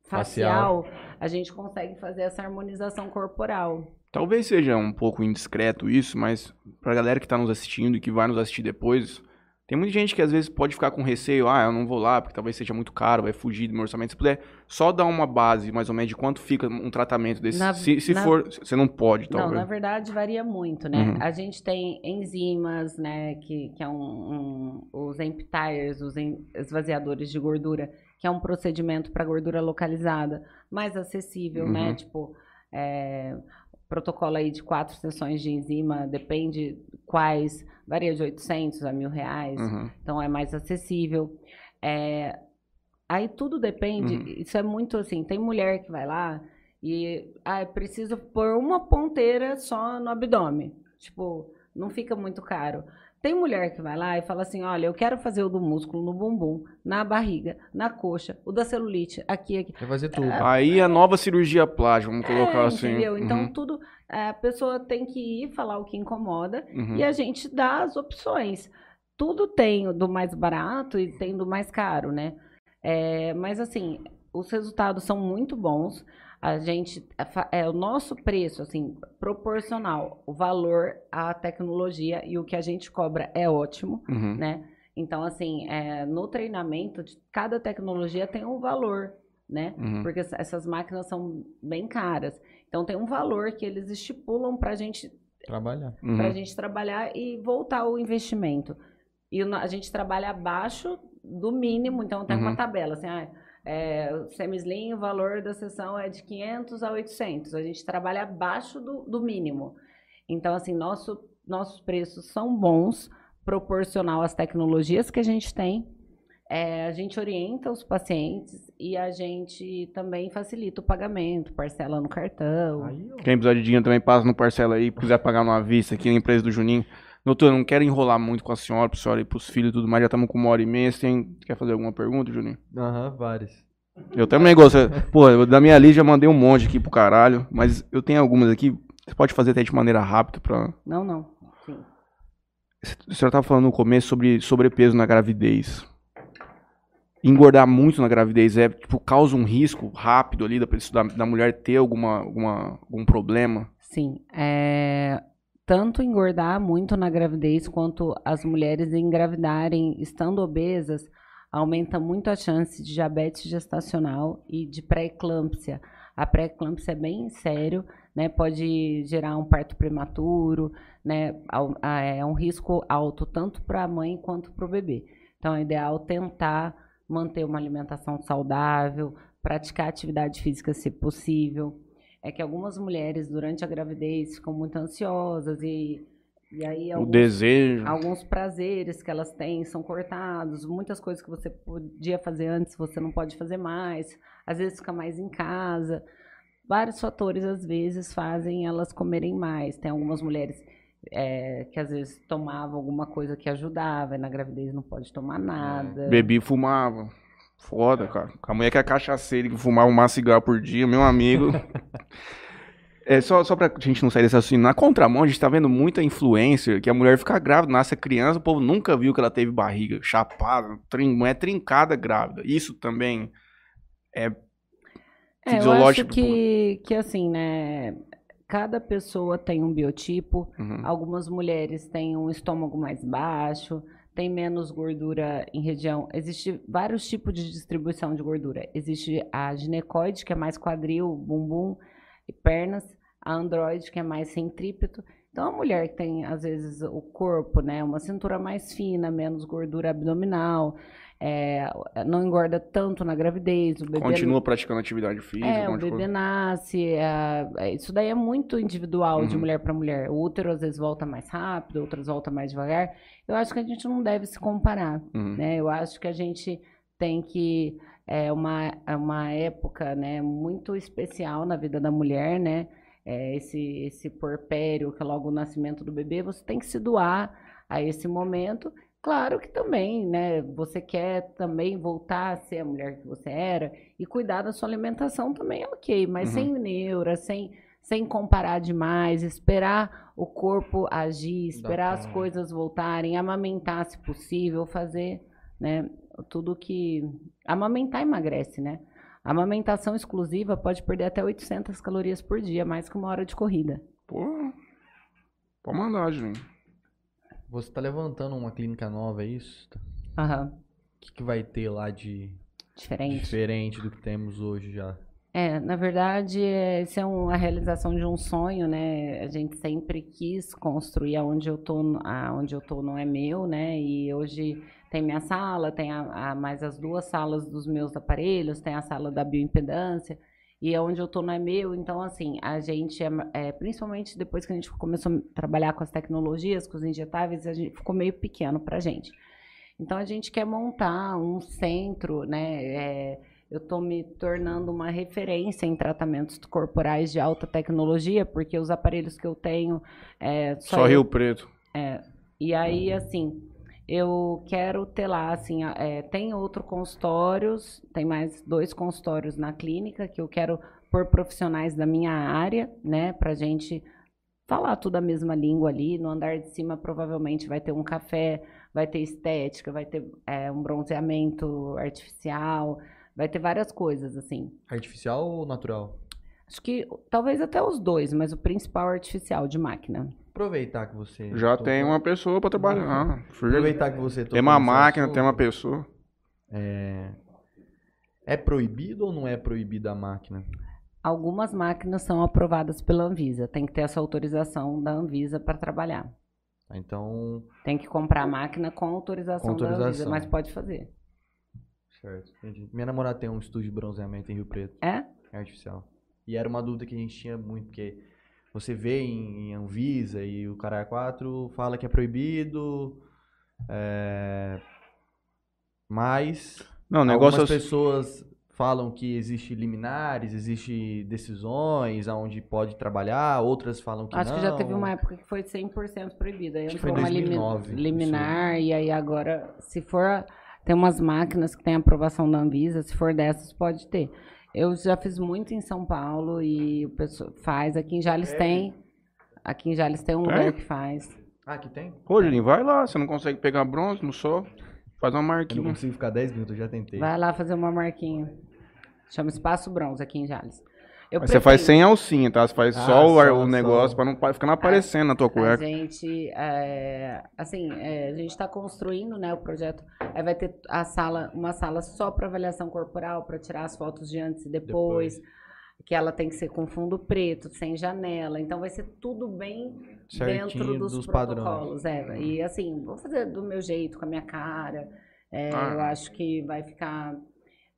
[0.03, 0.85] facial,
[1.19, 3.91] a gente consegue fazer essa harmonização corporal.
[4.11, 8.11] Talvez seja um pouco indiscreto isso, mas pra galera que tá nos assistindo e que
[8.11, 9.23] vai nos assistir depois,
[9.69, 12.19] tem muita gente que às vezes pode ficar com receio, ah, eu não vou lá
[12.19, 14.09] porque talvez seja muito caro, vai fugir do meu orçamento.
[14.09, 17.59] Se puder só dar uma base, mais ou menos, de quanto fica um tratamento desse.
[17.59, 19.59] Na- se se na- for, você não pode, Não, talvez.
[19.61, 20.97] na verdade varia muito, né?
[21.11, 21.17] Uhum.
[21.21, 23.35] A gente tem enzimas, né?
[23.35, 28.39] Que, que é um, um- os emptyres, os en- esvaziadores de gordura, que é um
[28.39, 31.89] procedimento para gordura localizada, mais acessível, né?
[31.89, 31.95] Uhum.
[31.95, 32.33] Tipo,
[32.73, 33.37] é,
[33.87, 36.77] protocolo aí de quatro sessões de enzima, depende
[37.09, 39.89] quais, varia de 800 a mil reais, Uhum.
[40.01, 41.35] então é mais acessível.
[41.81, 42.37] É,
[43.07, 44.23] aí tudo depende, Uhum.
[44.37, 46.39] isso é muito assim, tem mulher que vai lá
[46.83, 50.71] e ah, preciso pôr uma ponteira só no abdômen.
[50.99, 52.83] Tipo, não fica muito caro.
[53.21, 56.03] Tem mulher que vai lá e fala assim: olha, eu quero fazer o do músculo
[56.03, 59.73] no bumbum, na barriga, na coxa, o da celulite, aqui, aqui.
[59.73, 60.27] Quer fazer tudo.
[60.41, 62.87] Aí a nova cirurgia plástica, vamos colocar É, assim.
[62.87, 63.17] Entendeu?
[63.17, 63.79] Então, Uhum, tudo.
[64.07, 66.95] A pessoa tem que ir falar o que incomoda uhum.
[66.95, 68.69] e a gente dá as opções.
[69.15, 72.35] Tudo tem do mais barato e tem do mais caro, né?
[72.81, 73.99] É, mas assim,
[74.33, 76.05] os resultados são muito bons.
[76.41, 77.05] A gente
[77.51, 82.61] é é o nosso preço, assim, proporcional, o valor à tecnologia e o que a
[82.61, 84.35] gente cobra é ótimo, Uhum.
[84.35, 84.63] né?
[84.95, 89.13] Então, assim, é, no treinamento, cada tecnologia tem um valor,
[89.49, 89.73] né?
[89.77, 90.03] Uhum.
[90.03, 92.39] Porque essa- essas máquinas são bem caras.
[92.67, 95.09] Então, tem um valor que eles estipulam para gente
[95.45, 95.93] Trabalhar.
[96.03, 96.17] Uhum.
[96.17, 98.75] para a gente trabalhar e voltar o investimento.
[99.31, 102.43] E a gente trabalha abaixo do mínimo, então tem Uhum.
[102.43, 103.27] uma tabela, assim, ah,
[103.65, 107.55] é, semislim, o valor da sessão é de 500 a 800.
[107.55, 109.75] A gente trabalha abaixo do, do mínimo.
[110.27, 113.09] Então, assim, nosso, nossos preços são bons,
[113.43, 115.87] proporcional às tecnologias que a gente tem.
[116.51, 122.09] É, a gente orienta os pacientes e a gente também facilita o pagamento, parcela no
[122.09, 122.87] cartão.
[123.23, 126.17] Quem precisar de dinheiro também passa no parcela aí, quiser pagar numa vista aqui na
[126.17, 126.83] empresa do Juninho.
[127.25, 129.73] Doutor, eu não quero enrolar muito com a senhora, pra senhora e pros filhos e
[129.73, 130.91] tudo mais, já estamos com uma hora e meia.
[130.91, 131.37] Você tem...
[131.45, 132.57] quer fazer alguma pergunta, Juninho?
[132.75, 133.51] Aham, vários.
[134.15, 134.77] Eu também gosto.
[135.11, 138.49] Pô, da minha lista já mandei um monte aqui pro caralho, mas eu tenho algumas
[138.49, 138.71] aqui.
[139.05, 140.73] Você pode fazer até de maneira rápida pra.
[140.85, 141.27] Não, não.
[141.65, 141.77] Sim.
[143.09, 145.85] A senhora tava falando no começo sobre sobrepeso na gravidez.
[147.21, 151.75] Engordar muito na gravidez é, tipo, causa um risco rápido ali da, da mulher ter
[151.75, 153.69] alguma, alguma, algum problema.
[153.79, 155.21] Sim, é,
[155.69, 161.07] tanto engordar muito na gravidez quanto as mulheres engravidarem estando obesas,
[161.51, 165.79] aumenta muito a chance de diabetes gestacional e de pré-eclâmpsia.
[166.17, 167.85] A pré-eclâmpsia é bem sério,
[168.15, 168.27] né?
[168.27, 170.71] Pode gerar um parto prematuro,
[171.05, 171.39] né?
[172.17, 175.05] É um risco alto tanto para a mãe quanto para o bebê.
[175.37, 176.75] Então é ideal tentar
[177.07, 181.79] manter uma alimentação saudável, praticar atividade física se possível.
[182.23, 186.05] É que algumas mulheres durante a gravidez ficam muito ansiosas e,
[186.51, 187.87] e aí O alguns- desejo.
[187.87, 192.99] alguns prazeres que elas têm são cortados, muitas coisas que você podia fazer antes você
[192.99, 196.03] não pode fazer mais, às vezes fica mais em casa.
[196.67, 199.77] Vários fatores às vezes fazem elas comerem mais.
[199.77, 200.61] Tem algumas mulheres
[201.11, 205.39] é, que às vezes tomavam alguma coisa que ajudava, e na gravidez não pode tomar
[205.39, 206.07] nada.
[206.09, 207.07] Bebi e fumava.
[207.59, 208.31] Foda, cara.
[208.43, 211.51] A mulher que é cachaceira que fumava um cigarro por dia, meu amigo.
[213.05, 215.67] É, só, só pra gente não sair desse assunto, na contramão a gente tá vendo
[215.67, 219.31] muita influencer que a mulher fica grávida, nasce criança, o povo nunca viu que ela
[219.31, 222.43] teve barriga chapada, trin, mulher trincada grávida.
[222.45, 223.31] Isso também
[224.15, 224.31] é
[225.45, 226.09] É, eu acho fisiológico.
[226.11, 227.95] que, que assim, né?
[228.47, 230.51] Cada pessoa tem um biotipo.
[230.59, 230.81] Uhum.
[230.83, 233.81] Algumas mulheres têm um estômago mais baixo,
[234.19, 236.09] tem menos gordura em região.
[236.13, 238.69] Existe vários tipos de distribuição de gordura.
[238.73, 241.77] Existe a ginecoide, que é mais quadril, bumbum
[242.27, 242.83] e pernas.
[243.21, 245.01] A androide, que é mais centrípeto.
[245.31, 247.81] Então, a mulher que tem, às vezes, o corpo, né?
[247.81, 250.75] Uma cintura mais fina, menos gordura abdominal,
[251.21, 251.69] é,
[252.05, 253.81] não engorda tanto na gravidez.
[253.81, 255.45] O bebê Continua praticando atividade física.
[255.47, 256.07] é, o de bebê coisa.
[256.07, 259.41] nasce, é, é, isso daí é muito individual de Uhum.
[259.41, 260.09] mulher para mulher.
[260.09, 262.93] O útero às vezes volta mais rápido, outras volta mais devagar.
[263.27, 265.35] Eu acho que a gente não deve se comparar, Uhum.
[265.37, 265.57] né?
[265.57, 266.59] Eu acho que a gente
[266.97, 267.77] tem que
[268.07, 272.67] é uma uma época, né, muito especial na vida da mulher, né?
[273.05, 276.79] É, esse esse porpério que é logo o nascimento do bebê, você tem que se
[276.79, 277.33] doar
[277.67, 278.71] a esse momento.
[279.01, 280.41] Claro que também, né?
[280.41, 284.67] Você quer também voltar a ser a mulher que você era e cuidar da sua
[284.67, 286.33] alimentação também é ok, mas Uhum.
[286.33, 287.51] sem neura, sem,
[287.81, 295.21] sem comparar demais, esperar o corpo agir, esperar as coisas voltarem, amamentar se possível, fazer,
[295.59, 295.89] né?
[296.29, 297.01] Tudo que.
[297.47, 298.81] Amamentar emagrece, né?
[299.23, 303.33] A amamentação exclusiva pode perder até 800 calorias por dia, mais que uma hora de
[303.35, 303.81] corrida.
[304.05, 304.51] Pô,
[305.63, 306.58] pode mandar, Julinho.
[307.49, 309.67] Você tá levantando uma clínica nova, é isso?
[309.73, 309.79] O
[310.17, 310.63] Aham.
[311.01, 312.31] que, que vai ter lá de
[312.75, 313.21] Diferente.
[313.21, 314.97] diferente do que temos hoje já?
[315.31, 319.19] É, na verdade, é, isso é um- a realização de um sonho, né?
[319.21, 323.79] A gente sempre quis construir aonde eu tô, aonde eu tô não é meu, né?
[323.79, 328.59] E hoje tem minha sala, tem a, a- mais as duas salas dos meus aparelhos,
[328.59, 330.17] tem a sala da bioimpedância,
[330.61, 331.73] e aonde eu tô não é meu.
[331.73, 335.83] Então, assim, a gente, é, é, principalmente depois que a gente começou a trabalhar com
[335.83, 339.11] as tecnologias, com os injetáveis, a gente ficou meio pequeno pra gente.
[339.79, 342.63] Então, a gente quer montar um centro, né?
[342.65, 343.19] é,
[343.49, 349.17] eu estou me tornando uma referência em tratamentos corporais de alta tecnologia, porque os aparelhos
[349.17, 349.81] que eu tenho
[350.19, 351.49] é, só, Só eu- Rio Preto.
[352.39, 353.48] E aí, assim,
[353.89, 360.07] eu quero ter lá, assim, é, tem outros consultórios, tem mais dois consultórios na clínica
[360.07, 360.59] que eu quero
[360.91, 363.83] por profissionais da minha área, né, pra gente
[364.47, 365.97] falar tudo a mesma língua ali.
[365.97, 370.51] No andar de cima, provavelmente, vai ter um café, vai ter estética, vai ter é,
[370.51, 372.79] um bronzeamento artificial,
[373.15, 374.51] vai ter várias coisas, assim.
[374.67, 375.98] Artificial ou natural?
[376.49, 380.11] Acho que talvez até os dois, mas o principal é artificial, de máquina.
[380.31, 381.37] Aproveitar que você.
[381.37, 383.23] Já tocou- tem uma pessoa pra trabalhar.
[383.29, 385.85] Aproveitar que você Tem uma máquina, assunto, tem uma pessoa.
[388.25, 390.43] É proibido ou não é proibida a máquina?
[391.01, 393.47] Algumas máquinas são aprovadas pela Anvisa.
[393.47, 396.03] Tem que ter essa autorização da Anvisa para trabalhar.
[396.67, 400.11] Tá, Então, Tem que comprar a máquina com autorização, Com da Anvisa, autorização.
[400.11, 400.89] mas pode fazer.
[402.01, 402.69] certo, entendi.
[402.73, 404.77] Minha namorada tem um estúdio de bronzeamento em Rio Preto.
[404.81, 405.03] É?
[405.33, 405.87] É artificial.
[406.29, 407.97] E era uma dúvida que a gente tinha muito, porque
[408.53, 413.01] você vê em, em Anvisa e o Caralho 4 fala que é proibido,
[413.67, 414.59] é,
[415.89, 422.75] mas Não, negócio é algumas o- pessoas falam que existe liminares, existe decisões aonde pode
[422.75, 424.37] trabalhar, outras falam que Acho não.
[424.37, 426.59] que já teve uma época que foi 100% proibida.
[426.59, 430.25] Aí Acho foi em uma limi- 2009, liminar e aí agora, se for...
[430.65, 434.11] Tem umas máquinas que têm aprovação da Anvisa, se for dessas, pode ter.
[434.53, 437.77] Eu já fiz muito em São Paulo e o pessoal faz.
[437.77, 438.73] Aqui em Jales tem.
[439.43, 440.35] Aqui em Jales tem um Tem?
[440.37, 441.09] lugar que faz.
[441.45, 441.93] Ah, que tem?
[442.07, 442.85] Ô, Julinho, vai lá.
[442.85, 444.45] Você não consegue pegar bronze no sol?
[444.99, 445.63] Faz uma Eu não marquinha.
[445.63, 446.99] consigo ficar 10 minutos, eu já tentei.
[446.99, 448.31] Vai lá fazer uma marquinha.
[449.09, 450.61] Chama Espaço Bronze aqui em Jales.
[451.11, 452.47] Eu Mas você faz sem alcinha, tá?
[452.47, 455.25] Você faz Ah, só, o, só- o negócio pra não ficar não aparecendo na tua
[455.25, 455.65] A cueca.
[455.65, 459.83] gente, é, assim, é, a gente está construindo, né, o projeto.
[460.13, 464.07] Aí vai ter a sala, uma sala só para avaliação corporal, para tirar as fotos
[464.07, 465.19] de antes e depois,
[465.85, 468.39] Que ela tem que ser com fundo preto, sem janela.
[468.39, 470.17] Então vai ser tudo bem dentro
[470.51, 471.41] Certinho dos, dos padrões.
[471.47, 471.85] protocolos.
[471.85, 472.19] É.
[472.19, 474.87] E assim, vou fazer do meu jeito, com a minha cara.
[475.31, 475.71] É, Ah.
[475.73, 477.15] Eu acho que vai ficar.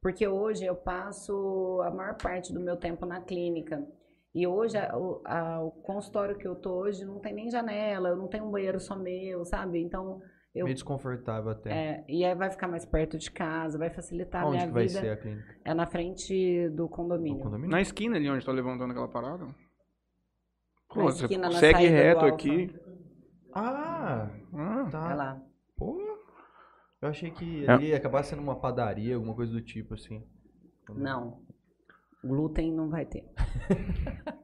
[0.01, 3.85] Porque hoje eu passo a maior parte do meu tempo na clínica.
[4.33, 8.09] E hoje a- o, a- o consultório que eu tô hoje não tem nem janela,
[8.09, 9.79] eu não tenho um banheiro só meu, sabe?
[9.79, 10.19] Então
[10.55, 10.65] eu.
[10.65, 11.69] Meio desconfortável até.
[11.71, 14.73] É, e aí vai ficar mais perto de casa, vai facilitar a Onde minha que
[14.73, 14.99] vai vida.
[15.01, 15.55] ser a clínica?
[15.63, 17.43] É na frente do condomínio.
[17.43, 17.69] condomínio?
[17.69, 19.45] Na esquina ali onde tá levantando aquela parada.
[20.89, 22.75] Pô, Na você esquina, na segue do reto aqui.
[23.53, 25.13] Ah, Ah, É tá.
[25.15, 25.41] lá.
[25.77, 26.10] pô.
[27.01, 27.71] Eu achei que É.
[27.71, 30.23] ali ia acabar sendo uma padaria, alguma coisa do tipo assim.
[30.89, 31.39] Não.
[32.23, 33.25] Glúten não vai ter.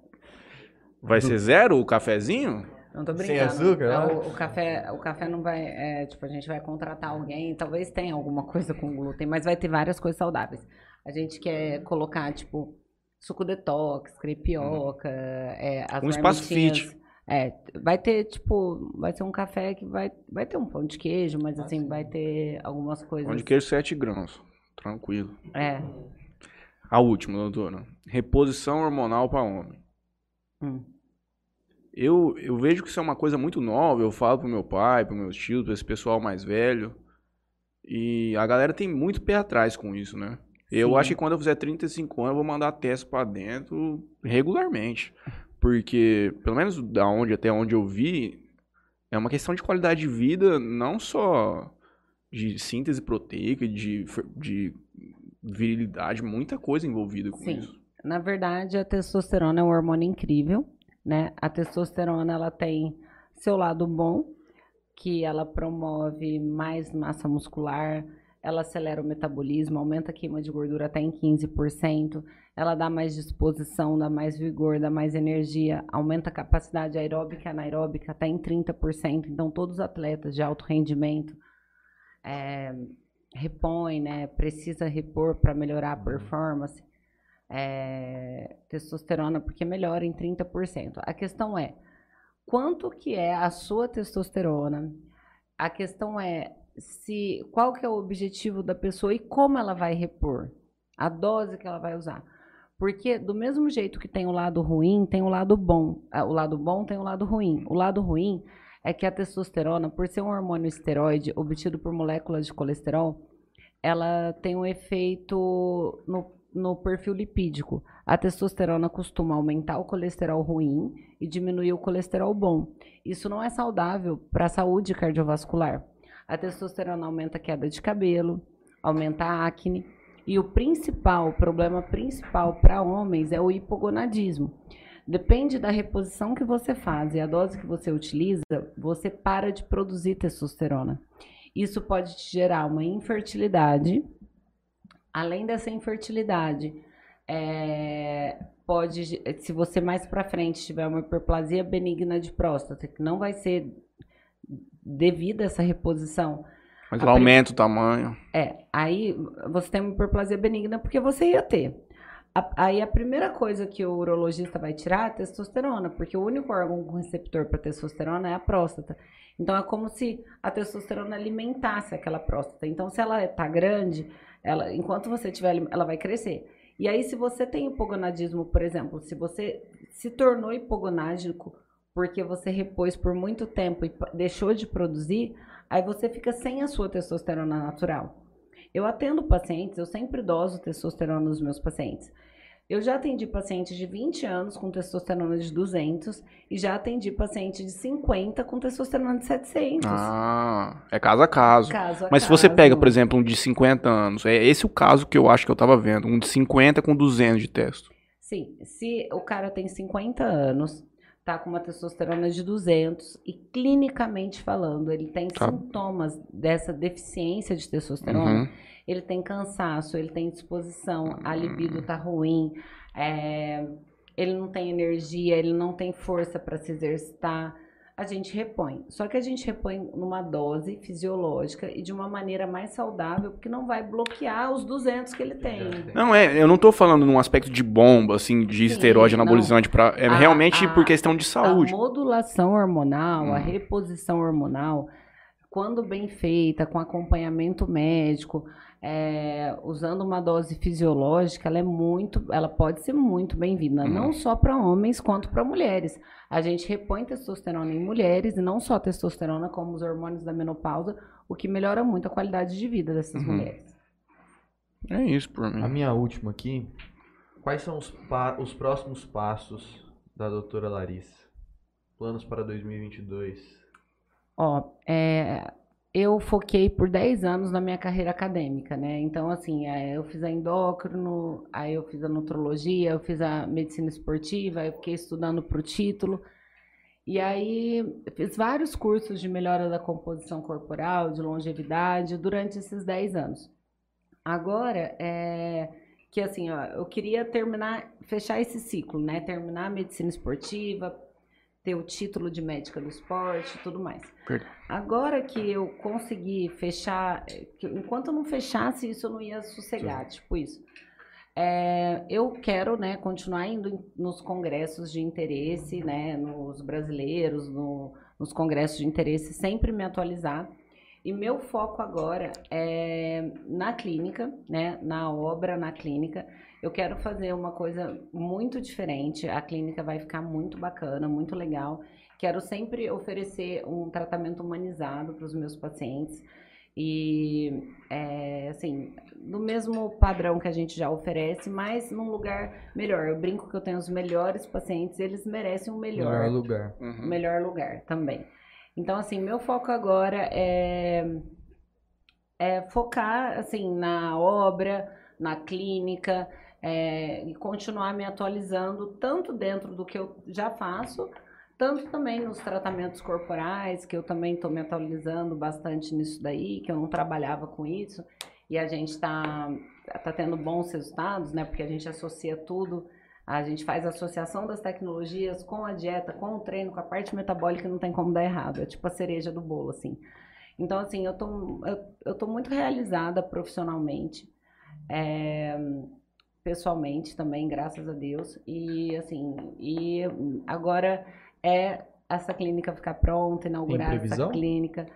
[1.01, 2.65] Vai ser zero o cafezinho?
[2.93, 3.51] Não tô Sem brincando.
[3.51, 4.07] açúcar, É, lá?
[4.07, 5.61] o, o café, o café não vai.
[5.63, 9.55] é, tipo, a gente vai contratar alguém, talvez tenha alguma coisa com glúten, mas vai
[9.55, 10.65] ter várias coisas saudáveis.
[11.05, 12.75] A gente quer colocar, tipo,
[13.19, 16.97] suco detox, crepioca, é, as Um espaço fit.
[17.29, 20.97] É, vai ter, tipo, vai ser um café que vai, vai ter um pão de
[20.97, 23.27] queijo, mas assim, vai ter algumas coisas.
[23.27, 24.41] Pão de queijo 7 grãos.
[24.77, 25.35] Tranquilo.
[25.53, 25.81] É.
[26.89, 27.85] A última, doutora.
[28.05, 29.77] Reposição hormonal para homem.
[30.61, 30.85] Hum.
[31.93, 34.01] Eu, eu vejo que isso é uma coisa muito nova.
[34.01, 36.95] Eu falo pro meu pai, pro meus tios, pra esse pessoal mais velho.
[37.83, 40.37] E a galera tem muito pé atrás com isso, né?
[40.71, 40.95] Eu Sim.
[40.97, 45.13] acho que quando eu fizer 35 anos, eu vou mandar teste pra dentro regularmente.
[45.59, 48.43] Porque, pelo menos da onde até onde eu vi,
[49.11, 51.73] é uma questão de qualidade de vida, não só
[52.31, 54.05] de síntese proteica, de,
[54.35, 54.73] de
[55.41, 57.59] virilidade, muita coisa envolvida com Sim.
[57.59, 57.79] isso.
[58.03, 60.67] Na verdade, a testosterona é um hormônio incrível,
[61.03, 61.33] né?
[61.41, 62.95] A testosterona, ela tem
[63.35, 64.33] seu lado bom,
[64.95, 68.05] que ela promove mais massa muscular,
[68.41, 72.23] ela acelera o metabolismo, aumenta a queima de gordura até em 15%,
[72.57, 77.47] ela dá mais disposição, dá mais vigor, dá mais energia, aumenta a capacidade aeróbica e
[77.51, 79.27] anaeróbica até em 30%.
[79.27, 81.37] Então, todos os atletas de alto rendimento
[82.25, 82.73] é,
[83.31, 84.25] repõem, né?
[84.25, 86.83] Precisa repor para melhorar a performance
[87.47, 90.93] é, testosterona porque melhora em 30%.
[90.97, 91.75] A questão é
[92.43, 94.91] quanto que é a sua testosterona?
[95.55, 99.93] A questão é se qual que é o objetivo da pessoa e como ela vai
[99.93, 100.49] repor,
[100.97, 102.23] a dose que ela vai usar.
[102.77, 106.01] Porque do mesmo jeito que tem o lado ruim, tem o lado bom.
[106.11, 107.63] Ah, O lado bom tem o lado ruim.
[107.67, 108.43] O lado ruim
[108.83, 113.27] é que a testosterona, por ser um hormônio esteroide obtido por moléculas de colesterol,
[113.81, 117.83] ela tem um efeito no, no perfil lipídico.
[118.05, 122.67] A testosterona costuma aumentar o colesterol ruim e diminuir o colesterol bom.
[123.03, 125.83] Isso não é saudável para a saúde cardiovascular.
[126.27, 128.41] A testosterona aumenta a queda de cabelo,
[128.83, 129.85] aumenta a acne.
[130.27, 134.53] E o principal, o problema principal para homens é o hipogonadismo.
[135.07, 138.43] Depende da reposição que você faz e a dose que você utiliza,
[138.77, 141.01] você para de produzir testosterona.
[141.55, 144.03] Isso pode te gerar uma infertilidade.
[145.13, 146.73] Além dessa infertilidade,
[147.25, 153.17] é, pode, se você mais para frente tiver uma hiperplasia benigna de próstata, que não
[153.17, 153.73] vai ser
[154.83, 156.43] devido a essa reposição,
[156.91, 158.15] Mas ela aumenta o tamanho.
[158.33, 159.15] é, aí
[159.49, 161.75] você tem uma hiperplasia benigna porque você ia ter.
[162.33, 166.23] A- aí a primeira coisa que o urologista vai tirar é a testosterona, porque o
[166.23, 168.95] único órgão com receptor para testosterona é a próstata.
[169.39, 172.65] Então é como se a testosterona alimentasse aquela próstata.
[172.67, 174.09] Então se ela está grande,
[174.43, 176.49] ela, enquanto você tiver, ela vai crescer.
[176.79, 181.55] E aí se você tem hipogonadismo, por exemplo, se você se tornou hipogonádico
[181.93, 185.35] porque você repôs por muito tempo e deixou de produzir,
[185.69, 188.15] aí você fica sem a sua testosterona natural.
[188.73, 192.11] Eu atendo pacientes, eu sempre doso testosterona nos meus pacientes.
[192.69, 196.21] Eu já atendi paciente de 20 anos com testosterona de 200
[196.51, 199.89] e já atendi paciente de 50 com testosterona de 700.
[199.89, 201.71] Ah, é caso a caso.
[201.71, 202.57] Caso a Mas se você caso.
[202.57, 205.51] pega, por exemplo, um de 50 anos, é esse o caso que eu acho que
[205.51, 207.89] eu tava vendo, um de 50 com 200 de testo.
[208.19, 210.83] Sim, se o cara tem 50 anos,
[211.27, 215.51] tá com uma testosterona de 200 e clinicamente falando, ele tem Tá.
[215.51, 218.47] sintomas dessa deficiência de testosterona, Uhum.
[218.87, 222.53] ele tem cansaço, ele tem disposição, a libido tá ruim,
[222.95, 223.67] é,
[224.15, 227.53] ele não tem energia, ele não tem força para se exercitar,
[227.99, 228.85] a gente repõe.
[228.89, 233.49] Só que a gente repõe numa dose fisiológica e de uma maneira mais saudável, porque
[233.49, 235.59] não vai bloquear os 200 que ele tem.
[235.95, 239.67] Não, é, eu não tô falando num aspecto de bomba, assim, de Sim, esteroide anabolizante,
[239.67, 241.73] pra, é A- realmente a- por questão de saúde.
[241.73, 243.43] A modulação hormonal, a Hum.
[243.43, 244.87] reposição hormonal,
[245.49, 248.45] quando bem feita, com acompanhamento médico,
[248.81, 253.89] é, usando uma dose fisiológica, ela é muito, ela pode ser muito bem-vinda, Uhum.
[253.89, 255.99] não só para homens quanto para mulheres.
[256.29, 260.95] A gente repõe testosterona em mulheres e não só testosterona, como os hormônios da menopausa,
[261.27, 263.33] o que melhora muito a qualidade de vida dessas Uhum.
[263.33, 263.75] mulheres.
[264.89, 265.67] É isso por A mim.
[265.69, 266.67] minha última aqui.
[267.41, 267.93] Quais são os,
[268.39, 269.85] os próximos passos
[270.15, 271.27] da doutora Larissa?
[271.97, 273.39] Planos para 2022?
[274.37, 275.51] Ó, é,
[275.99, 278.99] eu foquei por 10 anos na minha carreira acadêmica, né?
[278.99, 283.47] Então, assim, é, eu fiz a endócrino, aí eu fiz a nutrologia, eu fiz a
[283.47, 286.21] medicina esportiva, eu fiquei estudando para o título.
[287.05, 287.83] E aí,
[288.15, 293.49] fiz vários cursos de melhora da composição corporal, de longevidade, durante esses 10 anos.
[294.23, 295.69] Agora, é
[296.11, 299.19] que assim, ó, eu queria terminar, fechar esse ciclo, né?
[299.21, 300.95] Terminar a medicina esportiva,
[301.67, 304.01] ter o título de médica do esporte e tudo mais.
[304.25, 304.49] Perfeito.
[304.69, 307.25] Agora que eu consegui fechar,
[307.59, 310.63] que enquanto eu não fechasse isso, eu não ia sossegar, tipo isso.
[311.35, 318.31] É, eu quero, né, continuar indo nos congressos de interesse, né, nos brasileiros, no- nos
[318.31, 320.49] congressos de interesse, sempre me atualizar.
[321.07, 326.27] E meu foco agora é na clínica, né, na obra na clínica.
[326.61, 329.25] Eu quero fazer uma coisa muito diferente.
[329.25, 331.79] A clínica vai ficar muito bacana, muito legal.
[332.19, 336.21] Quero sempre oferecer um tratamento humanizado para os meus pacientes.
[336.75, 343.07] E, é, assim, no mesmo padrão que a gente já oferece, mas num lugar melhor.
[343.07, 346.75] Eu brinco que eu tenho os melhores pacientes, eles merecem um melhor lugar.
[346.81, 347.07] Uhum.
[347.07, 348.25] melhor lugar também.
[348.77, 351.03] Então, assim, meu foco agora é,
[352.37, 356.29] é focar, assim, na obra, na clínica,
[356.61, 361.09] é, e continuar me atualizando, tanto dentro do que eu já faço,
[361.57, 366.71] tanto também nos tratamentos corporais, que eu também estou me atualizando bastante nisso daí, que
[366.71, 368.05] eu não trabalhava com isso,
[368.47, 369.51] e a gente está
[370.03, 371.43] tá tendo bons resultados, né?
[371.43, 372.87] Porque a gente associa tudo
[373.27, 376.83] a gente faz a associação das tecnologias com a dieta, com o treino, com a
[376.83, 378.61] parte metabólica, não tem como dar errado.
[378.61, 379.99] É tipo a cereja do bolo, assim.
[380.57, 384.31] Então, assim, eu tô, eu, eu tô muito realizada profissionalmente,
[384.89, 385.59] é,
[386.41, 388.39] pessoalmente também, graças a Deus.
[388.47, 390.03] E, assim, e
[390.47, 391.05] agora
[391.43, 394.87] é essa clínica ficar pronta, inaugurar essa clínica.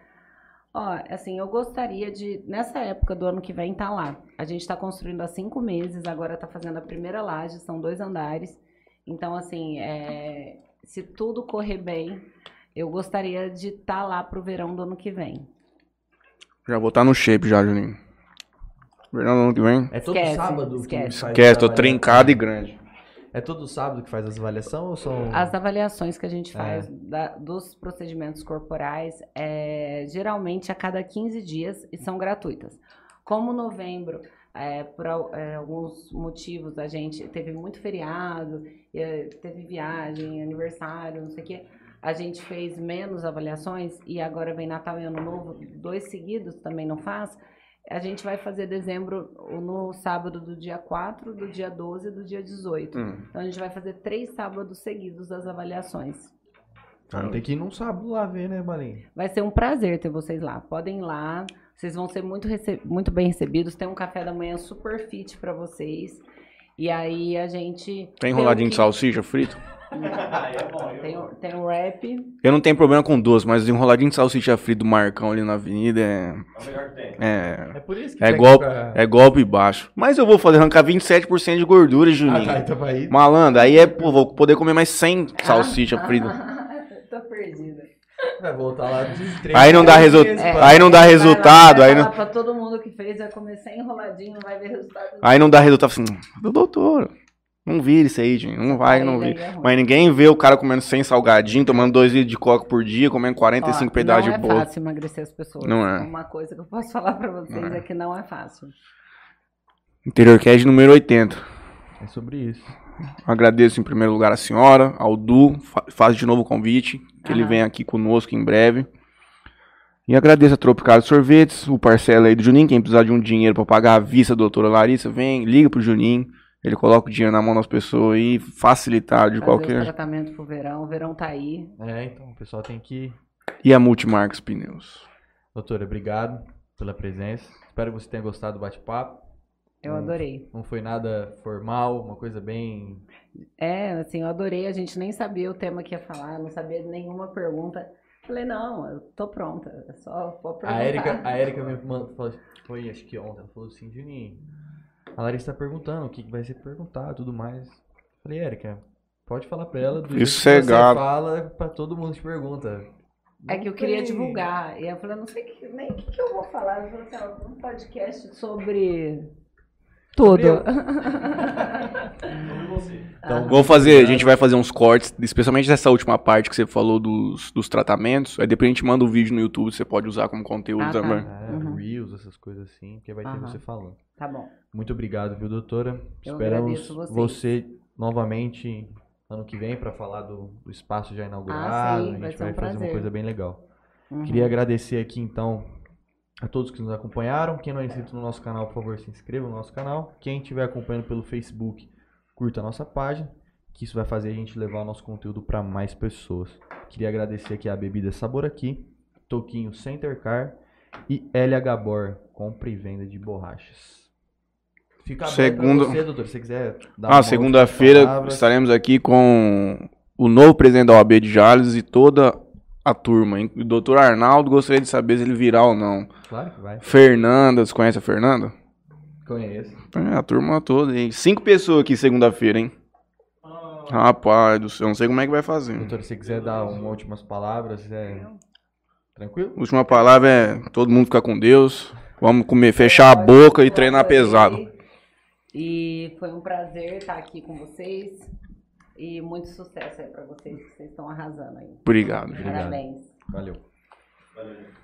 [0.73, 4.17] Ó, assim, eu gostaria de, nessa época do ano que vem, estar lá.
[4.37, 7.99] A gente está construindo há cinco meses, agora está fazendo a primeira laje, são dois
[7.99, 8.57] andares.
[9.05, 12.21] Então, assim, é, se tudo correr bem,
[12.73, 15.45] eu gostaria de estar lá pro verão do ano que vem.
[16.67, 17.97] Já vou estar no shape já, Juninho.
[19.11, 19.89] Verão do ano que vem.
[19.91, 21.19] É todo Esquece, sábado que esquece.
[21.19, 22.80] faz Esquece, tô trincado e grande.
[23.33, 25.29] É todo sábado que faz as avaliações ou são...
[25.33, 26.59] As avaliações que a gente É.
[26.59, 32.77] faz da- dos procedimentos corporais, é, geralmente a cada 15 dias e são gratuitas.
[33.23, 34.21] Como novembro,
[34.53, 38.63] é, por é, alguns motivos, a gente teve muito feriado,
[38.93, 41.65] é, teve viagem, aniversário, não sei o quê.
[42.01, 46.85] A gente fez menos avaliações e agora vem Natal e Ano Novo, dois seguidos também
[46.85, 47.37] não faz.
[47.89, 49.29] A gente vai fazer dezembro
[49.61, 52.97] no sábado do dia 4, do dia 12 e do dia 18.
[52.97, 53.17] Hum.
[53.29, 56.15] Então a gente vai fazer três sábados seguidos das avaliações.
[57.13, 59.03] Ah, tem que ir num sábado lá ver, né, Balinha?
[59.13, 60.61] Vai ser um prazer ter vocês lá.
[60.61, 61.45] Podem ir lá.
[61.75, 63.75] Vocês vão ser muito, rece- muito bem recebidos.
[63.75, 66.17] Tem um café da manhã super fit pra vocês.
[66.77, 68.07] E aí a gente.
[68.19, 69.57] Tem enroladinho de que- salsicha frito?
[71.01, 72.25] Tem, o- tem o rap.
[72.43, 75.53] Eu não tenho problema com doce, mas enroladinho de salsicha frito do Marcão ali na
[75.53, 76.03] avenida é.
[76.03, 77.15] É o melhor que tem.
[77.19, 77.69] É.
[77.75, 79.91] É por isso que É golpe, pra- é golpe baixo.
[79.95, 82.45] Mas eu vou fazer arrancar 27% de gordura, Ah, Juninho.
[82.45, 83.07] tá, então vai.
[83.07, 86.29] Malandro, aí é, pô, vou poder comer mais 100 salsicha Ah, frita.
[87.09, 87.83] Tô perdida.
[88.39, 90.53] Vai voltar lá de três Aí não dá três resu- meses, É.
[90.63, 93.79] Aí não dá lá, resultado, aí não- Pra todo mundo que fez, vai comer sem
[93.79, 95.05] enroladinho, não vai ver resultado.
[95.21, 96.03] Aí não dá resultado assim,
[96.43, 97.09] "Ô, doutor,
[97.65, 98.57] não vira isso aí, gente.
[98.57, 99.39] Não vai, não vira.
[99.39, 99.55] é.
[99.63, 103.09] Mas ninguém vê o cara comendo 100 salgadinho, tomando 2 litros de coca por dia,
[103.09, 104.59] comendo 45 Ó, pedaços não de é bolo.
[104.59, 105.65] fácil emagrecer as pessoas.
[105.65, 105.99] Não é.
[106.01, 107.77] Uma coisa que eu posso falar pra vocês Não é.
[107.77, 107.81] é.
[107.81, 108.67] que não é fácil.
[110.05, 111.37] Interior Cast número 80.
[112.01, 112.63] É sobre isso.
[113.25, 117.31] Agradeço em primeiro lugar a senhora, ao Du, fa faz de novo o convite, que
[117.31, 117.49] ele Aham.
[117.49, 118.85] venha aqui conosco em breve.
[120.07, 123.53] E agradeço a Tropical Sorvetes, o parcela aí do Juninho, quem precisar de um dinheiro
[123.55, 126.25] para pagar a vista da doutora Larissa, vem, liga pro Juninho,
[126.63, 129.77] Ele coloca o dinheiro na mão das pessoas aí, facilitado de Fazer qualquer.
[129.79, 130.83] os tratamentos pro verão.
[130.83, 131.67] O verão tá aí.
[131.79, 133.11] É, então o pessoal tem que.
[133.63, 135.07] E a Multimarcas Pneus.
[135.55, 136.45] Doutora, obrigado
[136.77, 137.49] pela presença.
[137.67, 139.19] Espero que você tenha gostado do bate-papo.
[139.83, 140.47] Eu adorei.
[140.53, 143.01] Não foi nada formal, uma coisa bem.
[143.57, 144.67] É, assim, eu adorei.
[144.67, 147.87] A gente nem sabia o tema que ia falar, não sabia nenhuma pergunta.
[148.27, 149.71] Falei, não, eu tô pronta.
[149.89, 150.79] É só vou perguntar.
[150.79, 152.33] A Erika, a Erika me mandou, falou-
[152.65, 154.37] foi acho que ontem, ela falou assim, Juninho,
[155.17, 157.69] a Larissa tá perguntando o que vai ser perguntado e tudo mais.
[158.23, 158.77] Falei, Erika,
[159.25, 162.83] pode falar pra ela do jeito que você fala pra todo mundo te pergunta.
[163.47, 164.79] É que eu queria divulgar.
[164.79, 166.83] E eu falei, não sei que- nem o que, que eu vou falar.
[166.85, 169.27] Eu falei assim, ó, um podcast sobre
[170.15, 170.63] tudo.
[173.23, 176.65] Então, Vamos fazer, a gente vai fazer uns cortes, especialmente dessa última parte que você
[176.65, 178.39] falou dos, dos tratamentos.
[178.39, 180.91] Aí depois a gente manda um vídeo no YouTube, você pode usar como conteúdo Ah,
[180.91, 181.01] tá.
[181.01, 181.19] também.
[181.19, 181.75] É, Uhum.
[181.75, 183.47] Reels, essas coisas assim, porque vai ter Aham.
[183.47, 183.95] você falando.
[184.17, 184.49] Tá bom.
[184.73, 186.01] Muito obrigado, viu, doutora?
[186.25, 187.65] Eu Esperamos você
[187.97, 188.89] novamente
[189.29, 191.67] ano que vem para falar do, do espaço já inaugurado.
[191.67, 192.91] Ah, sim, a vai gente um vai fazer uma prazer.
[192.91, 193.63] coisa bem legal.
[194.09, 194.23] Uhum.
[194.23, 195.63] Queria agradecer aqui então
[196.41, 197.57] a todos que nos acompanharam.
[197.57, 200.13] Quem não é inscrito no nosso canal, por favor, se inscreva no nosso canal.
[200.19, 201.87] Quem estiver acompanhando pelo Facebook,
[202.33, 203.31] curta a nossa página,
[203.73, 206.49] que isso vai fazer a gente levar o nosso conteúdo para mais pessoas.
[206.89, 208.83] Queria agradecer aqui a Bebida Sabor aqui,
[209.29, 210.55] Toquinho Center Car
[211.07, 214.01] e LH Bor, compra e venda de borrachas.
[215.05, 220.53] Fica pra você, doutor, se você quiser dar Ah, segunda-feira estaremos aqui com o novo
[220.53, 222.37] presidente da OAB de Jales e toda
[222.83, 223.39] a turma.
[223.39, 223.51] hein?
[223.55, 226.07] O doutor Arnaldo gostaria de saber se ele virá ou não.
[226.27, 226.79] Claro que vai.
[226.79, 228.51] Fernanda, você conhece a Fernanda?
[229.27, 229.75] Conheço.
[229.95, 231.11] É, a turma toda, hein?
[231.11, 232.71] Cinco pessoas aqui segunda-feira, hein?
[233.89, 235.77] Rapaz do céu, não sei como é que vai fazer.
[235.77, 238.21] Doutor, se você quiser dar uma últimas palavras, é...
[239.13, 239.53] tranquilo?
[239.57, 241.93] Última palavra é todo mundo ficar com Deus.
[242.21, 244.71] Vamos comer, fechar a boca e treinar pesado.
[245.53, 248.17] E foi um prazer estar aqui com vocês.
[248.95, 251.77] E muito sucesso aí pra vocês, que vocês estão arrasando aí.
[251.81, 252.29] Obrigado.
[252.29, 252.53] Obrigado.
[252.53, 253.13] Parabéns.
[253.29, 253.55] Valeu.
[254.35, 254.80] Valeu.